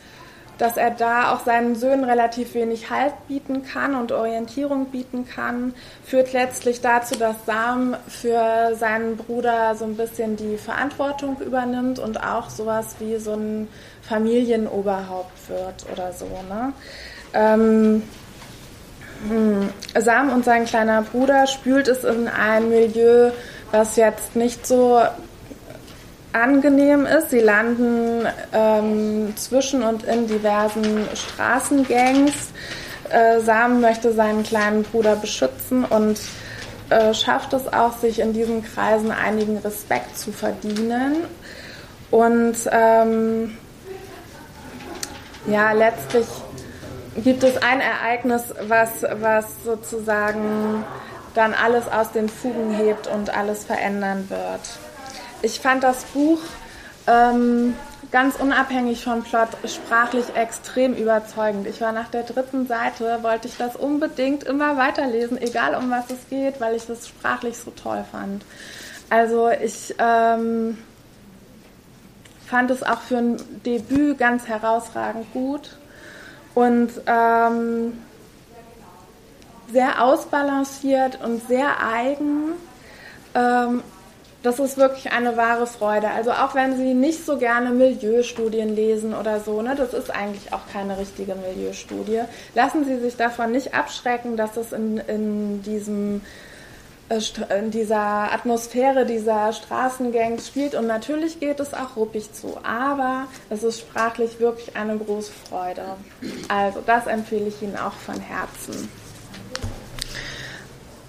dass 0.60 0.76
er 0.76 0.92
da 0.92 1.34
auch 1.34 1.46
seinen 1.46 1.76
Söhnen 1.76 2.04
relativ 2.04 2.54
wenig 2.54 2.90
Halt 2.90 3.14
bieten 3.28 3.64
kann 3.64 3.96
und 3.96 4.12
Orientierung 4.12 4.88
bieten 4.88 5.26
kann, 5.26 5.74
führt 6.06 6.34
letztlich 6.34 6.82
dazu, 6.82 7.16
dass 7.18 7.46
Sam 7.46 7.96
für 8.08 8.76
seinen 8.76 9.16
Bruder 9.16 9.74
so 9.76 9.86
ein 9.86 9.96
bisschen 9.96 10.36
die 10.36 10.58
Verantwortung 10.58 11.40
übernimmt 11.40 11.98
und 11.98 12.22
auch 12.22 12.50
sowas 12.50 12.96
wie 13.00 13.18
so 13.18 13.34
ein 13.34 13.70
Familienoberhaupt 14.02 15.50
wird 15.50 15.86
oder 15.94 16.12
so. 16.12 16.26
Ne? 16.26 16.74
Ähm, 17.34 18.04
hm, 19.30 19.70
Sam 19.98 20.30
und 20.30 20.44
sein 20.44 20.66
kleiner 20.66 21.04
Bruder 21.04 21.48
spült 21.48 21.88
es 21.88 22.04
in 22.04 22.28
ein 22.28 22.70
Milieu, 22.70 23.32
was 23.72 23.96
jetzt 23.96 24.36
nicht 24.36 24.66
so 24.66 25.02
angenehm 26.34 27.06
ist. 27.06 27.32
Sie 27.32 27.40
landen 27.40 28.28
ähm, 28.54 29.34
zwischen 29.36 29.84
und 29.84 30.04
in 30.04 30.28
diversen 30.28 31.08
Straßengangs. 31.14 32.52
Äh, 33.10 33.40
Sam 33.40 33.82
möchte 33.82 34.14
seinen 34.14 34.44
kleinen 34.44 34.84
Bruder 34.84 35.16
beschützen 35.16 35.84
und 35.86 36.20
äh, 36.90 37.14
schafft 37.14 37.54
es 37.54 37.72
auch, 37.72 37.98
sich 37.98 38.20
in 38.20 38.34
diesen 38.34 38.64
Kreisen 38.64 39.12
einigen 39.12 39.58
Respekt 39.58 40.18
zu 40.18 40.32
verdienen. 40.32 41.18
Und 42.12 42.56
ähm, 42.72 43.58
ja, 45.48 45.72
letztlich 45.72 46.26
gibt 47.24 47.44
es 47.44 47.58
ein 47.58 47.82
Ereignis, 47.82 48.54
was, 48.68 49.04
was 49.20 49.46
sozusagen 49.64 50.84
dann 51.34 51.54
alles 51.54 51.88
aus 51.88 52.12
den 52.12 52.30
Fugen 52.30 52.72
hebt 52.72 53.08
und 53.08 53.36
alles 53.36 53.64
verändern 53.64 54.30
wird 54.30 54.62
ich 55.42 55.60
fand 55.60 55.84
das 55.84 56.04
Buch 56.06 56.40
ähm, 57.08 57.76
ganz 58.12 58.36
unabhängig 58.36 59.04
vom 59.04 59.24
Plot 59.24 59.50
sprachlich 59.66 60.36
extrem 60.36 60.94
überzeugend. 60.94 61.68
Ich 61.68 61.82
war 61.82 61.92
nach 61.92 62.10
der 62.10 62.24
dritten 62.24 62.68
Seite, 62.68 63.20
wollte 63.22 63.48
ich 63.48 63.58
das 63.58 63.76
unbedingt 63.76 64.44
immer 64.44 64.78
weiterlesen, 64.78 65.42
egal 65.42 65.76
um 65.76 65.90
was 65.90 66.10
es 66.10 66.30
geht, 66.30 66.60
weil 66.60 66.76
ich 66.76 66.86
das 66.86 67.08
sprachlich 67.08 67.58
so 67.58 67.72
toll 67.72 68.04
fand. 68.12 68.44
Also 69.10 69.50
ich 69.50 69.96
ähm, 69.98 70.78
fand 72.46 72.72
es 72.72 72.84
auch 72.84 73.02
für 73.02 73.18
ein 73.18 73.38
Debüt 73.66 74.18
ganz 74.18 74.48
herausragend 74.48 75.32
gut 75.34 75.78
und 76.54 76.90
ähm, 77.08 77.94
sehr 79.72 80.04
ausbalanciert 80.04 81.20
und 81.24 81.48
sehr 81.48 81.84
eigen. 81.84 82.54
Ähm, 83.36 83.84
das 84.42 84.60
ist 84.60 84.78
wirklich 84.78 85.12
eine 85.12 85.36
wahre 85.36 85.68
Freude. 85.68 86.10
Also 86.12 86.32
auch 86.32 86.56
wenn 86.56 86.78
Sie 86.78 86.94
nicht 86.94 87.26
so 87.26 87.38
gerne 87.38 87.72
Milieustudien 87.72 88.74
lesen 88.74 89.14
oder 89.14 89.42
so, 89.42 89.62
ne, 89.62 89.76
das 89.76 89.94
ist 89.94 90.12
eigentlich 90.12 90.54
auch 90.54 90.62
keine 90.72 90.98
richtige 90.98 91.36
Milieustudie. 91.36 92.22
Lassen 92.56 92.86
Sie 92.86 92.98
sich 93.00 93.18
davon 93.18 93.52
nicht 93.52 93.74
abschrecken, 93.74 94.38
dass 94.38 94.56
es 94.56 94.72
in, 94.72 94.98
in 94.98 95.62
diesem 95.64 96.22
äh, 97.10 97.20
in 97.60 97.72
dieser 97.72 98.32
Atmosphäre 98.32 99.06
dieser 99.06 99.52
Straßengangs 99.52 100.48
spielt 100.48 100.74
und 100.74 100.88
natürlich 100.88 101.40
geht 101.42 101.60
es 101.60 101.74
auch 101.74 101.98
ruppig 101.98 102.32
zu, 102.32 102.58
aber 102.64 103.28
es 103.50 103.64
ist 103.64 103.80
sprachlich 103.80 104.40
wirklich 104.40 104.76
eine 104.78 104.98
große 104.98 105.32
Freude. 105.50 105.84
Also 106.48 106.82
das 106.86 107.08
empfehle 107.08 107.48
ich 107.48 107.62
Ihnen 107.62 107.78
auch 107.78 107.94
von 107.94 108.20
Herzen. 108.22 108.90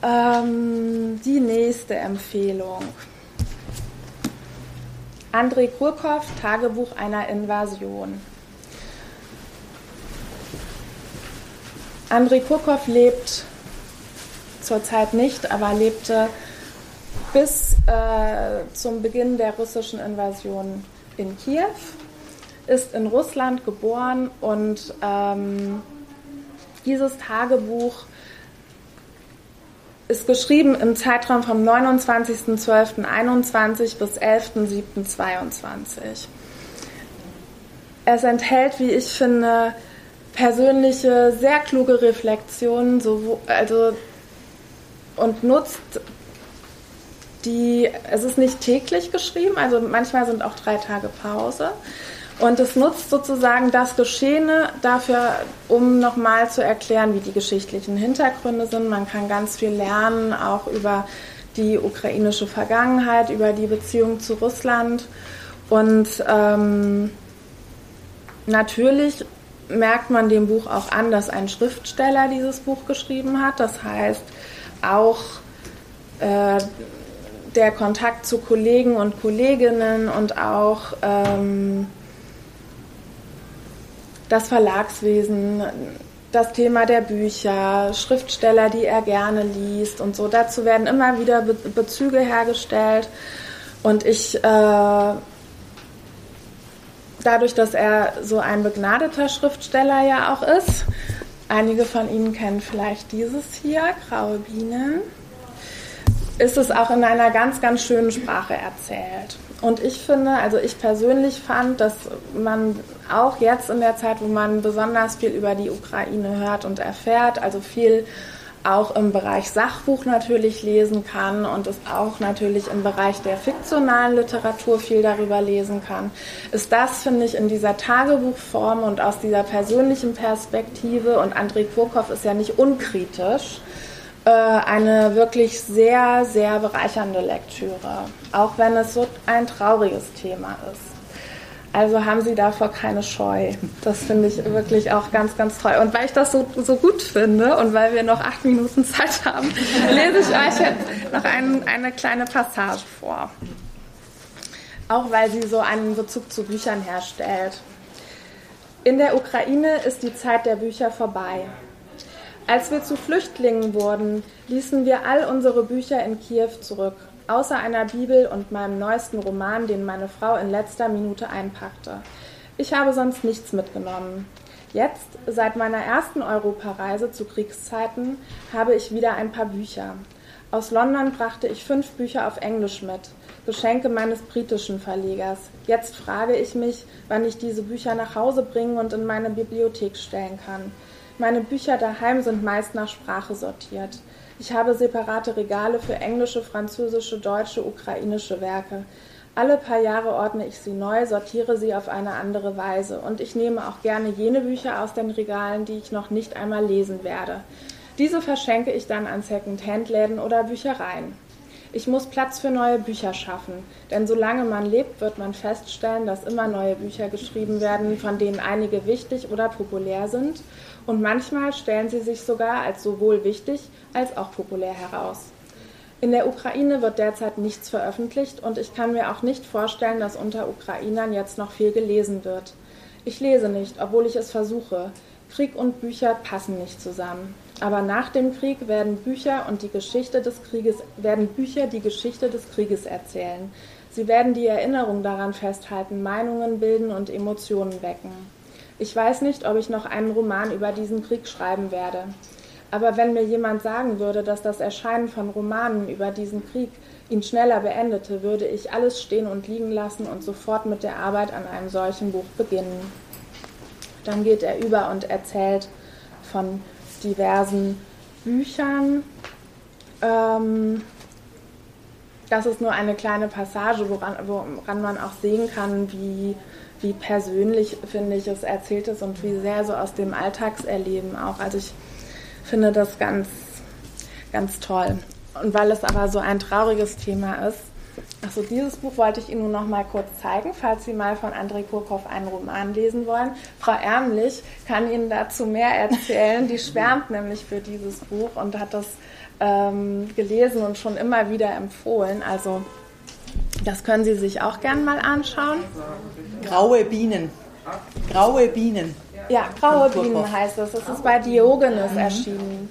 Ähm, 0.03 1.21
die 1.23 1.41
nächste 1.41 1.95
Empfehlung. 1.95 2.83
Andrei 5.33 5.67
Kurkov, 5.67 6.25
Tagebuch 6.41 6.97
einer 6.97 7.29
Invasion. 7.29 8.21
Andrei 12.09 12.41
Kurkov 12.41 12.87
lebt 12.87 13.45
zurzeit 14.63 15.15
nicht, 15.15 15.51
aber 15.51 15.75
lebte 15.75 16.29
bis 17.33 17.75
äh, 17.87 18.65
zum 18.73 19.03
Beginn 19.03 19.37
der 19.37 19.55
russischen 19.55 20.01
Invasion 20.01 20.83
in 21.17 21.37
Kiew, 21.37 21.67
ist 22.67 22.95
in 22.95 23.07
Russland 23.07 23.65
geboren 23.65 24.31
und 24.41 24.95
ähm, 25.03 25.83
dieses 26.85 27.19
Tagebuch 27.19 28.07
ist 30.11 30.27
geschrieben 30.27 30.75
im 30.75 30.97
Zeitraum 30.97 31.45
vom 31.45 31.67
29.12.21 31.67 33.97
bis 33.97 34.19
11.07.22. 34.19 36.27
Es 38.05 38.25
enthält, 38.25 38.79
wie 38.81 38.91
ich 38.91 39.07
finde, 39.07 39.73
persönliche, 40.33 41.33
sehr 41.39 41.61
kluge 41.61 42.03
Reflexionen 42.03 43.01
so, 43.01 43.41
also, 43.47 43.97
und 45.17 45.43
nutzt 45.45 45.79
die, 47.45 47.89
es 48.11 48.25
ist 48.25 48.37
nicht 48.37 48.61
täglich 48.61 49.13
geschrieben, 49.13 49.57
also 49.57 49.81
manchmal 49.81 50.27
sind 50.27 50.43
auch 50.43 50.57
drei 50.57 50.75
Tage 50.77 51.09
Pause, 51.23 51.71
und 52.41 52.59
es 52.59 52.75
nutzt 52.75 53.11
sozusagen 53.11 53.71
das 53.71 53.97
Geschehene 53.97 54.71
dafür, 54.81 55.37
um 55.69 55.99
nochmal 55.99 56.51
zu 56.51 56.65
erklären, 56.65 57.15
wie 57.15 57.21
die 57.21 57.33
geschichtlichen 57.33 57.97
Hintergründe 57.97 58.67
sind. 58.67 58.89
Man 58.89 59.07
kann 59.07 59.29
ganz 59.29 59.57
viel 59.57 59.71
lernen, 59.71 60.33
auch 60.33 60.67
über 60.67 61.07
die 61.57 61.79
ukrainische 61.79 62.47
Vergangenheit, 62.47 63.31
über 63.31 63.53
die 63.53 63.67
Beziehung 63.67 64.21
zu 64.21 64.35
Russland. 64.35 65.05
Und 65.69 66.09
ähm, 66.27 67.11
natürlich 68.47 69.25
merkt 69.69 70.11
man 70.11 70.29
dem 70.29 70.47
Buch 70.47 70.67
auch 70.67 70.91
an, 70.91 71.11
dass 71.11 71.29
ein 71.29 71.49
Schriftsteller 71.49 72.29
dieses 72.29 72.61
Buch 72.61 72.87
geschrieben 72.87 73.43
hat. 73.43 73.61
Das 73.61 73.83
heißt, 73.83 74.23
auch 74.83 75.21
äh, 76.21 76.59
der 77.55 77.71
Kontakt 77.73 78.25
zu 78.25 78.39
Kollegen 78.39 78.97
und 78.97 79.21
Kolleginnen 79.21 80.09
und 80.09 80.39
auch 80.39 80.95
ähm, 81.03 81.87
das 84.31 84.49
Verlagswesen, 84.49 85.63
das 86.33 86.53
Thema 86.53 86.87
der 86.87 87.01
Bücher, 87.03 87.93
Schriftsteller, 87.93 88.71
die 88.71 88.87
er 88.87 89.03
gerne 89.03 89.43
liest 89.43 90.01
und 90.01 90.17
so. 90.17 90.29
Dazu 90.29 90.65
werden 90.65 90.87
immer 90.87 91.19
wieder 91.19 91.43
Be 91.43 91.55
Bezüge 91.55 92.21
hergestellt. 92.21 93.09
Und 93.83 94.07
ich, 94.07 94.37
äh, 94.37 95.15
dadurch, 97.25 97.55
dass 97.55 97.75
er 97.75 98.13
so 98.23 98.39
ein 98.39 98.63
begnadeter 98.63 99.29
Schriftsteller 99.29 100.07
ja 100.07 100.33
auch 100.33 100.43
ist, 100.43 100.85
einige 101.49 101.85
von 101.85 102.09
Ihnen 102.09 102.33
kennen 102.33 102.61
vielleicht 102.61 103.11
dieses 103.11 103.55
hier, 103.61 103.83
Graue 104.09 104.39
Bienen, 104.39 105.01
ist 106.39 106.57
es 106.57 106.71
auch 106.71 106.91
in 106.91 107.03
einer 107.03 107.31
ganz, 107.33 107.61
ganz 107.61 107.83
schönen 107.83 108.13
Sprache 108.13 108.55
erzählt. 108.55 109.37
Und 109.61 109.81
ich 109.81 109.99
finde, 109.99 110.31
also 110.31 110.57
ich 110.57 110.79
persönlich 110.79 111.41
fand, 111.41 111.81
dass 111.81 111.95
man 112.35 112.79
auch 113.11 113.41
jetzt 113.41 113.71
in 113.71 113.81
der 113.81 113.97
Zeit, 113.97 114.21
wo 114.21 114.27
man 114.27 114.63
besonders 114.63 115.17
viel 115.17 115.31
über 115.31 115.55
die 115.55 115.71
Ukraine 115.71 116.39
hört 116.39 116.65
und 116.65 116.79
erfährt, 116.79 117.43
also 117.43 117.61
viel 117.61 118.07
auch 118.63 118.95
im 118.95 119.13
Bereich 119.13 119.51
Sachbuch 119.51 120.05
natürlich 120.05 120.63
lesen 120.63 121.05
kann 121.05 121.47
und 121.47 121.67
es 121.67 121.77
auch 121.91 122.21
natürlich 122.21 122.69
im 122.71 122.83
Bereich 122.83 123.21
der 123.23 123.37
fiktionalen 123.37 124.17
Literatur 124.17 124.79
viel 124.79 125.03
darüber 125.03 125.41
lesen 125.41 125.83
kann, 125.83 126.11
ist 126.53 126.71
das, 126.71 127.03
finde 127.03 127.25
ich, 127.25 127.37
in 127.37 127.49
dieser 127.49 127.77
Tagebuchform 127.77 128.83
und 128.83 129.01
aus 129.01 129.19
dieser 129.21 129.45
persönlichen 129.45 130.15
Perspektive, 130.15 131.21
und 131.21 131.35
Andrei 131.35 131.65
Kurkov 131.65 132.11
ist 132.11 132.25
ja 132.25 132.35
nicht 132.35 132.59
unkritisch, 132.59 133.61
äh, 134.27 134.31
eine 134.31 135.15
wirklich 135.15 135.61
sehr, 135.61 136.27
sehr 136.27 136.59
bereichernde 136.59 137.21
Lektüre, 137.21 138.05
auch 138.33 138.59
wenn 138.59 138.77
es 138.77 138.93
so 138.93 139.07
ein 139.25 139.47
trauriges 139.47 140.13
Thema 140.21 140.59
ist. 140.71 140.90
Also 141.73 142.05
haben 142.05 142.21
Sie 142.23 142.35
davor 142.35 142.69
keine 142.73 143.03
Scheu. 143.03 143.53
Das 143.83 144.03
finde 144.03 144.27
ich 144.27 144.45
wirklich 144.45 144.91
auch 144.91 145.13
ganz, 145.13 145.37
ganz 145.37 145.59
toll. 145.59 145.75
Und 145.81 145.95
weil 145.95 146.07
ich 146.07 146.13
das 146.13 146.33
so, 146.33 146.45
so 146.57 146.75
gut 146.77 147.01
finde 147.01 147.57
und 147.59 147.73
weil 147.73 147.95
wir 147.95 148.03
noch 148.03 148.21
acht 148.21 148.45
Minuten 148.45 148.85
Zeit 148.85 149.25
haben, 149.25 149.49
lese 149.91 150.19
ich 150.19 150.29
euch 150.29 150.61
jetzt 150.61 151.13
noch 151.13 151.25
ein, 151.25 151.67
eine 151.69 151.93
kleine 151.93 152.25
Passage 152.25 152.83
vor. 152.99 153.31
Auch 154.89 155.13
weil 155.13 155.31
sie 155.31 155.47
so 155.47 155.61
einen 155.61 155.95
Bezug 155.95 156.33
zu 156.33 156.43
Büchern 156.43 156.83
herstellt. 156.83 157.61
In 158.83 158.99
der 158.99 159.15
Ukraine 159.15 159.77
ist 159.87 160.03
die 160.03 160.15
Zeit 160.15 160.47
der 160.47 160.57
Bücher 160.57 160.91
vorbei. 160.91 161.47
Als 162.49 162.73
wir 162.73 162.83
zu 162.83 162.97
Flüchtlingen 162.97 163.75
wurden, 163.75 164.25
ließen 164.49 164.85
wir 164.85 165.07
all 165.07 165.27
unsere 165.27 165.63
Bücher 165.63 166.05
in 166.05 166.19
Kiew 166.19 166.49
zurück, 166.61 166.97
außer 167.31 167.57
einer 167.57 167.85
Bibel 167.85 168.27
und 168.27 168.51
meinem 168.51 168.79
neuesten 168.79 169.21
Roman, 169.21 169.67
den 169.67 169.85
meine 169.85 170.09
Frau 170.09 170.37
in 170.37 170.51
letzter 170.51 170.89
Minute 170.89 171.31
einpackte. 171.31 172.03
Ich 172.57 172.75
habe 172.75 172.93
sonst 172.93 173.25
nichts 173.25 173.53
mitgenommen. 173.53 174.27
Jetzt, 174.73 175.07
seit 175.27 175.57
meiner 175.57 175.79
ersten 175.79 176.23
Europareise 176.23 177.11
zu 177.11 177.25
Kriegszeiten, 177.25 178.19
habe 178.53 178.75
ich 178.75 178.95
wieder 178.95 179.15
ein 179.15 179.33
paar 179.33 179.47
Bücher. 179.47 179.95
Aus 180.53 180.71
London 180.71 181.13
brachte 181.13 181.47
ich 181.47 181.65
fünf 181.65 181.91
Bücher 181.93 182.27
auf 182.27 182.39
Englisch 182.39 182.83
mit, 182.83 183.01
Geschenke 183.47 183.89
meines 183.89 184.21
britischen 184.23 184.81
Verlegers. 184.81 185.39
Jetzt 185.67 185.97
frage 185.97 186.37
ich 186.37 186.55
mich, 186.55 186.85
wann 187.09 187.25
ich 187.25 187.39
diese 187.39 187.63
Bücher 187.63 187.95
nach 187.95 188.15
Hause 188.17 188.43
bringen 188.43 188.77
und 188.77 188.93
in 188.93 189.07
meine 189.07 189.31
Bibliothek 189.31 189.97
stellen 189.97 190.39
kann. 190.45 190.73
Meine 191.21 191.43
Bücher 191.43 191.77
daheim 191.77 192.23
sind 192.23 192.43
meist 192.43 192.75
nach 192.75 192.89
Sprache 192.89 193.35
sortiert. 193.35 193.99
Ich 194.39 194.55
habe 194.55 194.73
separate 194.73 195.37
Regale 195.37 195.79
für 195.79 195.97
englische, 195.97 196.41
französische, 196.41 197.19
deutsche, 197.19 197.63
ukrainische 197.63 198.41
Werke. 198.41 198.87
Alle 199.35 199.59
paar 199.59 199.81
Jahre 199.81 200.15
ordne 200.15 200.47
ich 200.47 200.57
sie 200.57 200.73
neu, 200.73 201.05
sortiere 201.05 201.59
sie 201.59 201.75
auf 201.75 201.91
eine 201.91 202.13
andere 202.13 202.57
Weise 202.57 203.01
und 203.01 203.21
ich 203.21 203.35
nehme 203.35 203.69
auch 203.69 203.83
gerne 203.83 204.09
jene 204.09 204.41
Bücher 204.41 204.83
aus 204.83 204.95
den 204.95 205.11
Regalen, 205.11 205.67
die 205.67 205.77
ich 205.77 205.93
noch 205.93 206.09
nicht 206.09 206.37
einmal 206.37 206.65
lesen 206.65 207.05
werde. 207.05 207.43
Diese 207.99 208.23
verschenke 208.23 208.73
ich 208.73 208.87
dann 208.87 209.07
an 209.07 209.23
Second-Hand-Läden 209.23 210.21
oder 210.21 210.45
Büchereien. 210.45 211.13
Ich 211.73 211.87
muss 211.87 212.07
Platz 212.07 212.41
für 212.41 212.51
neue 212.51 212.81
Bücher 212.81 213.15
schaffen, 213.15 213.63
denn 213.93 214.09
solange 214.09 214.45
man 214.45 214.67
lebt, 214.67 215.01
wird 215.01 215.19
man 215.19 215.35
feststellen, 215.35 216.05
dass 216.05 216.25
immer 216.25 216.49
neue 216.49 216.75
Bücher 216.75 217.09
geschrieben 217.09 217.61
werden, 217.61 217.97
von 217.97 218.19
denen 218.19 218.41
einige 218.41 218.87
wichtig 218.87 219.31
oder 219.31 219.49
populär 219.51 220.09
sind, 220.09 220.43
und 220.91 221.01
manchmal 221.01 221.53
stellen 221.53 221.89
sie 221.89 222.01
sich 222.01 222.23
sogar 222.23 222.63
als 222.63 222.83
sowohl 222.83 223.23
wichtig 223.23 223.61
als 223.93 224.17
auch 224.17 224.33
populär 224.33 224.73
heraus. 224.73 225.27
In 226.01 226.11
der 226.11 226.27
Ukraine 226.27 226.83
wird 226.83 226.99
derzeit 226.99 227.39
nichts 227.39 227.71
veröffentlicht 227.71 228.43
und 228.43 228.59
ich 228.59 228.75
kann 228.75 228.93
mir 228.93 229.13
auch 229.13 229.23
nicht 229.23 229.47
vorstellen, 229.47 230.01
dass 230.01 230.17
unter 230.17 230.49
Ukrainern 230.49 231.13
jetzt 231.13 231.39
noch 231.39 231.53
viel 231.53 231.71
gelesen 231.71 232.25
wird. 232.25 232.55
Ich 233.05 233.21
lese 233.21 233.49
nicht, 233.49 233.81
obwohl 233.81 234.05
ich 234.05 234.17
es 234.17 234.33
versuche. 234.33 234.91
Krieg 235.31 235.55
und 235.55 235.81
Bücher 235.81 236.17
passen 236.25 236.59
nicht 236.59 236.83
zusammen. 236.83 237.37
Aber 237.61 237.83
nach 237.83 238.09
dem 238.09 238.37
Krieg 238.37 238.67
werden 238.67 238.97
Bücher 238.97 239.47
und 239.49 239.63
die 239.63 239.69
Geschichte 239.69 240.21
des 240.21 240.43
Krieges 240.43 240.77
werden 240.97 241.29
Bücher 241.29 241.69
die 241.69 241.81
Geschichte 241.81 242.31
des 242.31 242.51
Krieges 242.51 242.85
erzählen. 242.85 243.53
Sie 243.93 244.09
werden 244.09 244.35
die 244.35 244.49
Erinnerung 244.49 245.05
daran 245.05 245.35
festhalten, 245.35 246.03
Meinungen 246.03 246.59
bilden 246.59 246.91
und 246.91 247.11
Emotionen 247.11 247.81
wecken. 247.81 248.40
Ich 248.81 248.97
weiß 248.97 249.21
nicht, 249.21 249.47
ob 249.47 249.59
ich 249.59 249.69
noch 249.69 249.85
einen 249.85 250.11
Roman 250.11 250.53
über 250.53 250.73
diesen 250.73 251.07
Krieg 251.07 251.29
schreiben 251.29 251.71
werde. 251.71 252.05
Aber 252.71 252.97
wenn 252.97 253.13
mir 253.13 253.23
jemand 253.23 253.61
sagen 253.61 253.99
würde, 253.99 254.23
dass 254.23 254.41
das 254.41 254.59
Erscheinen 254.59 255.09
von 255.09 255.29
Romanen 255.29 255.91
über 255.91 256.11
diesen 256.11 256.51
Krieg 256.51 256.71
ihn 257.11 257.23
schneller 257.23 257.61
beendete, 257.61 258.23
würde 258.23 258.47
ich 258.47 258.73
alles 258.73 259.03
stehen 259.03 259.27
und 259.27 259.49
liegen 259.49 259.71
lassen 259.71 260.07
und 260.07 260.25
sofort 260.25 260.65
mit 260.65 260.83
der 260.83 260.97
Arbeit 260.97 261.31
an 261.35 261.47
einem 261.47 261.69
solchen 261.69 262.11
Buch 262.11 262.25
beginnen. 262.39 262.91
Dann 264.05 264.25
geht 264.25 264.43
er 264.43 264.65
über 264.65 264.91
und 264.91 265.11
erzählt 265.11 265.69
von 266.33 266.63
diversen 267.05 267.79
Büchern. 268.25 269.03
Ähm, 270.01 270.81
das 272.31 272.47
ist 272.47 272.63
nur 272.63 272.73
eine 272.73 272.95
kleine 272.95 273.29
Passage, 273.29 273.91
woran, 273.91 274.17
woran 274.27 274.81
man 274.81 274.97
auch 274.97 275.13
sehen 275.21 275.51
kann, 275.55 275.93
wie, 275.93 276.35
wie 276.83 276.93
persönlich, 276.93 277.77
finde 277.87 278.17
ich, 278.17 278.27
es 278.27 278.43
erzählt 278.43 278.89
ist 278.89 279.03
und 279.03 279.23
wie 279.23 279.39
sehr 279.41 279.65
so 279.65 279.75
aus 279.75 279.95
dem 279.95 280.15
Alltagserleben 280.15 281.17
auch. 281.17 281.39
Also 281.39 281.59
ich 281.59 281.73
finde 282.45 282.73
das 282.73 282.99
ganz, 282.99 283.29
ganz 284.33 284.61
toll. 284.61 284.99
Und 285.43 285.55
weil 285.55 285.71
es 285.71 285.85
aber 285.85 286.09
so 286.09 286.19
ein 286.19 286.39
trauriges 286.39 286.97
Thema 286.97 287.47
ist, 287.47 287.59
also 288.23 288.43
dieses 288.43 288.77
Buch 288.77 288.97
wollte 288.97 289.21
ich 289.21 289.31
Ihnen 289.31 289.43
nur 289.43 289.51
noch 289.51 289.67
mal 289.67 289.85
kurz 289.85 290.07
zeigen, 290.21 290.53
falls 290.53 290.85
Sie 290.85 290.93
mal 290.93 291.17
von 291.17 291.33
André 291.33 291.63
Kurkow 291.65 292.07
einen 292.07 292.29
Roman 292.29 292.75
lesen 292.75 293.07
wollen. 293.07 293.33
Frau 293.59 293.73
Ärmlich 293.73 294.43
kann 294.67 294.91
Ihnen 294.91 295.09
dazu 295.09 295.47
mehr 295.47 295.71
erzählen. 295.71 296.47
Die 296.47 296.59
schwärmt 296.59 297.11
nämlich 297.11 297.45
für 297.45 297.61
dieses 297.61 298.01
Buch 298.01 298.31
und 298.35 298.59
hat 298.59 298.75
das 298.75 298.87
ähm, 299.41 300.11
gelesen 300.17 300.63
und 300.63 300.77
schon 300.77 300.97
immer 300.97 301.31
wieder 301.31 301.51
empfohlen. 301.55 302.23
Also 302.23 302.63
das 303.65 303.85
können 303.85 304.05
Sie 304.05 304.15
sich 304.15 304.41
auch 304.41 304.61
gern 304.61 304.85
mal 304.85 304.99
anschauen. 304.99 305.59
Graue 306.45 306.85
Bienen. 306.85 307.31
Graue 308.11 308.49
Bienen. 308.49 308.95
Ja, 309.29 309.49
Graue 309.59 309.91
Bienen 309.91 310.31
heißt 310.31 310.59
es. 310.59 310.75
Es 310.75 310.89
ist 310.89 311.03
bei 311.03 311.19
Diogenes 311.19 311.93
mhm. 311.93 311.99
erschienen. 311.99 312.69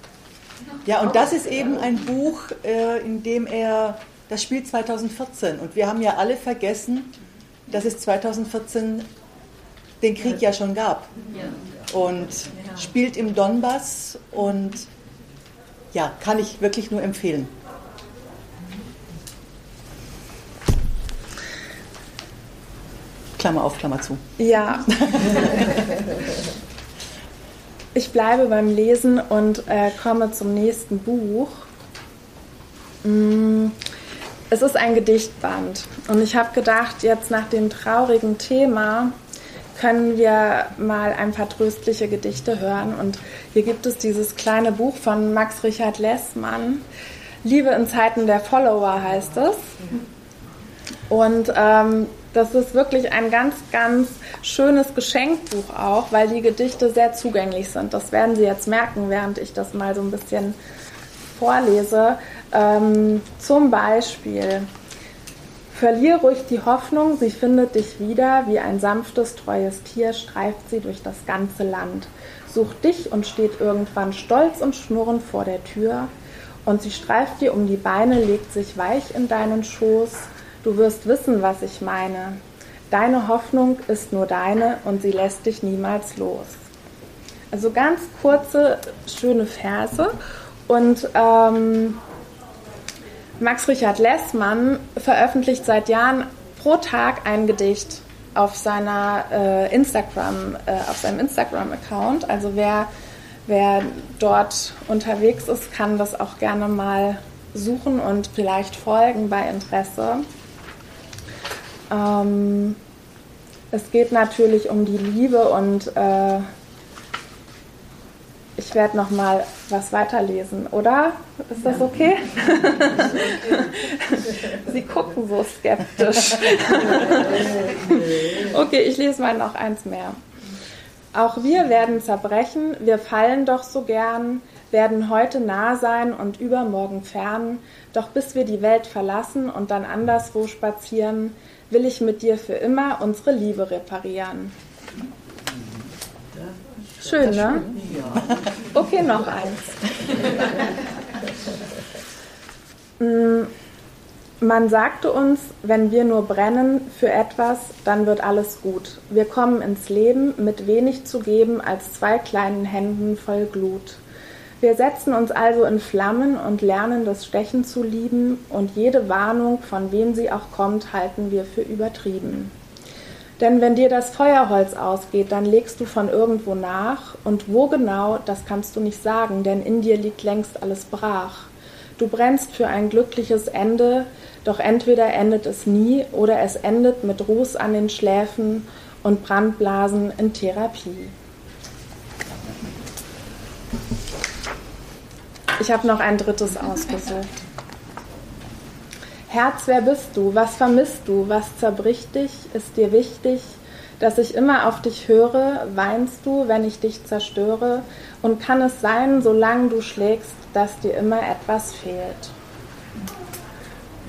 Ja, 0.86 1.02
und 1.02 1.16
das 1.16 1.34
ist 1.34 1.46
eben 1.46 1.78
ein 1.78 1.98
Buch, 1.98 2.40
äh, 2.64 3.00
in 3.00 3.22
dem 3.24 3.46
er 3.46 3.98
das 4.30 4.44
spielt 4.44 4.68
2014 4.68 5.60
und 5.60 5.76
wir 5.76 5.88
haben 5.88 6.02
ja 6.04 6.18
alle 6.18 6.38
vergessen, 6.38 7.12
dass 7.68 7.84
es 7.84 8.00
2014 8.00 9.04
den 10.04 10.16
Krieg 10.16 10.40
ja 10.40 10.54
schon 10.54 10.76
gab 10.76 11.08
und 11.94 12.28
spielt 12.78 13.18
im 13.18 13.34
Donbass 13.34 14.20
und 14.32 14.72
ja, 15.94 16.14
kann 16.20 16.38
ich 16.38 16.62
wirklich 16.62 16.92
nur 16.92 17.02
empfehlen. 17.02 17.48
Klammer 23.40 23.64
auf, 23.64 23.78
Klammer 23.80 24.02
zu. 24.02 24.18
Ja. 24.38 24.86
ich 27.94 28.12
bleibe 28.12 28.46
beim 28.48 28.76
Lesen 28.76 29.20
und 29.20 29.68
äh, 29.68 29.90
komme 30.04 30.32
zum 30.32 30.54
nächsten 30.54 31.00
Buch. 31.00 31.50
Mm, 33.04 33.68
es 34.50 34.62
ist 34.62 34.78
ein 34.78 34.94
Gedichtband. 34.94 35.86
Und 36.08 36.22
ich 36.22 36.36
habe 36.36 36.54
gedacht, 36.54 37.02
jetzt 37.02 37.32
nach 37.32 37.50
dem 37.50 37.70
traurigen 37.70 38.38
Thema 38.38 39.12
können 39.80 40.18
wir 40.18 40.66
mal 40.78 41.14
ein 41.14 41.32
paar 41.32 41.48
tröstliche 41.48 42.08
Gedichte 42.08 42.60
hören. 42.60 42.94
Und 42.96 43.18
hier 43.54 43.64
gibt 43.64 43.86
es 43.86 43.98
dieses 43.98 44.36
kleine 44.36 44.72
Buch 44.72 44.96
von 44.96 45.34
Max 45.34 45.64
Richard 45.64 46.00
Lessmann. 46.00 46.82
Liebe 47.44 47.70
in 47.70 47.88
Zeiten 47.88 48.28
der 48.28 48.42
Follower 48.42 49.02
heißt 49.02 49.38
es. 49.38 49.56
Und 51.10 51.54
ähm, 51.56 52.08
das 52.34 52.54
ist 52.54 52.74
wirklich 52.74 53.12
ein 53.12 53.32
ganz, 53.32 53.56
ganz 53.72 54.10
schönes 54.42 54.94
Geschenkbuch 54.94 55.76
auch, 55.76 56.12
weil 56.12 56.28
die 56.28 56.42
Gedichte 56.42 56.92
sehr 56.92 57.14
zugänglich 57.14 57.70
sind. 57.70 57.94
Das 57.94 58.12
werden 58.12 58.36
Sie 58.36 58.44
jetzt 58.44 58.68
merken, 58.68 59.10
während 59.10 59.38
ich 59.38 59.54
das 59.54 59.74
mal 59.74 59.96
so 59.96 60.02
ein 60.02 60.12
bisschen 60.12 60.54
vorlese. 61.40 62.18
Ähm, 62.52 63.22
zum 63.40 63.72
Beispiel, 63.72 64.62
verlier 65.74 66.18
ruhig 66.18 66.40
die 66.50 66.62
Hoffnung, 66.64 67.18
sie 67.18 67.32
findet 67.32 67.76
dich 67.76 68.00
wieder, 68.00 68.44
wie 68.48 68.60
ein 68.60 68.80
sanftes, 68.80 69.36
treues 69.36 69.82
Tier 69.84 70.14
streift 70.14 70.70
sie 70.70 70.82
durch 70.82 71.02
das 71.02 71.16
ganze 71.26 71.64
Land. 71.64 72.08
Sucht 72.54 72.84
dich 72.84 73.12
und 73.12 73.26
steht 73.26 73.62
irgendwann 73.62 74.12
stolz 74.12 74.62
und 74.62 74.76
schnurrend 74.76 75.24
vor 75.24 75.46
der 75.46 75.64
Tür. 75.64 76.10
Und 76.66 76.82
sie 76.82 76.92
streift 76.92 77.42
dir 77.42 77.54
um 77.54 77.68
die 77.68 77.78
Beine, 77.78 78.24
legt 78.24 78.52
sich 78.54 78.78
weich 78.78 79.16
in 79.16 79.28
deinen 79.28 79.64
Schoß. 79.64 80.10
Du 80.64 80.78
wirst 80.78 81.08
wissen, 81.08 81.42
was 81.42 81.62
ich 81.62 81.82
meine. 81.82 82.38
Deine 82.92 83.28
Hoffnung 83.28 83.78
ist 83.88 84.12
nur 84.12 84.26
deine 84.26 84.78
und 84.84 85.02
sie 85.02 85.12
lässt 85.12 85.46
dich 85.46 85.64
niemals 85.64 86.18
los. 86.18 86.48
Also 87.52 87.72
ganz 87.72 88.02
kurze, 88.22 88.80
schöne 89.08 89.46
Verse. 89.46 90.12
Und 90.68 91.10
ähm, 91.14 91.98
Max 93.40 93.68
Richard 93.68 94.00
Lessmann 94.00 94.80
veröffentlicht 94.98 95.66
seit 95.66 95.88
Jahren 95.88 96.26
pro 96.62 96.76
Tag 96.76 97.26
ein 97.26 97.48
Gedicht 97.48 98.02
auf 98.36 98.56
seiner 98.56 99.26
äh, 99.32 99.74
Instagram, 99.74 100.58
äh, 100.66 100.74
auf 100.90 100.98
seinem 100.98 101.20
Instagram-Account. 101.22 102.30
Also 102.30 102.56
wer, 102.56 102.88
wer 103.48 103.82
dort 104.20 104.74
unterwegs 104.88 105.48
ist, 105.48 105.72
kann 105.72 105.98
das 105.98 106.20
auch 106.20 106.38
gerne 106.38 106.68
mal 106.68 107.18
suchen 107.54 108.00
und 108.00 108.30
vielleicht 108.34 108.76
folgen 108.76 109.30
bei 109.30 109.48
Interesse. 109.50 110.18
Ähm, 111.92 112.76
es 113.72 113.92
geht 113.92 114.12
natürlich 114.12 114.70
um 114.70 114.86
die 114.86 114.98
Liebe 114.98 115.50
und 115.50 115.96
äh, 115.96 116.40
ich 118.58 118.76
werde 118.76 118.98
noch 118.98 119.10
mal 119.10 119.46
was 119.70 119.94
weiterlesen, 119.94 120.68
oder? 120.68 121.14
Ist 121.50 121.66
das 121.66 121.80
okay? 121.82 122.18
Sie 124.72 124.82
gucken 124.82 125.28
so 125.28 125.44
skeptisch. 125.44 126.34
okay, 128.54 128.82
ich 128.82 128.98
lese 128.98 129.22
mal 129.22 129.38
noch 129.38 129.56
eins 129.56 129.86
mehr. 129.86 130.14
Auch 131.14 131.44
wir 131.44 131.70
werden 131.70 132.02
zerbrechen, 132.02 132.76
wir 132.80 133.00
fallen 133.00 133.46
doch 133.46 133.64
so 133.64 133.82
gern, 133.82 134.42
werden 134.72 135.10
heute 135.10 135.40
nah 135.40 135.76
sein 135.76 136.14
und 136.14 136.40
übermorgen 136.40 137.04
fern, 137.04 137.58
doch 137.94 138.10
bis 138.10 138.36
wir 138.36 138.46
die 138.46 138.62
Welt 138.62 138.86
verlassen 138.86 139.50
und 139.50 139.72
dann 139.72 139.86
anderswo 139.86 140.46
spazieren, 140.46 141.34
will 141.70 141.86
ich 141.86 142.02
mit 142.02 142.22
dir 142.22 142.38
für 142.38 142.54
immer 142.54 143.00
unsere 143.02 143.32
Liebe 143.32 143.70
reparieren. 143.70 144.52
Schön, 147.02 147.32
ne? 147.32 147.62
Okay. 148.74 149.02
Noch 149.02 149.28
eins. 149.28 149.60
Mm, 153.00 153.48
man 154.42 154.70
sagte 154.70 155.12
uns, 155.12 155.40
wenn 155.64 155.92
wir 155.92 156.04
nur 156.04 156.28
brennen 156.28 156.82
für 157.00 157.10
etwas, 157.10 157.60
dann 157.86 158.06
wird 158.06 158.22
alles 158.22 158.60
gut. 158.62 159.00
Wir 159.10 159.26
kommen 159.26 159.62
ins 159.62 159.90
Leben 159.90 160.34
mit 160.38 160.68
wenig 160.68 161.06
zu 161.06 161.20
geben 161.20 161.62
als 161.62 161.94
zwei 161.94 162.18
kleinen 162.18 162.66
Händen 162.66 163.18
voll 163.18 163.46
Glut. 163.46 163.98
Wir 164.62 164.76
setzen 164.76 165.14
uns 165.14 165.32
also 165.32 165.64
in 165.64 165.80
Flammen 165.80 166.38
und 166.38 166.62
lernen 166.62 167.06
das 167.06 167.26
Stechen 167.26 167.64
zu 167.64 167.82
lieben, 167.82 168.44
und 168.50 168.72
jede 168.76 169.08
Warnung, 169.08 169.60
von 169.60 169.94
wem 169.94 170.14
sie 170.16 170.30
auch 170.32 170.52
kommt, 170.52 170.92
halten 170.92 171.32
wir 171.32 171.46
für 171.46 171.62
übertrieben. 171.62 172.52
Denn 173.40 173.62
wenn 173.62 173.76
dir 173.76 173.88
das 173.88 174.10
Feuerholz 174.10 174.74
ausgeht, 174.74 175.32
dann 175.32 175.46
legst 175.46 175.80
du 175.80 175.86
von 175.86 176.10
irgendwo 176.10 176.56
nach, 176.56 177.16
und 177.24 177.46
wo 177.48 177.68
genau, 177.68 178.20
das 178.26 178.44
kannst 178.46 178.76
du 178.76 178.82
nicht 178.82 179.02
sagen, 179.02 179.44
denn 179.44 179.64
in 179.64 179.82
dir 179.82 179.96
liegt 179.96 180.24
längst 180.24 180.62
alles 180.62 180.84
brach. 180.84 181.46
Du 181.98 182.10
brennst 182.10 182.52
für 182.52 182.68
ein 182.68 182.90
glückliches 182.90 183.48
Ende, 183.48 184.06
doch 184.44 184.60
entweder 184.60 185.14
endet 185.14 185.46
es 185.46 185.68
nie 185.68 186.04
oder 186.12 186.42
es 186.42 186.58
endet 186.58 187.06
mit 187.06 187.26
Ruß 187.26 187.56
an 187.56 187.72
den 187.72 187.90
Schläfen 187.90 188.68
und 189.04 189.24
Brandblasen 189.24 190.12
in 190.18 190.34
Therapie. 190.34 191.08
Ich 195.60 195.72
habe 195.72 195.86
noch 195.86 196.00
ein 196.00 196.18
drittes 196.18 196.56
ausgesucht. 196.58 197.28
Herz, 199.28 199.64
wer 199.66 199.82
bist 199.82 200.16
du? 200.16 200.34
Was 200.34 200.56
vermisst 200.56 201.02
du? 201.06 201.28
Was 201.28 201.58
zerbricht 201.60 202.16
dich? 202.16 202.32
Ist 202.54 202.78
dir 202.78 202.92
wichtig, 202.92 203.42
dass 204.00 204.18
ich 204.18 204.36
immer 204.36 204.68
auf 204.68 204.82
dich 204.82 205.08
höre? 205.08 205.68
Weinst 205.76 206.26
du, 206.26 206.48
wenn 206.48 206.64
ich 206.64 206.80
dich 206.80 207.06
zerstöre? 207.06 207.84
Und 208.22 208.42
kann 208.42 208.62
es 208.62 208.80
sein, 208.80 209.22
solange 209.22 209.70
du 209.70 209.82
schlägst, 209.82 210.34
dass 210.54 210.80
dir 210.80 210.96
immer 210.96 211.20
etwas 211.22 211.74
fehlt? 211.74 212.32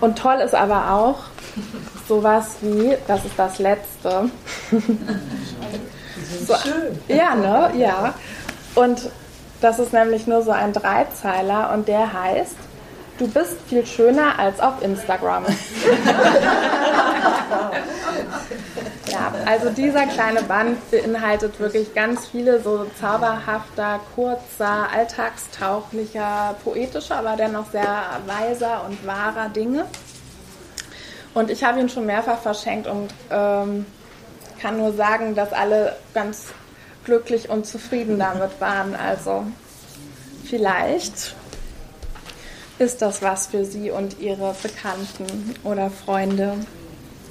Und 0.01 0.19
toll 0.19 0.37
ist 0.37 0.55
aber 0.55 0.93
auch 0.93 1.19
sowas 2.09 2.57
wie, 2.61 2.97
das 3.07 3.25
ist 3.25 3.37
das 3.37 3.59
Letzte. 3.59 4.31
so, 6.47 6.55
ja, 7.09 7.35
ne? 7.35 7.73
Ja. 7.77 8.15
Und 8.75 9.11
das 9.61 9.79
ist 9.79 9.93
nämlich 9.93 10.27
nur 10.27 10.43
so 10.43 10.51
ein 10.51 10.73
Dreizeiler 10.73 11.73
und 11.75 11.87
der 11.89 12.13
heißt, 12.13 12.57
du 13.19 13.29
bist 13.29 13.57
viel 13.69 13.85
schöner 13.87 14.39
als 14.39 14.61
auf 14.61 14.83
Instagram. 14.83 15.45
ja, 19.09 19.33
also 19.45 19.71
dieser 19.71 20.07
kleine 20.07 20.43
Band 20.43 20.91
beinhaltet 20.91 21.61
wirklich 21.61 21.95
ganz 21.95 22.27
viele 22.27 22.61
so 22.61 22.87
zauberhafter, 22.99 24.01
kurzer, 24.15 24.89
alltagstauglicher, 24.95 26.57
poetischer, 26.65 27.17
aber 27.17 27.37
dennoch 27.37 27.71
sehr 27.71 28.05
weiser 28.27 28.85
und 28.89 29.07
wahrer 29.07 29.51
Dinge. 29.51 29.85
Und 31.35 31.51
ich 31.51 31.63
habe 31.63 31.79
ihn 31.81 31.89
schon 31.89 32.07
mehrfach 32.07 32.39
verschenkt 32.39 32.89
und 32.89 33.11
ähm, 33.31 33.87
kann 34.61 34.79
nur 34.79 34.93
sagen, 34.93 35.35
dass 35.35 35.53
alle 35.53 35.97
ganz 36.15 36.49
glücklich 37.05 37.49
und 37.49 37.67
zufrieden 37.67 38.19
damit 38.19 38.61
waren. 38.61 38.95
Also 38.95 39.45
vielleicht 40.45 41.35
ist 42.79 43.03
das 43.03 43.23
was 43.23 43.49
für 43.49 43.65
Sie 43.65 43.91
und 43.91 44.21
Ihre 44.21 44.55
Bekannten 44.63 45.55
oder 45.65 45.91
Freunde. 45.91 46.55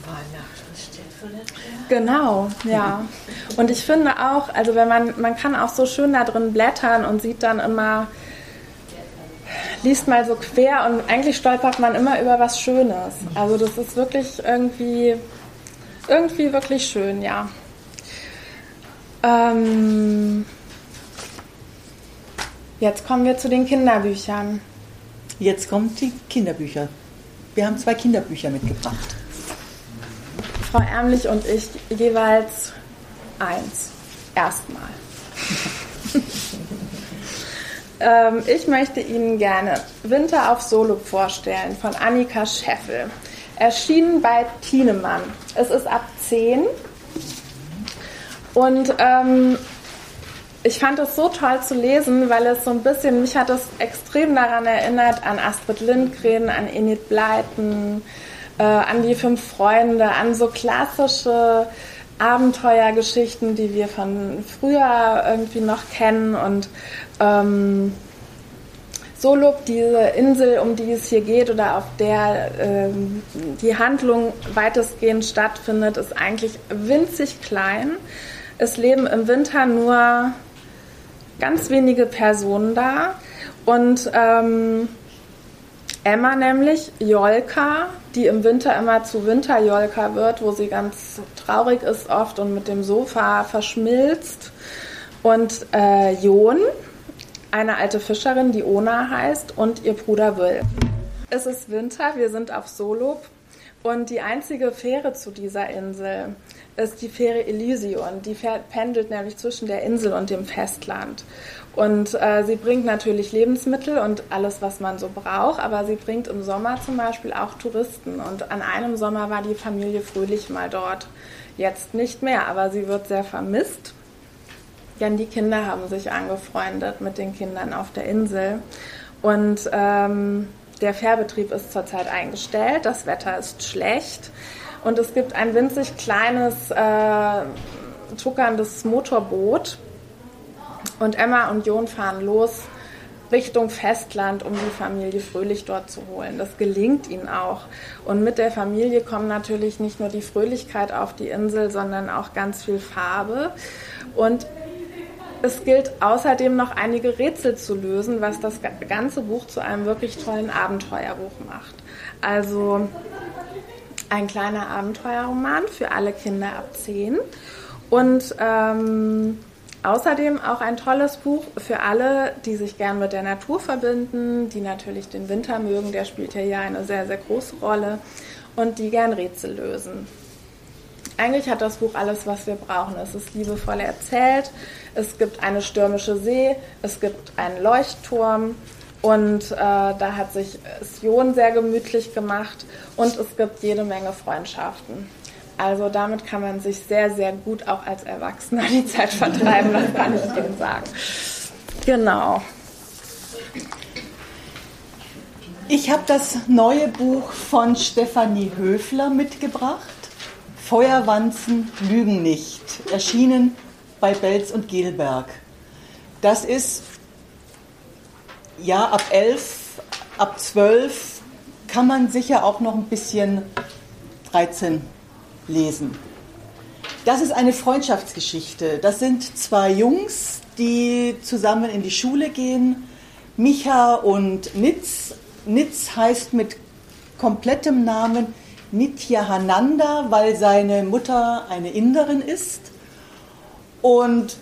Weihnachten 0.05 0.76
steht 0.76 1.11
für 1.20 1.28
das 1.28 1.47
Genau, 1.89 2.49
ja. 2.63 3.03
Und 3.57 3.72
ich 3.72 3.84
finde 3.84 4.11
auch, 4.20 4.53
also 4.53 4.76
wenn 4.76 4.88
man, 4.88 5.20
man 5.20 5.36
kann 5.36 5.55
auch 5.55 5.70
so 5.70 5.86
schön 5.86 6.13
da 6.13 6.24
drin 6.24 6.53
blättern 6.53 7.03
und 7.03 7.22
sieht 7.22 7.41
dann 7.41 7.59
immer, 7.59 8.07
liest 9.84 10.07
mal 10.07 10.26
so 10.26 10.36
quer 10.36 10.86
und 10.88 11.09
eigentlich 11.09 11.38
stolpert 11.38 11.80
man 11.80 11.95
immer 11.95 12.22
über 12.22 12.39
was 12.39 12.61
Schönes. 12.61 13.15
Also 13.34 13.57
das 13.57 13.78
ist 13.78 13.95
wirklich 13.95 14.43
irgendwie, 14.45 15.15
irgendwie 16.07 16.53
wirklich 16.53 16.86
schön, 16.86 17.22
ja. 17.24 17.49
Ähm, 19.22 20.45
jetzt 22.80 23.05
kommen 23.05 23.26
wir 23.26 23.38
zu 23.38 23.49
den 23.49 23.65
Kinderbüchern. 23.65 24.61
Jetzt 25.39 25.70
kommen 25.70 25.95
die 25.99 26.11
Kinderbücher. 26.30 26.88
Wir 27.55 27.65
haben 27.65 27.78
zwei 27.78 27.93
Kinderbücher 27.93 28.49
mitgebracht. 28.49 29.15
Frau 30.72 30.80
Ärmlich 30.80 31.28
und 31.28 31.43
ich 31.45 31.70
jeweils 31.89 32.74
eins. 33.39 33.91
Erstmal. 34.36 34.89
ähm, 37.99 38.43
ich 38.45 38.67
möchte 38.67 39.01
Ihnen 39.01 39.38
gerne 39.38 39.82
Winter 40.03 40.51
auf 40.51 40.61
Solo 40.61 40.95
vorstellen 40.95 41.76
von 41.76 41.95
Annika 41.95 42.45
Scheffel. 42.45 43.09
Erschienen 43.57 44.22
bei 44.22 44.45
Tienemann. 44.61 45.22
Es 45.55 45.70
ist 45.70 45.88
ab 45.88 46.05
10 46.30 46.61
und 48.54 48.93
ähm, 48.97 49.58
ich 50.64 50.80
fand 50.80 51.00
es 51.00 51.16
so 51.16 51.30
toll 51.30 51.62
zu 51.66 51.76
lesen, 51.76 52.30
weil 52.30 52.45
es 52.47 52.66
so 52.66 52.72
ein 52.72 52.84
bisschen, 52.84 53.22
mich 53.22 53.38
hat 53.38 53.50
es 53.50 53.68
extrem 53.80 54.36
daran 54.36 54.66
erinnert, 54.66 55.26
an 55.26 55.39
Astrid 55.39 55.80
Lindgren, 55.80 56.50
an 56.50 56.68
Enid 56.68 57.08
Blyton, 57.08 58.02
äh, 58.58 58.64
an 58.64 59.04
die 59.04 59.16
fünf 59.16 59.41
Freunde, 59.41 60.12
an 60.12 60.36
so 60.36 60.47
klassische 60.47 61.68
Abenteuergeschichten, 62.18 63.56
die 63.56 63.74
wir 63.74 63.88
von 63.88 64.43
früher 64.60 65.24
irgendwie 65.30 65.62
noch 65.62 65.89
kennen 65.89 66.36
und 66.36 66.68
ähm, 67.22 67.93
Solub, 69.18 69.66
diese 69.66 70.00
Insel, 70.00 70.60
um 70.60 70.78
die 70.78 70.93
es 70.93 71.08
hier 71.08 71.22
geht 71.22 71.50
oder 71.50 71.78
auf 71.78 71.84
der 72.00 72.52
ähm, 72.60 73.22
die 73.62 73.78
Handlung 73.78 74.32
weitestgehend 74.54 75.26
stattfindet, 75.26 75.97
ist 75.97 76.18
eigentlich 76.18 76.58
winzig 76.70 77.41
klein. 77.41 77.91
Es 78.62 78.76
leben 78.76 79.07
im 79.07 79.30
Winter 79.30 79.66
nur 79.66 80.34
ganz 81.39 81.70
wenige 81.70 82.05
Personen 82.05 82.76
da. 82.76 83.16
Und 83.66 84.12
ähm, 84.14 84.89
Emma 86.03 86.36
nämlich, 86.36 86.91
Jolka, 86.99 87.88
die 88.16 88.26
im 88.26 88.43
Winter 88.43 88.78
immer 88.78 89.05
zu 89.05 89.26
Winterjolka 89.26 90.14
wird, 90.14 90.41
wo 90.41 90.51
sie 90.51 90.68
ganz 90.68 91.22
traurig 91.38 91.84
ist 91.84 92.10
oft 92.10 92.38
und 92.39 92.53
mit 92.53 92.68
dem 92.68 92.84
Sofa 92.84 93.45
verschmilzt. 93.45 94.51
Und 95.24 95.66
äh, 95.74 96.16
Jon, 96.16 96.57
eine 97.51 97.78
alte 97.78 98.01
Fischerin, 98.01 98.51
die 98.51 98.66
Ona 98.66 99.10
heißt, 99.10 99.57
und 99.57 99.86
ihr 99.86 99.93
Bruder 99.93 100.38
Will. 100.38 100.64
Es 101.30 101.45
ist 101.45 101.72
Winter, 101.72 102.12
wir 102.18 102.30
sind 102.30 102.53
auf 102.53 102.68
Solob 102.68 103.26
und 103.84 104.10
die 104.10 104.20
einzige 104.20 104.74
Fähre 104.74 105.14
zu 105.14 105.32
dieser 105.32 105.70
Insel 105.70 106.36
ist 106.80 107.01
die 107.01 107.09
Fähre 107.09 107.45
Elysion. 107.45 108.21
Die 108.23 108.36
pendelt 108.71 109.09
nämlich 109.09 109.38
zwischen 109.38 109.67
der 109.67 109.84
Insel 109.84 110.13
und 110.13 110.30
dem 110.30 110.45
Festland. 110.45 111.23
Und 111.75 112.13
äh, 112.13 112.43
sie 112.43 112.55
bringt 112.55 112.86
natürlich 112.86 113.32
Lebensmittel 113.32 113.99
und 113.99 114.23
alles, 114.30 114.61
was 114.61 114.80
man 114.80 114.97
so 114.97 115.09
braucht, 115.13 115.59
aber 115.59 115.86
sie 115.86 115.95
bringt 115.95 116.27
im 116.27 116.43
Sommer 116.43 116.77
zum 116.84 116.97
Beispiel 116.97 117.32
auch 117.32 117.53
Touristen. 117.55 118.19
Und 118.19 118.51
an 118.51 118.61
einem 118.61 118.97
Sommer 118.97 119.30
war 119.30 119.41
die 119.41 119.55
Familie 119.55 120.01
Fröhlich 120.01 120.49
mal 120.49 120.69
dort. 120.69 121.07
Jetzt 121.57 121.93
nicht 121.93 122.23
mehr, 122.23 122.47
aber 122.47 122.69
sie 122.69 122.88
wird 122.88 123.07
sehr 123.07 123.23
vermisst. 123.23 123.93
Denn 124.99 125.17
die 125.17 125.25
Kinder 125.25 125.65
haben 125.65 125.88
sich 125.88 126.11
angefreundet 126.11 127.01
mit 127.01 127.17
den 127.17 127.34
Kindern 127.36 127.73
auf 127.73 127.91
der 127.93 128.05
Insel. 128.05 128.59
Und 129.21 129.69
ähm, 129.71 130.47
der 130.82 130.93
Fährbetrieb 130.93 131.51
ist 131.51 131.73
zurzeit 131.73 132.07
eingestellt, 132.07 132.86
das 132.86 133.05
Wetter 133.05 133.38
ist 133.38 133.63
schlecht. 133.63 134.32
Und 134.84 134.97
es 134.99 135.13
gibt 135.13 135.36
ein 135.36 135.53
winzig 135.53 135.97
kleines, 135.97 136.71
äh, 136.71 137.45
tuckerndes 138.21 138.86
Motorboot. 138.86 139.77
Und 140.99 141.17
Emma 141.17 141.49
und 141.49 141.65
Jon 141.65 141.88
fahren 141.88 142.25
los 142.25 142.63
Richtung 143.32 143.69
Festland, 143.69 144.43
um 144.43 144.53
die 144.53 144.71
Familie 144.77 145.19
Fröhlich 145.19 145.65
dort 145.65 145.91
zu 145.91 146.01
holen. 146.07 146.38
Das 146.38 146.57
gelingt 146.57 147.09
ihnen 147.09 147.30
auch. 147.30 147.61
Und 148.05 148.23
mit 148.23 148.38
der 148.38 148.51
Familie 148.51 149.01
kommt 149.01 149.27
natürlich 149.27 149.80
nicht 149.80 149.99
nur 149.99 150.09
die 150.09 150.21
Fröhlichkeit 150.21 150.91
auf 150.91 151.13
die 151.13 151.30
Insel, 151.30 151.69
sondern 151.69 152.09
auch 152.09 152.34
ganz 152.34 152.63
viel 152.63 152.80
Farbe. 152.80 153.51
Und 154.15 154.47
es 155.41 155.63
gilt 155.63 156.01
außerdem 156.01 156.55
noch 156.55 156.75
einige 156.75 157.17
Rätsel 157.17 157.55
zu 157.55 157.75
lösen, 157.75 158.19
was 158.19 158.39
das 158.39 158.59
ganze 158.88 159.21
Buch 159.21 159.47
zu 159.47 159.61
einem 159.61 159.86
wirklich 159.86 160.17
tollen 160.17 160.49
Abenteuerbuch 160.49 161.32
macht. 161.47 161.75
Also 162.21 162.89
ein 164.10 164.28
kleiner 164.28 164.68
Abenteuerroman 164.70 165.68
für 165.68 165.91
alle 165.91 166.14
Kinder 166.14 166.47
ab 166.57 166.76
10 166.76 167.18
und 167.89 168.36
ähm, 168.39 169.39
außerdem 169.84 170.41
auch 170.41 170.62
ein 170.62 170.78
tolles 170.78 171.18
Buch 171.18 171.43
für 171.57 171.80
alle, 171.82 172.34
die 172.45 172.55
sich 172.55 172.78
gern 172.78 172.99
mit 172.99 173.14
der 173.14 173.24
Natur 173.24 173.60
verbinden, 173.60 174.49
die 174.49 174.62
natürlich 174.62 175.10
den 175.10 175.30
Winter 175.30 175.60
mögen, 175.60 175.91
der 175.91 176.05
spielt 176.05 176.34
ja 176.34 176.41
hier 176.41 176.60
eine 176.60 176.84
sehr, 176.84 177.07
sehr 177.07 177.18
große 177.18 177.55
Rolle 177.62 177.99
und 178.55 178.80
die 178.80 178.89
gern 178.89 179.14
Rätsel 179.14 179.55
lösen. 179.55 180.07
eigentlich 181.18 181.49
hat 181.49 181.62
das 181.62 181.78
Buch 181.78 181.95
alles, 181.95 182.26
was 182.26 182.47
wir 182.47 182.55
brauchen. 182.55 182.95
Es 182.97 183.14
ist 183.14 183.34
liebevoll 183.34 183.80
erzählt, 183.80 184.51
es 184.95 185.18
gibt 185.18 185.43
eine 185.43 185.62
stürmische 185.62 186.18
See, 186.18 186.55
es 186.82 186.99
gibt 186.99 187.34
einen 187.38 187.62
Leuchtturm 187.62 188.55
und 189.02 189.52
äh, 189.52 189.56
da 189.56 190.14
hat 190.16 190.34
sich 190.34 190.60
Sion 190.82 191.34
sehr 191.34 191.52
gemütlich 191.52 192.14
gemacht 192.14 192.66
und 192.97 193.18
es 193.18 193.38
gibt 193.38 193.64
jede 193.64 193.84
Menge 193.84 194.12
Freundschaften. 194.12 195.10
Also 195.58 195.89
damit 195.89 196.26
kann 196.26 196.41
man 196.41 196.60
sich 196.60 196.80
sehr, 196.80 197.14
sehr 197.14 197.34
gut 197.34 197.68
auch 197.68 197.86
als 197.86 198.04
Erwachsener 198.04 198.64
die 198.70 198.86
Zeit 198.86 199.10
vertreiben, 199.10 199.74
das 199.74 199.93
kann 199.93 200.16
ich 200.16 200.24
Ihnen 200.24 200.58
sagen. 200.58 200.86
Genau. 201.86 202.41
Ich 205.68 205.91
habe 205.91 206.02
das 206.08 206.47
neue 206.47 206.88
Buch 206.88 207.32
von 207.32 207.76
Stefanie 207.76 208.52
Höfler 208.58 209.10
mitgebracht. 209.10 209.80
Feuerwanzen 210.58 211.72
lügen 211.89 212.24
nicht. 212.24 212.62
Erschienen 212.91 213.56
bei 214.00 214.14
Belz 214.14 214.52
und 214.52 214.68
Gelberg. 214.68 215.28
Das 216.22 216.43
ist 216.43 216.84
ja 218.64 218.86
ab 218.86 219.03
elf, 219.12 219.82
ab 220.18 220.39
zwölf 220.39 221.22
kann 221.68 221.88
man 221.88 222.12
sicher 222.12 222.43
auch 222.43 222.60
noch 222.60 222.76
ein 222.76 222.86
bisschen 222.86 223.43
13 224.32 224.82
lesen. 225.47 225.95
Das 227.05 227.22
ist 227.22 227.32
eine 227.32 227.53
Freundschaftsgeschichte. 227.53 228.80
Das 228.80 228.99
sind 228.99 229.38
zwei 229.38 229.72
Jungs, 229.72 230.41
die 230.57 231.16
zusammen 231.22 231.70
in 231.70 231.82
die 231.82 231.91
Schule 231.91 232.30
gehen. 232.30 232.88
Micha 233.38 233.95
und 233.95 234.55
Nitz. 234.55 235.16
Nitz 235.45 235.95
heißt 235.95 236.34
mit 236.34 236.57
komplettem 237.18 237.86
Namen 237.86 238.34
Nityahananda, 238.72 240.07
weil 240.10 240.36
seine 240.36 240.84
Mutter 240.84 241.45
eine 241.49 241.72
Inderin 241.72 242.22
ist. 242.22 242.62
Und 243.82 244.38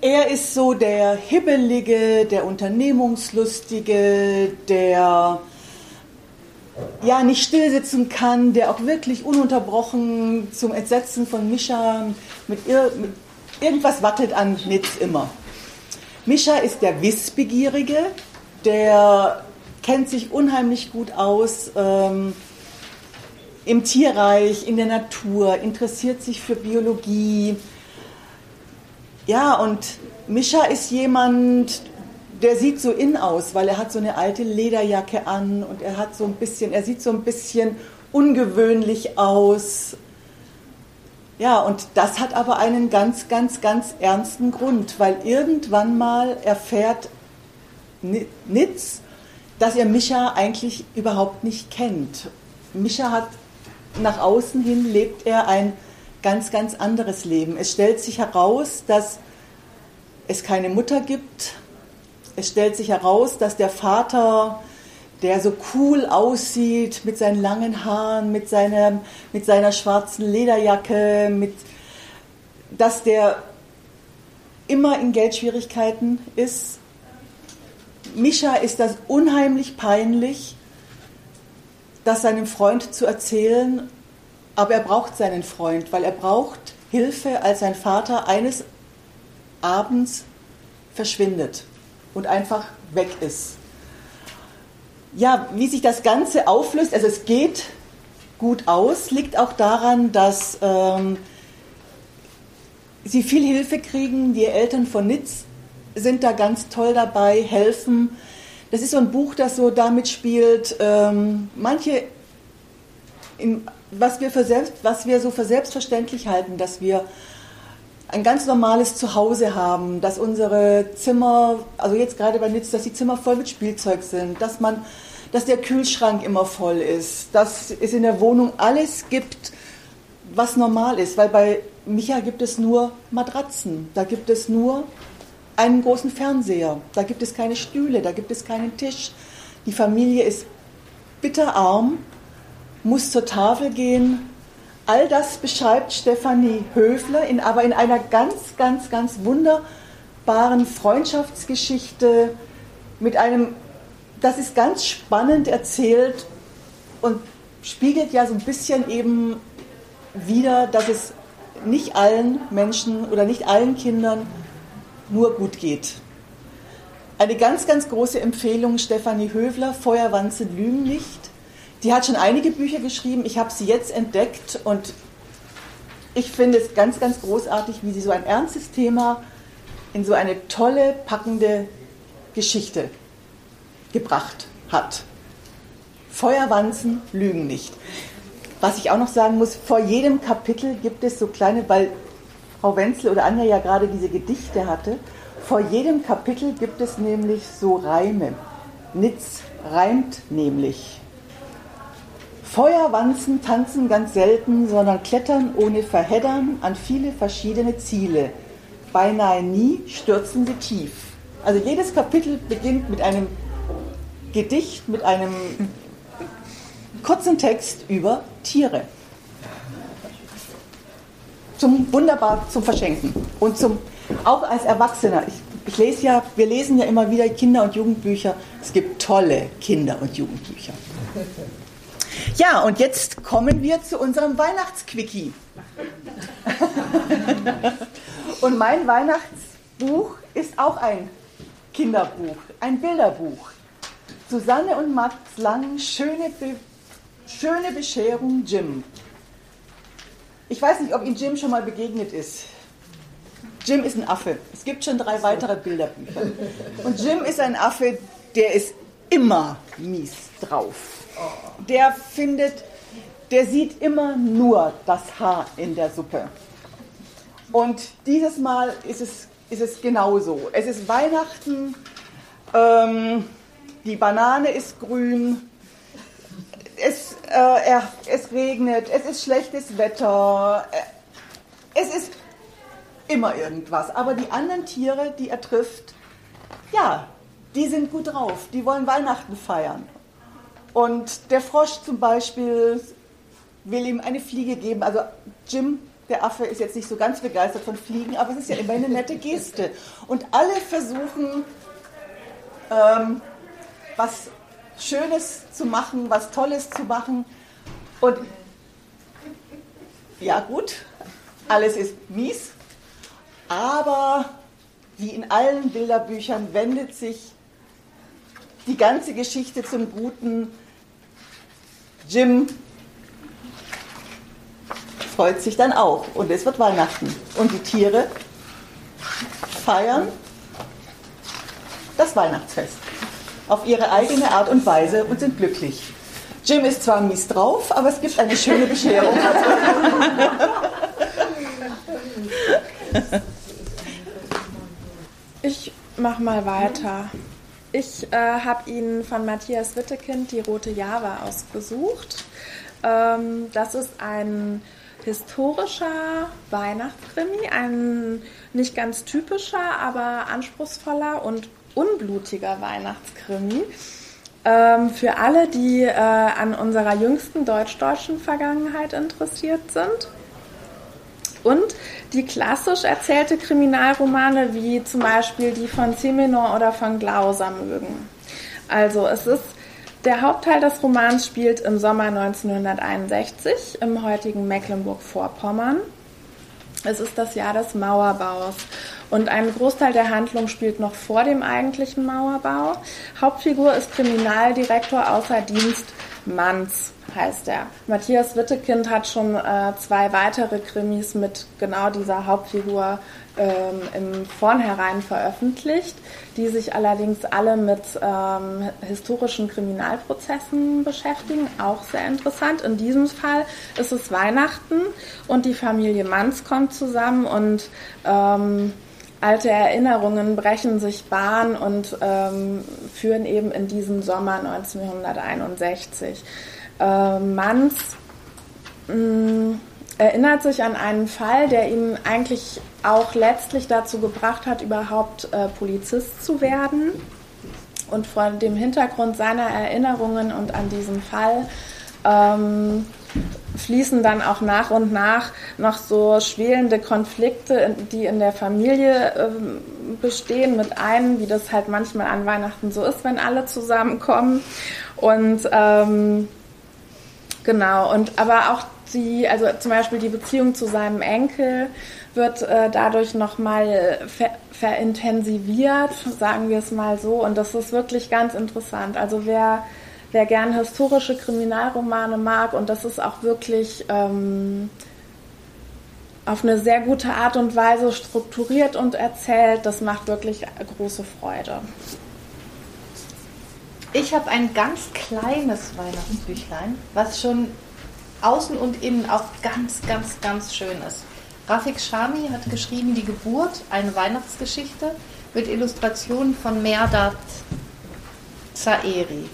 er 0.00 0.28
ist 0.28 0.54
so 0.54 0.74
der 0.74 1.16
Hibbelige, 1.16 2.26
der 2.26 2.44
Unternehmungslustige, 2.44 4.52
der 4.68 5.40
ja 7.02 7.22
nicht 7.22 7.42
stillsitzen 7.42 8.08
kann, 8.08 8.52
der 8.52 8.70
auch 8.70 8.80
wirklich 8.80 9.24
ununterbrochen 9.24 10.52
zum 10.52 10.72
Entsetzen 10.72 11.26
von 11.26 11.50
Mischa 11.50 12.06
mit, 12.48 12.66
ir 12.68 12.92
mit 13.00 13.10
irgendwas 13.60 14.02
wackelt 14.02 14.32
an 14.32 14.58
Nitz 14.66 14.96
immer. 15.00 15.30
Mischa 16.26 16.56
ist 16.56 16.82
der 16.82 17.00
Wissbegierige, 17.02 17.98
der 18.64 19.44
kennt 19.82 20.10
sich 20.10 20.32
unheimlich 20.32 20.92
gut 20.92 21.12
aus 21.12 21.70
ähm, 21.76 22.34
im 23.64 23.84
Tierreich, 23.84 24.66
in 24.66 24.76
der 24.76 24.86
Natur, 24.86 25.58
interessiert 25.58 26.22
sich 26.22 26.40
für 26.40 26.56
Biologie. 26.56 27.56
Ja, 29.26 29.54
und 29.54 29.98
Mischa 30.28 30.66
ist 30.66 30.92
jemand, 30.92 31.82
der 32.42 32.56
sieht 32.56 32.80
so 32.80 32.92
in 32.92 33.16
aus, 33.16 33.54
weil 33.54 33.68
er 33.68 33.76
hat 33.76 33.90
so 33.90 33.98
eine 33.98 34.16
alte 34.16 34.44
Lederjacke 34.44 35.26
an 35.26 35.64
und 35.64 35.82
er 35.82 35.96
hat 35.96 36.14
so 36.14 36.24
ein 36.24 36.34
bisschen, 36.34 36.72
er 36.72 36.84
sieht 36.84 37.02
so 37.02 37.10
ein 37.10 37.22
bisschen 37.22 37.74
ungewöhnlich 38.12 39.18
aus. 39.18 39.96
Ja, 41.38 41.60
und 41.60 41.88
das 41.94 42.20
hat 42.20 42.34
aber 42.34 42.58
einen 42.58 42.88
ganz, 42.88 43.26
ganz, 43.26 43.60
ganz 43.60 43.94
ernsten 43.98 44.52
Grund, 44.52 44.94
weil 44.98 45.18
irgendwann 45.24 45.98
mal 45.98 46.36
erfährt 46.44 47.08
Nitz, 48.02 49.00
dass 49.58 49.74
er 49.74 49.86
Mischa 49.86 50.34
eigentlich 50.34 50.84
überhaupt 50.94 51.42
nicht 51.42 51.70
kennt. 51.70 52.30
Mischa 52.74 53.10
hat 53.10 53.28
nach 54.00 54.20
außen 54.20 54.62
hin 54.62 54.92
lebt 54.92 55.26
er 55.26 55.48
ein 55.48 55.72
ganz, 56.26 56.50
ganz 56.50 56.74
anderes 56.74 57.24
Leben. 57.24 57.56
Es 57.56 57.70
stellt 57.70 58.00
sich 58.00 58.18
heraus, 58.18 58.82
dass 58.84 59.20
es 60.26 60.42
keine 60.42 60.68
Mutter 60.68 61.00
gibt, 61.00 61.54
es 62.34 62.48
stellt 62.48 62.74
sich 62.74 62.88
heraus, 62.88 63.38
dass 63.38 63.56
der 63.56 63.68
Vater, 63.68 64.60
der 65.22 65.38
so 65.38 65.52
cool 65.72 66.04
aussieht 66.04 67.02
mit 67.04 67.16
seinen 67.16 67.40
langen 67.40 67.84
Haaren, 67.84 68.32
mit 68.32 68.48
seiner, 68.48 69.02
mit 69.32 69.46
seiner 69.46 69.70
schwarzen 69.70 70.24
Lederjacke, 70.28 71.28
mit, 71.30 71.54
dass 72.76 73.04
der 73.04 73.40
immer 74.66 74.98
in 74.98 75.12
Geldschwierigkeiten 75.12 76.18
ist. 76.34 76.80
Mischa 78.16 78.56
ist 78.56 78.80
das 78.80 78.96
unheimlich 79.06 79.76
peinlich, 79.76 80.56
das 82.02 82.22
seinem 82.22 82.48
Freund 82.48 82.92
zu 82.92 83.06
erzählen, 83.06 83.88
aber 84.56 84.74
er 84.74 84.80
braucht 84.80 85.16
seinen 85.16 85.42
Freund, 85.42 85.92
weil 85.92 86.02
er 86.02 86.12
braucht 86.12 86.58
Hilfe, 86.90 87.42
als 87.42 87.60
sein 87.60 87.74
Vater 87.74 88.26
eines 88.26 88.64
Abends 89.60 90.24
verschwindet 90.94 91.64
und 92.14 92.26
einfach 92.26 92.64
weg 92.92 93.08
ist. 93.20 93.56
Ja, 95.14 95.48
wie 95.54 95.68
sich 95.68 95.82
das 95.82 96.02
Ganze 96.02 96.48
auflöst, 96.48 96.94
also 96.94 97.06
es 97.06 97.24
geht 97.24 97.64
gut 98.38 98.66
aus, 98.66 99.10
liegt 99.10 99.38
auch 99.38 99.52
daran, 99.52 100.12
dass 100.12 100.58
ähm, 100.60 101.18
sie 103.04 103.22
viel 103.22 103.44
Hilfe 103.44 103.78
kriegen. 103.78 104.34
Die 104.34 104.44
Eltern 104.44 104.86
von 104.86 105.06
Nitz 105.06 105.44
sind 105.94 106.22
da 106.22 106.32
ganz 106.32 106.68
toll 106.68 106.92
dabei, 106.92 107.42
helfen. 107.42 108.16
Das 108.70 108.82
ist 108.82 108.90
so 108.90 108.98
ein 108.98 109.10
Buch, 109.10 109.34
das 109.34 109.56
so 109.56 109.70
damit 109.70 110.08
spielt, 110.08 110.76
ähm, 110.80 111.50
manche, 111.54 112.04
in, 113.38 113.66
was, 113.98 114.20
wir 114.20 114.30
für 114.30 114.44
selbst, 114.44 114.72
was 114.82 115.06
wir 115.06 115.20
so 115.20 115.30
für 115.30 115.44
selbstverständlich 115.44 116.28
halten, 116.28 116.56
dass 116.56 116.80
wir 116.80 117.04
ein 118.08 118.22
ganz 118.22 118.46
normales 118.46 118.96
Zuhause 118.96 119.54
haben, 119.54 120.00
dass 120.00 120.18
unsere 120.18 120.86
Zimmer, 120.94 121.58
also 121.76 121.96
jetzt 121.96 122.16
gerade 122.16 122.38
bei 122.38 122.48
Nitz, 122.48 122.70
dass 122.70 122.82
die 122.82 122.92
Zimmer 122.92 123.16
voll 123.16 123.36
mit 123.36 123.48
Spielzeug 123.48 124.02
sind, 124.02 124.40
dass 124.40 124.60
man, 124.60 124.84
dass 125.32 125.44
der 125.44 125.56
Kühlschrank 125.56 126.22
immer 126.22 126.44
voll 126.44 126.76
ist, 126.76 127.28
dass 127.32 127.70
es 127.70 127.92
in 127.92 128.02
der 128.02 128.20
Wohnung 128.20 128.52
alles 128.58 129.06
gibt, 129.10 129.52
was 130.34 130.56
normal 130.56 130.98
ist, 130.98 131.16
weil 131.16 131.28
bei 131.28 131.60
Micha 131.84 132.20
gibt 132.20 132.42
es 132.42 132.58
nur 132.58 132.92
Matratzen, 133.10 133.88
da 133.94 134.04
gibt 134.04 134.30
es 134.30 134.48
nur 134.48 134.84
einen 135.56 135.82
großen 135.82 136.10
Fernseher, 136.10 136.80
da 136.94 137.02
gibt 137.02 137.22
es 137.22 137.34
keine 137.34 137.56
Stühle, 137.56 138.02
da 138.02 138.12
gibt 138.12 138.30
es 138.30 138.44
keinen 138.44 138.76
Tisch. 138.76 139.10
Die 139.64 139.72
Familie 139.72 140.24
ist 140.24 140.46
bitterarm, 141.20 141.98
muss 142.86 143.10
zur 143.10 143.26
Tafel 143.26 143.70
gehen, 143.70 144.30
All 144.88 145.08
das 145.08 145.38
beschreibt 145.38 145.92
Stefanie 145.92 146.64
Höfler, 146.74 147.26
in, 147.26 147.40
aber 147.40 147.64
in 147.64 147.72
einer 147.72 147.98
ganz, 147.98 148.34
ganz, 148.56 148.88
ganz 148.88 149.18
wunderbaren 149.24 150.64
Freundschaftsgeschichte 150.64 152.30
mit 153.00 153.16
einem, 153.16 153.56
das 154.20 154.38
ist 154.38 154.54
ganz 154.54 154.86
spannend 154.86 155.48
erzählt 155.48 156.24
und 157.02 157.18
spiegelt 157.62 158.12
ja 158.12 158.26
so 158.26 158.34
ein 158.34 158.40
bisschen 158.40 158.88
eben 158.88 159.40
wieder, 160.14 160.68
dass 160.68 160.88
es 160.88 161.12
nicht 161.64 161.96
allen 161.96 162.38
Menschen 162.50 163.06
oder 163.06 163.24
nicht 163.24 163.48
allen 163.48 163.74
Kindern 163.74 164.24
nur 165.10 165.34
gut 165.34 165.58
geht. 165.58 165.94
Eine 167.18 167.34
ganz, 167.34 167.66
ganz 167.66 167.88
große 167.88 168.20
Empfehlung, 168.20 168.78
Stefanie 168.78 169.32
Höfler, 169.32 169.74
Feuerwanze 169.74 170.44
lügen 170.44 170.84
nicht. 170.84 171.25
Die 171.82 171.92
hat 171.92 172.06
schon 172.06 172.16
einige 172.16 172.50
Bücher 172.50 172.80
geschrieben. 172.80 173.24
Ich 173.24 173.38
habe 173.38 173.50
sie 173.50 173.66
jetzt 173.66 173.90
entdeckt 173.90 174.60
und 174.64 174.92
ich 176.14 176.30
finde 176.30 176.58
es 176.58 176.74
ganz, 176.74 176.98
ganz 176.98 177.20
großartig, 177.20 177.80
wie 177.82 177.92
sie 177.92 178.00
so 178.00 178.10
ein 178.10 178.24
ernstes 178.24 178.70
Thema 178.70 179.22
in 179.92 180.04
so 180.04 180.14
eine 180.14 180.48
tolle, 180.48 180.94
packende 181.06 181.68
Geschichte 182.34 182.90
gebracht 183.92 184.46
hat. 184.70 185.04
Feuerwanzen 186.10 187.02
lügen 187.12 187.46
nicht. 187.46 187.74
Was 188.60 188.78
ich 188.78 188.90
auch 188.90 188.98
noch 188.98 189.08
sagen 189.08 189.36
muss, 189.36 189.54
vor 189.54 189.78
jedem 189.78 190.20
Kapitel 190.20 190.76
gibt 190.76 191.04
es 191.04 191.18
so 191.18 191.26
kleine, 191.26 191.68
weil 191.68 191.90
Frau 192.60 192.74
Wenzel 192.74 193.10
oder 193.10 193.24
Anja 193.24 193.44
ja 193.44 193.58
gerade 193.58 193.86
diese 193.86 194.08
Gedichte 194.08 194.66
hatte, 194.66 194.98
vor 195.46 195.60
jedem 195.60 196.02
Kapitel 196.02 196.54
gibt 196.54 196.80
es 196.80 196.98
nämlich 196.98 197.42
so 197.46 197.76
Reime. 197.76 198.32
Nitz 198.94 199.42
reimt 199.70 200.22
nämlich. 200.30 201.00
Feuerwanzen 202.56 203.42
tanzen 203.42 203.86
ganz 203.86 204.14
selten, 204.14 204.66
sondern 204.66 205.02
klettern 205.02 205.52
ohne 205.56 205.82
Verheddern 205.82 206.56
an 206.62 206.74
viele 206.74 207.12
verschiedene 207.12 207.76
Ziele. 207.76 208.30
Beinahe 208.94 209.42
nie 209.42 209.82
stürzen 209.86 210.46
sie 210.46 210.54
tief. 210.54 210.92
Also 211.44 211.62
jedes 211.62 211.94
Kapitel 211.94 212.38
beginnt 212.48 212.88
mit 212.88 213.02
einem 213.02 213.26
Gedicht, 214.32 214.88
mit 214.88 215.02
einem 215.02 215.34
kurzen 217.02 217.36
Text 217.36 217.84
über 217.88 218.24
Tiere. 218.42 218.84
Zum 221.58 221.92
wunderbar 221.92 222.46
zum 222.48 222.62
Verschenken 222.62 223.12
und 223.38 223.58
zum 223.58 223.76
auch 224.24 224.44
als 224.44 224.64
Erwachsener. 224.64 225.24
Ich, 225.28 225.34
ich 225.66 225.76
lese 225.76 226.06
ja, 226.06 226.22
wir 226.36 226.46
lesen 226.46 226.78
ja 226.78 226.86
immer 226.86 227.10
wieder 227.10 227.28
Kinder- 227.28 227.64
und 227.64 227.74
Jugendbücher. 227.74 228.34
Es 228.62 228.72
gibt 228.72 229.02
tolle 229.02 229.50
Kinder- 229.60 229.98
und 230.00 230.16
Jugendbücher. 230.16 230.72
Ja, 232.36 232.60
und 232.64 232.78
jetzt 232.78 233.22
kommen 233.22 233.62
wir 233.62 233.82
zu 233.82 233.98
unserem 233.98 234.36
Weihnachtsquickie. 234.36 235.32
Und 238.42 238.58
mein 238.58 238.86
Weihnachtsbuch 238.86 240.16
ist 240.34 240.58
auch 240.58 240.76
ein 240.76 241.08
Kinderbuch, 241.72 242.36
ein 242.60 242.78
Bilderbuch. 242.78 243.50
Susanne 244.30 244.76
und 244.76 244.94
Max 244.94 245.14
Lang, 245.36 245.78
schöne, 245.78 246.30
Be 246.38 246.56
schöne 247.26 247.72
Bescherung 247.72 248.44
Jim. 248.44 248.84
Ich 250.48 250.60
weiß 250.60 250.80
nicht, 250.80 250.94
ob 250.94 251.04
Ihnen 251.04 251.16
Jim 251.16 251.36
schon 251.36 251.50
mal 251.50 251.62
begegnet 251.62 252.12
ist. 252.12 252.44
Jim 253.64 253.82
ist 253.82 253.96
ein 253.96 254.06
Affe. 254.06 254.38
Es 254.52 254.62
gibt 254.64 254.84
schon 254.84 254.98
drei 254.98 255.22
weitere 255.22 255.56
Bilderbücher. 255.56 256.22
Und 256.84 257.00
Jim 257.00 257.22
ist 257.22 257.40
ein 257.40 257.56
Affe, 257.56 257.98
der 258.34 258.52
ist 258.52 258.74
immer 259.08 259.56
mies 259.78 260.12
drauf. 260.40 261.05
Der 261.68 261.92
findet, 261.92 262.64
der 263.30 263.46
sieht 263.46 263.80
immer 263.82 264.16
nur 264.16 264.72
das 264.84 265.18
Haar 265.18 265.46
in 265.56 265.74
der 265.74 265.90
Suppe. 265.90 266.28
Und 267.52 267.88
dieses 268.06 268.38
Mal 268.38 268.72
ist 268.86 269.00
es, 269.00 269.28
ist 269.50 269.62
es 269.62 269.80
genauso. 269.80 270.50
Es 270.52 270.66
ist 270.66 270.88
Weihnachten, 270.88 271.74
ähm, 272.52 273.24
die 273.84 273.96
Banane 273.96 274.50
ist 274.50 274.78
grün, 274.80 275.48
es, 276.76 277.16
äh, 277.28 277.68
er, 277.68 277.82
es 278.06 278.32
regnet, 278.32 278.88
es 278.90 279.06
ist 279.06 279.24
schlechtes 279.24 279.78
Wetter, 279.78 280.66
äh, 280.72 281.80
es 281.80 281.94
ist 281.94 282.12
immer 283.08 283.34
irgendwas. 283.34 283.94
Aber 283.94 284.14
die 284.14 284.30
anderen 284.30 284.66
Tiere, 284.66 285.14
die 285.18 285.30
er 285.30 285.40
trifft, 285.40 285.94
ja, 286.72 287.06
die 287.54 287.68
sind 287.68 287.90
gut 287.90 288.08
drauf, 288.08 288.48
die 288.52 288.64
wollen 288.64 288.86
Weihnachten 288.86 289.36
feiern. 289.36 289.88
Und 290.76 291.30
der 291.30 291.40
Frosch 291.40 291.80
zum 291.86 291.98
Beispiel 291.98 292.78
will 293.64 293.86
ihm 293.86 293.98
eine 293.98 294.20
Fliege 294.20 294.56
geben. 294.56 294.82
Also 294.82 295.00
Jim, 295.48 295.78
der 296.10 296.22
Affe, 296.22 296.44
ist 296.44 296.60
jetzt 296.60 296.76
nicht 296.76 296.86
so 296.86 296.96
ganz 296.96 297.20
begeistert 297.20 297.62
von 297.62 297.76
Fliegen, 297.76 298.18
aber 298.18 298.32
es 298.32 298.40
ist 298.40 298.50
ja 298.50 298.56
immer 298.56 298.74
eine 298.74 298.90
nette 298.90 299.16
Geste. 299.16 299.70
Und 300.06 300.26
alle 300.32 300.52
versuchen, 300.56 301.46
ähm, 302.70 303.22
was 303.96 304.24
Schönes 304.78 305.50
zu 305.50 305.64
machen, 305.64 306.10
was 306.10 306.30
Tolles 306.30 306.68
zu 306.68 306.82
machen. 306.82 307.24
Und 308.02 308.18
ja 310.20 310.40
gut, 310.40 310.74
alles 311.48 311.74
ist 311.78 311.94
mies, 312.10 312.50
aber 313.48 314.26
wie 314.98 315.08
in 315.08 315.30
allen 315.30 315.70
Bilderbüchern 315.70 316.52
wendet 316.52 316.94
sich 316.94 317.32
die 318.66 318.76
ganze 318.76 319.14
Geschichte 319.14 319.62
zum 319.62 319.90
Guten. 319.90 320.52
Jim 322.08 322.46
freut 325.16 325.42
sich 325.42 325.56
dann 325.56 325.72
auch 325.72 326.04
und 326.14 326.30
es 326.30 326.44
wird 326.44 326.58
Weihnachten. 326.58 327.14
Und 327.36 327.52
die 327.52 327.58
Tiere 327.58 328.06
feiern 329.64 330.08
das 331.96 332.14
Weihnachtsfest 332.14 332.76
auf 333.48 333.66
ihre 333.66 333.90
eigene 333.90 334.30
Art 334.30 334.48
und 334.48 334.64
Weise 334.66 335.04
und 335.04 335.20
sind 335.20 335.38
glücklich. 335.38 335.82
Jim 336.44 336.64
ist 336.64 336.84
zwar 336.84 337.00
mies 337.00 337.26
drauf, 337.26 337.76
aber 337.76 337.88
es 337.88 338.00
gibt 338.00 338.18
eine 338.18 338.36
schöne 338.36 338.66
Bescherung. 338.66 339.18
Ich 345.42 345.72
mach 345.96 346.18
mal 346.18 346.44
weiter. 346.44 347.10
Ich 347.78 348.10
äh, 348.10 348.16
habe 348.16 348.70
Ihnen 348.70 349.04
von 349.04 349.26
Matthias 349.26 349.76
Wittekind 349.76 350.32
die 350.32 350.40
Rote 350.40 350.70
Java 350.70 351.18
ausgesucht. 351.26 352.24
Ähm, 352.82 353.52
das 353.52 353.74
ist 353.74 353.90
ein 353.98 354.62
historischer 355.04 356.30
Weihnachtskrimi, 356.50 357.50
ein 357.50 358.22
nicht 358.54 358.74
ganz 358.74 359.04
typischer, 359.04 359.78
aber 359.78 360.28
anspruchsvoller 360.32 361.22
und 361.22 361.50
unblutiger 361.74 362.62
Weihnachtskrimi. 362.62 363.64
Ähm, 364.46 364.88
für 364.88 365.18
alle, 365.18 365.46
die 365.46 365.82
äh, 365.82 365.92
an 365.92 366.54
unserer 366.54 366.94
jüngsten 366.94 367.44
deutsch-deutschen 367.44 368.18
Vergangenheit 368.18 368.94
interessiert 368.94 369.70
sind. 369.70 370.08
Und 371.46 371.76
die 372.12 372.26
klassisch 372.26 372.82
erzählte 372.82 373.36
Kriminalromane 373.36 374.52
wie 374.52 374.82
zum 374.82 374.98
Beispiel 374.98 375.52
die 375.52 375.68
von 375.68 375.94
Simenon 375.94 376.56
oder 376.56 376.72
von 376.72 376.98
Glauser 376.98 377.52
mögen. 377.52 378.08
Also 378.66 379.06
es 379.06 379.28
ist 379.28 379.44
der 380.04 380.22
Hauptteil 380.22 380.60
des 380.60 380.82
Romans 380.82 381.24
spielt 381.24 381.60
im 381.60 381.78
Sommer 381.78 382.04
1961 382.04 383.80
im 383.80 384.02
heutigen 384.02 384.48
Mecklenburg-Vorpommern. 384.48 385.76
Es 386.82 386.98
ist 386.98 387.16
das 387.16 387.36
Jahr 387.36 387.54
des 387.54 387.76
Mauerbaus 387.76 388.56
und 389.10 389.28
ein 389.28 389.54
Großteil 389.54 389.92
der 389.92 390.10
Handlung 390.10 390.48
spielt 390.48 390.80
noch 390.80 390.94
vor 390.94 391.22
dem 391.22 391.44
eigentlichen 391.44 392.04
Mauerbau. 392.06 392.72
Hauptfigur 393.20 393.72
ist 393.74 393.92
Kriminaldirektor 393.92 395.12
außer 395.12 395.42
Dienst 395.42 395.86
Manz 396.26 396.92
heißt 397.14 397.48
er. 397.48 397.66
Matthias 397.86 398.36
Wittekind 398.36 398.90
hat 398.90 399.06
schon 399.06 399.36
äh, 399.36 399.72
zwei 399.78 400.12
weitere 400.12 400.58
Krimis 400.58 401.14
mit 401.14 401.46
genau 401.58 401.90
dieser 401.90 402.26
Hauptfigur 402.26 402.98
ähm, 403.38 403.82
im 403.94 404.26
Vornherein 404.26 405.02
veröffentlicht, 405.02 405.94
die 406.36 406.48
sich 406.48 406.74
allerdings 406.74 407.24
alle 407.24 407.56
mit 407.56 407.82
ähm, 408.00 408.70
historischen 408.82 409.48
Kriminalprozessen 409.48 410.84
beschäftigen. 410.84 411.48
Auch 411.62 411.84
sehr 411.84 412.06
interessant. 412.06 412.62
In 412.62 412.76
diesem 412.76 413.06
Fall 413.06 413.44
ist 413.78 413.92
es 413.92 414.10
Weihnachten 414.10 414.80
und 415.28 415.44
die 415.44 415.54
Familie 415.54 416.04
Manz 416.04 416.44
kommt 416.44 416.74
zusammen 416.74 417.26
und 417.26 417.68
ähm, 418.04 418.72
alte 419.20 419.50
Erinnerungen 419.50 420.36
brechen 420.36 420.78
sich 420.80 421.04
Bahn 421.04 421.56
und 421.56 421.96
ähm, 422.00 422.64
führen 422.92 423.26
eben 423.26 423.50
in 423.50 423.66
diesen 423.68 424.02
Sommer 424.02 424.40
1961. 424.40 426.22
Äh, 426.78 427.18
Manns 427.18 427.96
erinnert 429.98 430.42
sich 430.42 430.62
an 430.62 430.76
einen 430.76 431.08
Fall, 431.08 431.48
der 431.48 431.70
ihn 431.70 431.98
eigentlich 432.04 432.60
auch 432.82 433.14
letztlich 433.14 433.66
dazu 433.66 433.98
gebracht 433.98 434.46
hat, 434.46 434.62
überhaupt 434.62 435.28
äh, 435.32 435.48
Polizist 435.48 436.24
zu 436.24 436.40
werden. 436.40 436.92
Und 437.90 438.06
vor 438.06 438.30
dem 438.30 438.56
Hintergrund 438.56 439.16
seiner 439.16 439.48
Erinnerungen 439.48 440.32
und 440.32 440.54
an 440.54 440.68
diesen 440.68 441.00
Fall 441.00 441.48
ähm, 442.04 442.86
fließen 443.56 444.02
dann 444.02 444.22
auch 444.22 444.40
nach 444.40 444.70
und 444.70 444.92
nach 444.92 445.30
noch 445.58 445.78
so 445.78 446.20
schwelende 446.20 446.78
Konflikte, 446.78 447.74
die 447.90 448.06
in 448.06 448.18
der 448.18 448.32
Familie 448.32 449.12
äh, 449.14 449.28
bestehen, 450.00 450.56
mit 450.56 450.78
ein, 450.78 451.20
wie 451.20 451.26
das 451.26 451.52
halt 451.52 451.68
manchmal 451.68 452.06
an 452.06 452.26
Weihnachten 452.26 452.70
so 452.70 452.84
ist, 452.84 453.04
wenn 453.04 453.18
alle 453.18 453.46
zusammenkommen. 453.46 454.42
Und 454.96 455.48
ähm, 455.50 456.28
genau, 457.44 457.92
und 457.92 458.12
aber 458.16 458.52
auch 458.52 458.66
die, 458.92 459.28
also 459.28 459.46
zum 459.58 459.70
Beispiel 459.70 459.98
die 459.98 460.08
Beziehung 460.08 460.54
zu 460.54 460.66
seinem 460.66 461.02
Enkel 461.02 461.68
wird 462.14 462.42
äh, 462.42 462.70
dadurch 462.70 463.14
nochmal 463.14 463.98
ver 464.06 464.30
verintensiviert, 464.52 465.90
sagen 466.18 466.48
wir 466.48 466.60
es 466.60 466.70
mal 466.70 466.98
so. 466.98 467.22
Und 467.22 467.36
das 467.36 467.54
ist 467.54 467.72
wirklich 467.72 468.08
ganz 468.08 468.32
interessant. 468.32 468.96
Also 468.96 469.26
wer 469.26 469.64
wer 470.12 470.26
gern 470.26 470.54
historische 470.54 471.16
Kriminalromane 471.16 472.18
mag 472.18 472.52
und 472.52 472.68
das 472.68 472.84
ist 472.84 473.00
auch 473.00 473.22
wirklich 473.22 473.84
ähm, 473.88 474.70
auf 476.24 476.42
eine 476.42 476.58
sehr 476.58 476.80
gute 476.80 477.12
Art 477.12 477.36
und 477.36 477.54
Weise 477.54 477.92
strukturiert 477.92 478.76
und 478.76 478.94
erzählt, 478.94 479.64
das 479.64 479.80
macht 479.80 480.08
wirklich 480.08 480.44
große 480.76 481.04
Freude. 481.20 481.60
Ich 483.92 484.12
habe 484.12 484.28
ein 484.28 484.52
ganz 484.52 484.92
kleines 484.92 485.72
Weihnachtsbüchlein, 485.76 486.76
was 486.92 487.20
schon 487.20 487.48
außen 488.20 488.56
und 488.56 488.82
innen 488.82 489.08
auch 489.08 489.24
ganz, 489.42 489.80
ganz, 489.86 490.20
ganz 490.20 490.54
schön 490.54 490.82
ist. 490.86 491.04
Rafik 491.48 491.80
Shami 491.80 492.28
hat 492.28 492.50
geschrieben 492.50 492.94
Die 492.94 493.04
Geburt, 493.04 493.62
eine 493.70 493.94
Weihnachtsgeschichte 493.94 494.90
mit 495.32 495.48
Illustrationen 495.48 496.34
von 496.34 496.60
Merdat 496.62 497.16
Zaeri. 498.54 499.30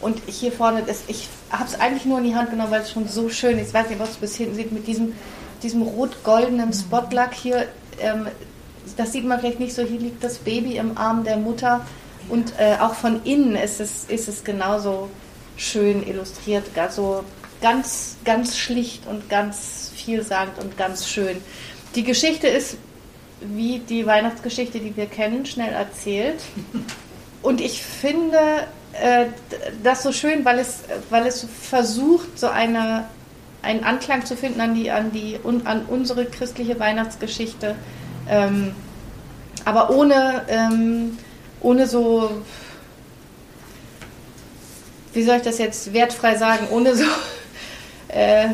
Und 0.00 0.20
hier 0.26 0.52
vorne, 0.52 0.82
das, 0.86 1.04
ich 1.08 1.28
habe 1.50 1.64
es 1.64 1.78
eigentlich 1.80 2.04
nur 2.04 2.18
in 2.18 2.24
die 2.24 2.34
Hand 2.34 2.50
genommen, 2.50 2.70
weil 2.70 2.82
es 2.82 2.90
schon 2.90 3.08
so 3.08 3.28
schön 3.28 3.58
ist. 3.58 3.68
Ich 3.68 3.74
weiß 3.74 3.88
nicht, 3.88 3.98
was 3.98 4.10
es 4.10 4.16
bis 4.16 4.36
hinten 4.36 4.54
sieht, 4.54 4.72
mit 4.72 4.86
diesem, 4.86 5.14
diesem 5.62 5.82
rot-goldenen 5.82 6.72
Spotlack 6.72 7.34
hier. 7.34 7.66
Ähm, 8.00 8.26
das 8.96 9.12
sieht 9.12 9.24
man 9.24 9.40
vielleicht 9.40 9.60
nicht 9.60 9.74
so. 9.74 9.82
Hier 9.82 9.98
liegt 9.98 10.22
das 10.22 10.38
Baby 10.38 10.76
im 10.76 10.96
Arm 10.98 11.24
der 11.24 11.36
Mutter. 11.36 11.84
Und 12.28 12.52
äh, 12.58 12.76
auch 12.80 12.94
von 12.94 13.22
innen 13.24 13.56
ist 13.56 13.80
es, 13.80 14.04
ist 14.04 14.28
es 14.28 14.44
genauso 14.44 15.08
schön 15.56 16.06
illustriert. 16.06 16.64
Also 16.76 17.24
ganz, 17.60 18.16
ganz 18.24 18.56
schlicht 18.56 19.06
und 19.06 19.28
ganz 19.28 19.90
vielsagend 19.94 20.58
und 20.58 20.76
ganz 20.76 21.08
schön. 21.08 21.38
Die 21.94 22.04
Geschichte 22.04 22.46
ist 22.46 22.76
wie 23.40 23.78
die 23.78 24.06
Weihnachtsgeschichte, 24.06 24.78
die 24.78 24.96
wir 24.96 25.06
kennen, 25.06 25.46
schnell 25.46 25.72
erzählt. 25.72 26.40
Und 27.42 27.60
ich 27.60 27.82
finde, 27.82 28.66
äh, 29.02 29.26
das 29.82 30.02
so 30.02 30.12
schön, 30.12 30.44
weil 30.44 30.58
es, 30.58 30.80
weil 31.10 31.26
es 31.26 31.46
versucht, 31.62 32.38
so 32.38 32.48
eine, 32.48 33.04
einen 33.62 33.84
Anklang 33.84 34.24
zu 34.24 34.36
finden 34.36 34.60
an, 34.60 34.74
die, 34.74 34.90
an, 34.90 35.12
die, 35.12 35.38
an 35.64 35.84
unsere 35.86 36.26
christliche 36.26 36.78
Weihnachtsgeschichte, 36.78 37.74
ähm, 38.28 38.74
aber 39.64 39.90
ohne, 39.90 40.44
ähm, 40.48 41.18
ohne 41.60 41.86
so, 41.86 42.42
wie 45.12 45.22
soll 45.24 45.36
ich 45.36 45.42
das 45.42 45.58
jetzt 45.58 45.92
wertfrei 45.92 46.36
sagen, 46.36 46.68
ohne 46.70 46.94
so 46.94 47.04
äh, 48.08 48.48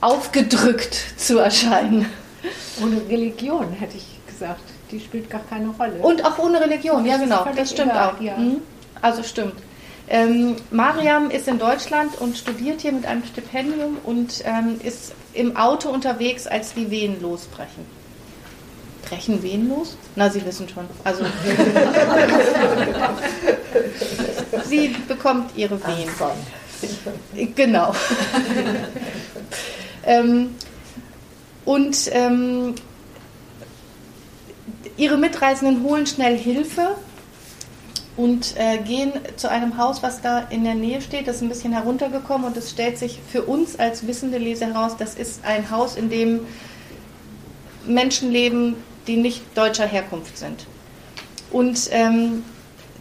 aufgedrückt 0.00 0.96
zu 1.16 1.38
erscheinen. 1.38 2.06
Ohne 2.82 3.00
Religion, 3.08 3.72
hätte 3.72 3.96
ich 3.96 4.20
gesagt. 4.26 4.75
Die 4.90 5.00
spielt 5.00 5.30
gar 5.30 5.42
keine 5.48 5.68
Rolle. 5.68 5.94
Und 6.00 6.24
auch 6.24 6.38
ohne 6.38 6.60
Religion, 6.60 7.04
ja 7.04 7.16
genau, 7.16 7.46
das 7.56 7.70
stimmt 7.70 7.90
egal, 7.90 8.10
auch. 8.10 8.20
Ja. 8.20 8.36
Mhm. 8.36 8.58
Also 9.02 9.22
stimmt. 9.22 9.54
Ähm, 10.08 10.56
Mariam 10.70 11.30
ist 11.30 11.48
in 11.48 11.58
Deutschland 11.58 12.16
und 12.20 12.36
studiert 12.36 12.80
hier 12.80 12.92
mit 12.92 13.06
einem 13.06 13.24
Stipendium 13.24 13.98
und 14.04 14.42
ähm, 14.44 14.80
ist 14.82 15.12
im 15.34 15.56
Auto 15.56 15.88
unterwegs, 15.88 16.46
als 16.46 16.74
die 16.74 16.90
Wehen 16.90 17.20
losbrechen. 17.20 17.84
Brechen 19.08 19.42
Wehen 19.42 19.68
los? 19.68 19.96
Na, 20.16 20.30
Sie 20.30 20.44
wissen 20.44 20.68
schon. 20.68 20.84
Also 21.04 21.24
sie 24.64 24.96
bekommt 25.06 25.56
ihre 25.56 25.80
Wehen. 25.80 26.08
Genau. 27.54 27.94
ähm, 30.04 30.54
und 31.64 31.96
ähm, 32.12 32.74
ihre 34.96 35.16
Mitreisenden 35.16 35.82
holen 35.82 36.06
schnell 36.06 36.36
Hilfe 36.36 36.96
und 38.16 38.54
äh, 38.56 38.78
gehen 38.78 39.12
zu 39.36 39.50
einem 39.50 39.76
Haus, 39.76 40.02
was 40.02 40.22
da 40.22 40.40
in 40.50 40.64
der 40.64 40.74
Nähe 40.74 41.00
steht. 41.02 41.28
Das 41.28 41.36
ist 41.36 41.42
ein 41.42 41.48
bisschen 41.48 41.72
heruntergekommen 41.72 42.46
und 42.46 42.56
es 42.56 42.70
stellt 42.70 42.98
sich 42.98 43.18
für 43.30 43.42
uns 43.42 43.78
als 43.78 44.06
wissende 44.06 44.38
Leser 44.38 44.66
heraus, 44.66 44.96
das 44.98 45.14
ist 45.14 45.44
ein 45.44 45.70
Haus, 45.70 45.96
in 45.96 46.08
dem 46.08 46.40
Menschen 47.86 48.32
leben, 48.32 48.76
die 49.06 49.16
nicht 49.16 49.42
deutscher 49.54 49.86
Herkunft 49.86 50.38
sind. 50.38 50.66
Und 51.50 51.88
ähm, 51.92 52.42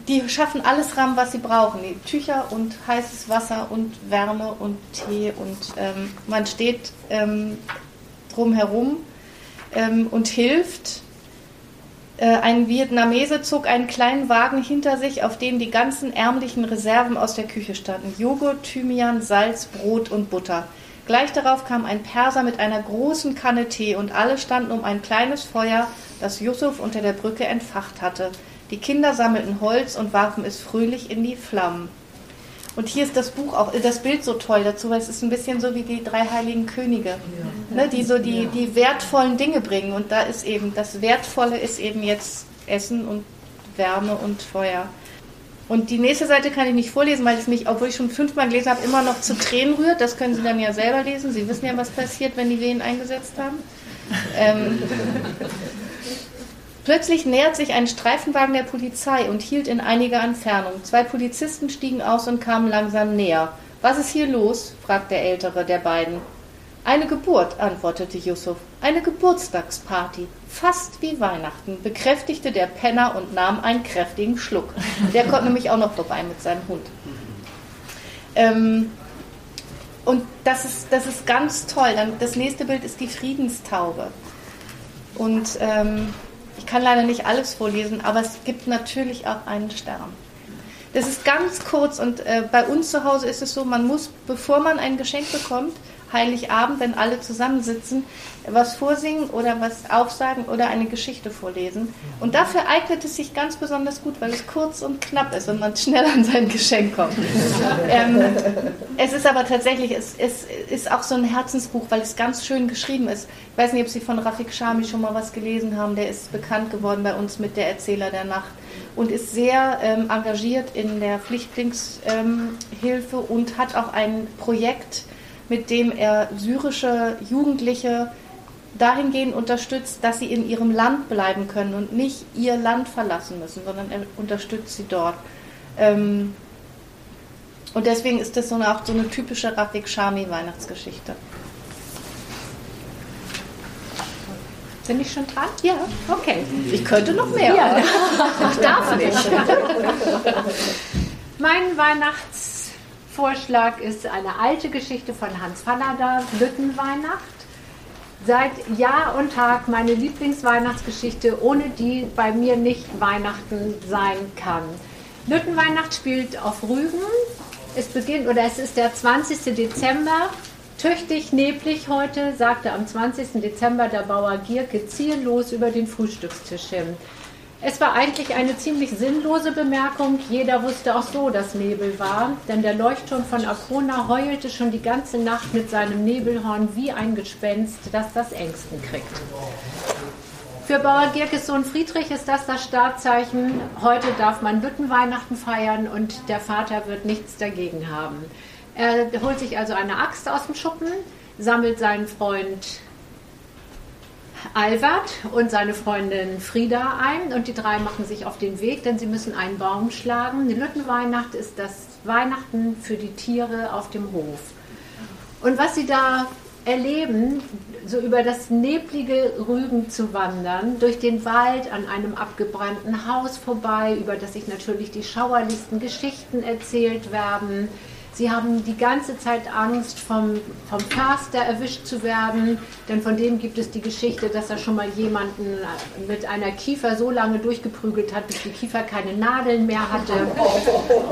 die 0.07 0.27
schaffen 0.29 0.61
alles 0.61 0.97
ran, 0.97 1.15
was 1.15 1.31
sie 1.31 1.39
brauchen. 1.39 1.81
Die 1.81 1.97
Tücher 2.07 2.51
und 2.51 2.75
heißes 2.87 3.27
Wasser 3.27 3.67
und 3.71 3.93
Wärme 4.09 4.53
und 4.59 4.77
Tee 4.93 5.33
und 5.35 5.57
ähm, 5.77 6.11
man 6.27 6.45
steht 6.45 6.91
ähm, 7.09 7.57
drumherum 8.33 8.97
ähm, 9.73 10.07
und 10.11 10.27
hilft 10.27 11.01
ein 12.17 12.67
Vietnamese 12.69 13.41
zog 13.41 13.67
einen 13.67 13.87
kleinen 13.87 14.29
Wagen 14.29 14.63
hinter 14.63 14.97
sich, 14.97 15.23
auf 15.23 15.37
dem 15.37 15.59
die 15.59 15.69
ganzen 15.69 16.13
ärmlichen 16.13 16.63
Reserven 16.63 17.17
aus 17.17 17.35
der 17.35 17.45
Küche 17.45 17.75
standen. 17.75 18.13
Joghurt, 18.17 18.63
Thymian, 18.63 19.21
Salz, 19.21 19.65
Brot 19.65 20.11
und 20.11 20.29
Butter. 20.29 20.67
Gleich 21.07 21.33
darauf 21.33 21.65
kam 21.67 21.85
ein 21.85 22.01
Perser 22.01 22.41
mit 22.41 22.59
einer 22.59 22.81
großen 22.81 23.35
Kanne 23.35 23.69
Tee 23.69 23.95
und 23.95 24.15
alle 24.15 24.37
standen 24.37 24.71
um 24.71 24.83
ein 24.83 25.01
kleines 25.01 25.43
Feuer, 25.43 25.87
das 26.19 26.39
Yusuf 26.39 26.79
unter 26.79 27.01
der 27.01 27.13
Brücke 27.13 27.45
entfacht 27.45 28.01
hatte. 28.01 28.31
Die 28.71 28.77
Kinder 28.77 29.13
sammelten 29.13 29.61
Holz 29.61 29.95
und 29.95 30.13
warfen 30.13 30.43
es 30.45 30.59
fröhlich 30.59 31.11
in 31.11 31.23
die 31.23 31.35
Flammen. 31.35 31.89
Und 32.75 32.89
hier 32.89 33.03
ist 33.05 33.15
das 33.15 33.31
Buch 33.31 33.53
auch, 33.53 33.71
das 33.81 33.99
Bild 33.99 34.23
so 34.23 34.33
toll 34.33 34.63
dazu, 34.63 34.89
weil 34.89 34.99
es 34.99 35.07
ist 35.07 35.23
ein 35.23 35.29
bisschen 35.29 35.61
so 35.61 35.73
wie 35.73 35.83
die 35.83 36.03
drei 36.03 36.25
heiligen 36.25 36.65
Könige, 36.65 37.09
ja. 37.09 37.75
ne, 37.75 37.89
die 37.89 38.03
so 38.03 38.17
die, 38.17 38.47
die 38.47 38.75
wertvollen 38.75 39.37
Dinge 39.37 39.61
bringen. 39.61 39.93
Und 39.93 40.11
da 40.11 40.21
ist 40.23 40.45
eben, 40.45 40.73
das 40.75 41.01
Wertvolle 41.01 41.57
ist 41.57 41.79
eben 41.79 42.03
jetzt 42.03 42.45
Essen 42.67 43.07
und 43.07 43.23
Wärme 43.77 44.15
und 44.15 44.41
Feuer. 44.41 44.87
Und 45.67 45.89
die 45.89 45.97
nächste 45.97 46.27
Seite 46.27 46.51
kann 46.51 46.67
ich 46.67 46.75
nicht 46.75 46.91
vorlesen, 46.91 47.25
weil 47.25 47.37
es 47.37 47.47
mich, 47.47 47.67
obwohl 47.67 47.87
ich 47.87 47.95
schon 47.95 48.09
fünfmal 48.09 48.49
gelesen 48.49 48.69
habe, 48.69 48.83
immer 48.83 49.01
noch 49.01 49.21
zu 49.21 49.35
Tränen 49.35 49.73
rührt. 49.75 49.99
Das 49.99 50.17
können 50.17 50.35
Sie 50.35 50.43
dann 50.43 50.59
ja 50.59 50.73
selber 50.73 51.01
lesen. 51.03 51.31
Sie 51.31 51.47
wissen 51.47 51.65
ja, 51.65 51.75
was 51.75 51.89
passiert, 51.89 52.33
wenn 52.35 52.49
die 52.49 52.59
Wehen 52.59 52.81
eingesetzt 52.81 53.33
haben. 53.37 53.57
Ähm, 54.37 54.83
Plötzlich 56.85 57.25
nähert 57.25 57.55
sich 57.55 57.73
ein 57.73 57.87
Streifenwagen 57.87 58.53
der 58.53 58.61
Polizei 58.61 59.27
und 59.27 59.41
hielt 59.41 59.67
in 59.67 59.81
einiger 59.81 60.23
Entfernung. 60.23 60.83
Zwei 60.83 61.03
Polizisten 61.03 61.71
stiegen 61.71 62.03
aus 62.03 62.27
und 62.27 62.39
kamen 62.39 62.69
langsam 62.69 63.15
näher. 63.15 63.53
Was 63.81 63.97
ist 63.97 64.09
hier 64.09 64.27
los? 64.27 64.75
fragte 64.85 65.15
der 65.15 65.23
ältere 65.23 65.65
der 65.65 65.79
beiden. 65.79 66.21
Eine 66.83 67.07
Geburt, 67.07 67.59
antwortete 67.59 68.19
Yusuf. 68.19 68.57
Eine 68.81 69.01
Geburtstagsparty. 69.01 70.27
Fast 70.47 71.01
wie 71.01 71.19
Weihnachten, 71.19 71.81
bekräftigte 71.81 72.51
der 72.51 72.67
Penner 72.67 73.15
und 73.15 73.33
nahm 73.33 73.61
einen 73.61 73.81
kräftigen 73.81 74.37
Schluck. 74.37 74.69
Der 75.11 75.25
kommt 75.25 75.45
nämlich 75.45 75.71
auch 75.71 75.77
noch 75.77 75.93
vorbei 75.93 76.21
mit 76.21 76.39
seinem 76.39 76.61
Hund. 76.67 76.85
Ähm, 78.35 78.91
und 80.05 80.21
das 80.43 80.65
ist, 80.65 80.87
das 80.91 81.07
ist 81.07 81.25
ganz 81.25 81.65
toll. 81.65 81.93
Dann, 81.95 82.19
das 82.19 82.35
nächste 82.35 82.65
Bild 82.65 82.83
ist 82.83 82.99
die 82.99 83.07
Friedenstaube. 83.07 84.11
Und 85.15 85.57
ähm, 85.59 86.13
ich 86.65 86.71
kann 86.71 86.81
leider 86.81 87.03
nicht 87.03 87.27
alles 87.27 87.53
vorlesen, 87.53 88.01
aber 88.01 88.21
es 88.21 88.39
gibt 88.43 88.65
natürlich 88.65 89.27
auch 89.27 89.45
einen 89.45 89.69
Stern. 89.69 90.11
Das 90.93 91.07
ist 91.07 91.23
ganz 91.23 91.63
kurz 91.63 91.99
und 91.99 92.21
äh, 92.21 92.43
bei 92.51 92.65
uns 92.65 92.89
zu 92.89 93.03
Hause 93.03 93.27
ist 93.27 93.43
es 93.43 93.53
so, 93.53 93.65
man 93.65 93.85
muss, 93.85 94.09
bevor 94.25 94.61
man 94.61 94.79
ein 94.79 94.97
Geschenk 94.97 95.31
bekommt, 95.31 95.73
Heiligabend, 96.11 96.79
wenn 96.79 96.95
alle 96.95 97.21
zusammensitzen, 97.21 98.03
was 98.49 98.75
vorsingen 98.75 99.29
oder 99.29 99.59
was 99.59 99.89
aufsagen 99.89 100.45
oder 100.45 100.67
eine 100.67 100.85
Geschichte 100.85 101.29
vorlesen. 101.31 101.93
Und 102.19 102.35
dafür 102.35 102.67
eignet 102.67 103.03
es 103.03 103.15
sich 103.15 103.33
ganz 103.33 103.57
besonders 103.57 104.03
gut, 104.03 104.15
weil 104.19 104.31
es 104.31 104.45
kurz 104.47 104.81
und 104.81 105.01
knapp 105.01 105.35
ist 105.35 105.49
und 105.49 105.59
man 105.59 105.75
schnell 105.75 106.05
an 106.05 106.23
sein 106.23 106.47
Geschenk 106.49 106.95
kommt. 106.95 107.13
ähm, 107.89 108.21
es 108.97 109.13
ist 109.13 109.25
aber 109.25 109.45
tatsächlich, 109.45 109.91
es, 109.91 110.15
es, 110.17 110.45
ist 110.69 110.91
auch 110.91 111.03
so 111.03 111.15
ein 111.15 111.23
Herzensbuch, 111.23 111.85
weil 111.89 112.01
es 112.01 112.15
ganz 112.15 112.45
schön 112.45 112.67
geschrieben 112.67 113.07
ist. 113.07 113.27
Ich 113.51 113.57
weiß 113.57 113.73
nicht, 113.73 113.83
ob 113.83 113.89
Sie 113.89 113.99
von 113.99 114.19
Rafik 114.19 114.53
Shami 114.53 114.85
schon 114.85 115.01
mal 115.01 115.13
was 115.13 115.33
gelesen 115.33 115.77
haben. 115.77 115.95
Der 115.95 116.09
ist 116.09 116.31
bekannt 116.31 116.71
geworden 116.71 117.03
bei 117.03 117.13
uns 117.13 117.39
mit 117.39 117.57
Der 117.57 117.69
Erzähler 117.69 118.11
der 118.11 118.25
Nacht 118.25 118.51
und 118.95 119.11
ist 119.11 119.33
sehr 119.33 119.79
ähm, 119.81 120.09
engagiert 120.09 120.69
in 120.73 120.99
der 120.99 121.19
Flüchtlingshilfe 121.19 123.17
ähm, 123.17 123.25
und 123.27 123.57
hat 123.57 123.75
auch 123.75 123.93
ein 123.93 124.27
Projekt, 124.37 125.03
mit 125.49 125.69
dem 125.69 125.91
er 125.91 126.29
syrische 126.37 127.17
Jugendliche 127.29 128.11
dahingehend 128.77 129.33
unterstützt, 129.33 129.99
dass 130.01 130.19
sie 130.19 130.31
in 130.31 130.47
ihrem 130.47 130.71
Land 130.71 131.09
bleiben 131.09 131.47
können 131.47 131.73
und 131.73 131.93
nicht 131.93 132.25
ihr 132.35 132.57
Land 132.57 132.89
verlassen 132.89 133.39
müssen, 133.39 133.63
sondern 133.65 133.91
er 133.91 134.01
unterstützt 134.17 134.75
sie 134.75 134.85
dort. 134.87 135.15
Ähm, 135.77 136.35
und 137.73 137.85
deswegen 137.85 138.19
ist 138.19 138.37
das 138.37 138.49
so 138.49 138.55
eine, 138.55 138.73
auch 138.73 138.85
so 138.85 138.93
eine 138.93 139.09
typische 139.09 139.55
Rafik 139.55 139.87
Shami 139.87 140.29
Weihnachtsgeschichte. 140.29 141.15
Bin 144.87 145.01
ich 145.01 145.11
schon 145.11 145.25
dran? 145.27 145.49
Ja, 145.63 145.73
okay. 146.09 146.43
Ich 146.71 146.85
könnte 146.85 147.13
noch 147.13 147.29
mehr. 147.31 147.55
Ja. 147.55 147.77
ich 148.51 148.57
darf 148.59 148.95
nicht. 148.95 149.17
mein 151.39 151.75
Weihnachts 151.75 152.69
Vorschlag 153.11 153.79
ist 153.79 154.05
eine 154.05 154.37
alte 154.39 154.69
Geschichte 154.69 155.13
von 155.13 155.41
Hans 155.41 155.61
Fallada, 155.61 156.21
Lüttenweihnacht. 156.39 157.34
Seit 158.27 158.53
Jahr 158.79 159.15
und 159.19 159.33
Tag 159.33 159.67
meine 159.67 159.93
Lieblingsweihnachtsgeschichte, 159.93 161.43
ohne 161.43 161.69
die 161.69 162.07
bei 162.15 162.31
mir 162.31 162.55
nicht 162.55 162.99
Weihnachten 162.99 163.75
sein 163.87 164.17
kann. 164.35 164.63
Lüttenweihnacht 165.27 165.93
spielt 165.93 166.41
auf 166.41 166.63
Rügen. 166.63 167.01
Es 167.75 167.85
beginnt, 167.85 168.27
oder 168.27 168.43
es 168.43 168.57
ist 168.57 168.77
der 168.77 168.91
20. 168.91 169.55
Dezember. 169.55 170.29
Tüchtig 170.79 171.33
neblig 171.33 171.87
heute, 171.87 172.33
sagte 172.35 172.71
am 172.71 172.87
20. 172.87 173.41
Dezember 173.43 173.89
der 173.89 174.01
Bauer 174.01 174.37
Gierke 174.39 174.87
ziellos 174.87 175.51
über 175.51 175.69
den 175.69 175.85
Frühstückstisch 175.85 176.69
hin. 176.69 176.97
Es 177.67 177.81
war 177.81 177.93
eigentlich 177.93 178.35
eine 178.35 178.55
ziemlich 178.55 178.91
sinnlose 178.91 179.51
Bemerkung. 179.51 180.19
Jeder 180.29 180.61
wusste 180.61 180.95
auch 180.95 181.01
so, 181.01 181.31
dass 181.31 181.55
Nebel 181.55 181.97
war, 181.97 182.33
denn 182.47 182.61
der 182.61 182.75
Leuchtturm 182.75 183.25
von 183.25 183.43
Arkona 183.43 184.07
heulte 184.07 184.51
schon 184.51 184.69
die 184.69 184.83
ganze 184.83 185.17
Nacht 185.17 185.51
mit 185.51 185.71
seinem 185.71 186.05
Nebelhorn 186.05 186.75
wie 186.75 186.91
ein 186.91 187.15
Gespenst, 187.15 187.79
das 187.91 188.13
das 188.13 188.33
Ängsten 188.33 188.79
kriegt. 188.83 189.09
Für 190.67 190.77
Bauer 190.77 191.09
Gierkes 191.11 191.47
Sohn 191.47 191.65
Friedrich 191.65 192.11
ist 192.11 192.27
das 192.27 192.45
das 192.45 192.63
Startzeichen. 192.63 193.59
Heute 193.81 194.09
darf 194.19 194.43
man 194.43 194.61
Büttenweihnachten 194.61 195.35
feiern 195.35 195.87
und 195.87 196.29
der 196.29 196.39
Vater 196.39 196.83
wird 196.85 197.05
nichts 197.05 197.37
dagegen 197.37 197.89
haben. 197.89 198.25
Er 198.75 199.09
holt 199.23 199.39
sich 199.39 199.57
also 199.57 199.73
eine 199.73 199.97
Axt 199.97 200.29
aus 200.29 200.45
dem 200.45 200.53
Schuppen, 200.53 200.89
sammelt 201.39 201.79
seinen 201.79 202.07
Freund 202.07 202.79
Albert 204.55 205.11
und 205.33 205.51
seine 205.51 205.73
Freundin 205.73 206.39
Frieda 206.39 206.97
ein 207.03 207.33
und 207.33 207.49
die 207.49 207.53
drei 207.53 207.77
machen 207.79 208.05
sich 208.05 208.25
auf 208.25 208.37
den 208.37 208.61
Weg, 208.61 208.83
denn 208.83 208.97
sie 208.97 209.05
müssen 209.05 209.35
einen 209.35 209.57
Baum 209.57 209.91
schlagen. 209.91 210.47
Die 210.47 210.53
Lüttenweihnacht 210.53 211.35
ist 211.35 211.59
das 211.59 211.87
Weihnachten 212.05 212.77
für 212.81 212.95
die 212.95 213.11
Tiere 213.11 213.73
auf 213.73 213.89
dem 213.89 214.13
Hof. 214.13 214.39
Und 215.41 215.57
was 215.57 215.75
sie 215.75 215.85
da 215.85 216.27
erleben, 216.63 217.43
so 217.85 217.99
über 217.99 218.23
das 218.23 218.49
neblige 218.49 219.33
Rügen 219.45 219.89
zu 219.89 220.13
wandern, 220.13 220.79
durch 220.79 220.99
den 220.99 221.25
Wald 221.25 221.69
an 221.73 221.89
einem 221.89 222.15
abgebrannten 222.15 223.13
Haus 223.13 223.37
vorbei, 223.37 223.97
über 223.97 224.15
das 224.15 224.31
sich 224.31 224.47
natürlich 224.47 224.89
die 224.89 225.03
schauerlichsten 225.03 225.81
Geschichten 225.81 226.43
erzählt 226.43 227.11
werden. 227.11 227.67
Sie 228.15 228.31
haben 228.31 228.63
die 228.63 228.77
ganze 228.77 229.19
Zeit 229.19 229.41
Angst, 229.53 229.99
vom, 229.99 230.39
vom 230.69 230.79
Förster 230.79 231.39
erwischt 231.39 231.85
zu 231.85 232.01
werden, 232.01 232.57
denn 232.87 233.01
von 233.01 233.17
dem 233.17 233.39
gibt 233.39 233.57
es 233.57 233.71
die 233.71 233.81
Geschichte, 233.81 234.29
dass 234.29 234.49
er 234.49 234.57
schon 234.57 234.77
mal 234.77 234.87
jemanden 234.95 235.57
mit 236.07 236.25
einer 236.25 236.51
Kiefer 236.51 236.95
so 236.95 237.11
lange 237.11 237.39
durchgeprügelt 237.39 238.15
hat, 238.15 238.27
bis 238.27 238.41
die 238.43 238.51
Kiefer 238.51 238.83
keine 238.83 239.17
Nadeln 239.17 239.65
mehr 239.65 239.91
hatte. 239.91 240.13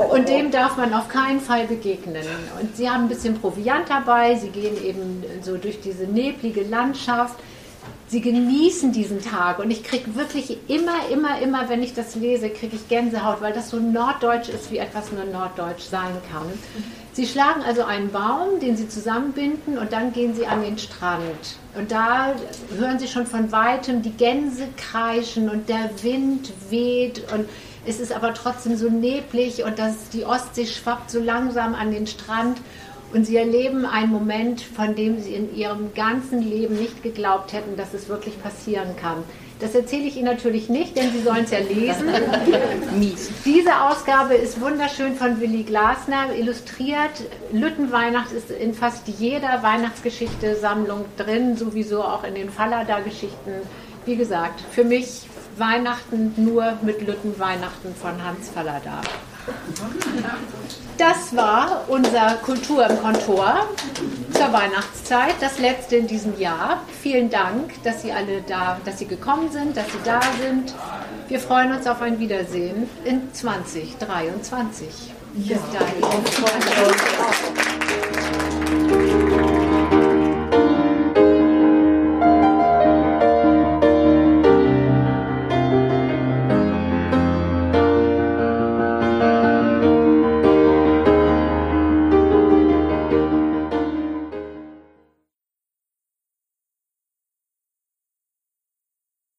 Und 0.08 0.30
dem 0.30 0.50
darf 0.50 0.78
man 0.78 0.94
auf 0.94 1.08
keinen 1.08 1.40
Fall 1.40 1.66
begegnen. 1.66 2.24
Und 2.58 2.74
Sie 2.74 2.88
haben 2.88 3.02
ein 3.02 3.08
bisschen 3.08 3.38
Proviant 3.38 3.90
dabei, 3.90 4.36
Sie 4.36 4.48
gehen 4.48 4.82
eben 4.82 5.22
so 5.42 5.58
durch 5.58 5.82
diese 5.82 6.04
neblige 6.04 6.62
Landschaft. 6.62 7.34
Sie 8.06 8.20
genießen 8.20 8.92
diesen 8.92 9.22
Tag 9.22 9.58
und 9.58 9.70
ich 9.70 9.82
kriege 9.82 10.14
wirklich 10.14 10.58
immer, 10.68 11.08
immer, 11.10 11.40
immer, 11.40 11.68
wenn 11.68 11.82
ich 11.82 11.94
das 11.94 12.14
lese, 12.14 12.50
kriege 12.50 12.76
ich 12.76 12.88
Gänsehaut, 12.88 13.40
weil 13.40 13.52
das 13.52 13.70
so 13.70 13.78
norddeutsch 13.78 14.50
ist, 14.50 14.70
wie 14.70 14.78
etwas 14.78 15.10
nur 15.10 15.24
norddeutsch 15.24 15.84
sein 15.84 16.16
kann. 16.30 16.46
Sie 17.12 17.26
schlagen 17.26 17.62
also 17.62 17.84
einen 17.84 18.10
Baum, 18.10 18.60
den 18.60 18.76
Sie 18.76 18.88
zusammenbinden 18.88 19.78
und 19.78 19.92
dann 19.92 20.12
gehen 20.12 20.34
Sie 20.34 20.46
an 20.46 20.62
den 20.62 20.78
Strand. 20.78 21.22
Und 21.76 21.90
da 21.92 22.34
hören 22.76 22.98
Sie 22.98 23.08
schon 23.08 23.26
von 23.26 23.50
weitem 23.52 24.02
die 24.02 24.12
Gänse 24.12 24.68
kreischen 24.76 25.48
und 25.48 25.68
der 25.68 25.90
Wind 26.02 26.52
weht 26.70 27.22
und 27.32 27.48
es 27.86 28.00
ist 28.00 28.12
aber 28.12 28.32
trotzdem 28.32 28.76
so 28.76 28.88
neblig 28.88 29.62
und 29.64 29.78
das, 29.78 30.08
die 30.12 30.24
Ostsee 30.24 30.66
schwappt 30.66 31.10
so 31.10 31.20
langsam 31.20 31.74
an 31.74 31.90
den 31.90 32.06
Strand. 32.06 32.58
Und 33.14 33.24
sie 33.24 33.36
erleben 33.36 33.86
einen 33.86 34.10
Moment, 34.10 34.60
von 34.60 34.96
dem 34.96 35.20
sie 35.20 35.34
in 35.34 35.56
ihrem 35.56 35.94
ganzen 35.94 36.42
Leben 36.42 36.74
nicht 36.74 37.02
geglaubt 37.04 37.52
hätten, 37.52 37.76
dass 37.76 37.94
es 37.94 38.08
wirklich 38.08 38.42
passieren 38.42 38.96
kann. 39.00 39.22
Das 39.60 39.72
erzähle 39.74 40.02
ich 40.08 40.16
Ihnen 40.16 40.26
natürlich 40.26 40.68
nicht, 40.68 40.96
denn 40.96 41.12
Sie 41.12 41.22
sollen 41.22 41.44
es 41.44 41.52
ja 41.52 41.60
lesen. 41.60 42.08
Diese 43.44 43.82
Ausgabe 43.82 44.34
ist 44.34 44.60
wunderschön 44.60 45.14
von 45.14 45.40
Willi 45.40 45.62
Glasner 45.62 46.34
illustriert. 46.36 47.22
Lüttenweihnacht 47.52 48.32
ist 48.32 48.50
in 48.50 48.74
fast 48.74 49.06
jeder 49.06 49.62
Weihnachtsgeschichte-Sammlung 49.62 51.04
drin, 51.16 51.56
sowieso 51.56 52.02
auch 52.02 52.24
in 52.24 52.34
den 52.34 52.50
Fallada-Geschichten. 52.50 53.52
Wie 54.04 54.16
gesagt, 54.16 54.60
für 54.72 54.84
mich 54.84 55.22
Weihnachten 55.56 56.34
nur 56.36 56.76
mit 56.82 57.06
Lüttenweihnachten 57.06 57.94
von 57.94 58.24
Hans 58.24 58.50
Fallada. 58.50 59.02
Das 60.96 61.34
war 61.34 61.84
unser 61.88 62.34
Kultur 62.36 62.88
im 62.88 63.00
Kontor 63.00 63.68
zur 64.32 64.52
Weihnachtszeit, 64.52 65.34
das 65.40 65.58
letzte 65.58 65.96
in 65.96 66.06
diesem 66.06 66.38
Jahr. 66.38 66.82
Vielen 67.02 67.30
Dank, 67.30 67.82
dass 67.82 68.02
Sie 68.02 68.12
alle 68.12 68.42
da, 68.42 68.78
dass 68.84 68.98
Sie 68.98 69.06
gekommen 69.06 69.50
sind, 69.50 69.76
dass 69.76 69.86
Sie 69.86 69.98
da 70.04 70.20
sind. 70.40 70.72
Wir 71.28 71.40
freuen 71.40 71.72
uns 71.72 71.86
auf 71.86 72.00
ein 72.00 72.18
Wiedersehen 72.20 72.88
in 73.04 73.32
2023. 73.32 75.12
Bis 75.34 75.58
dahin. 75.72 76.04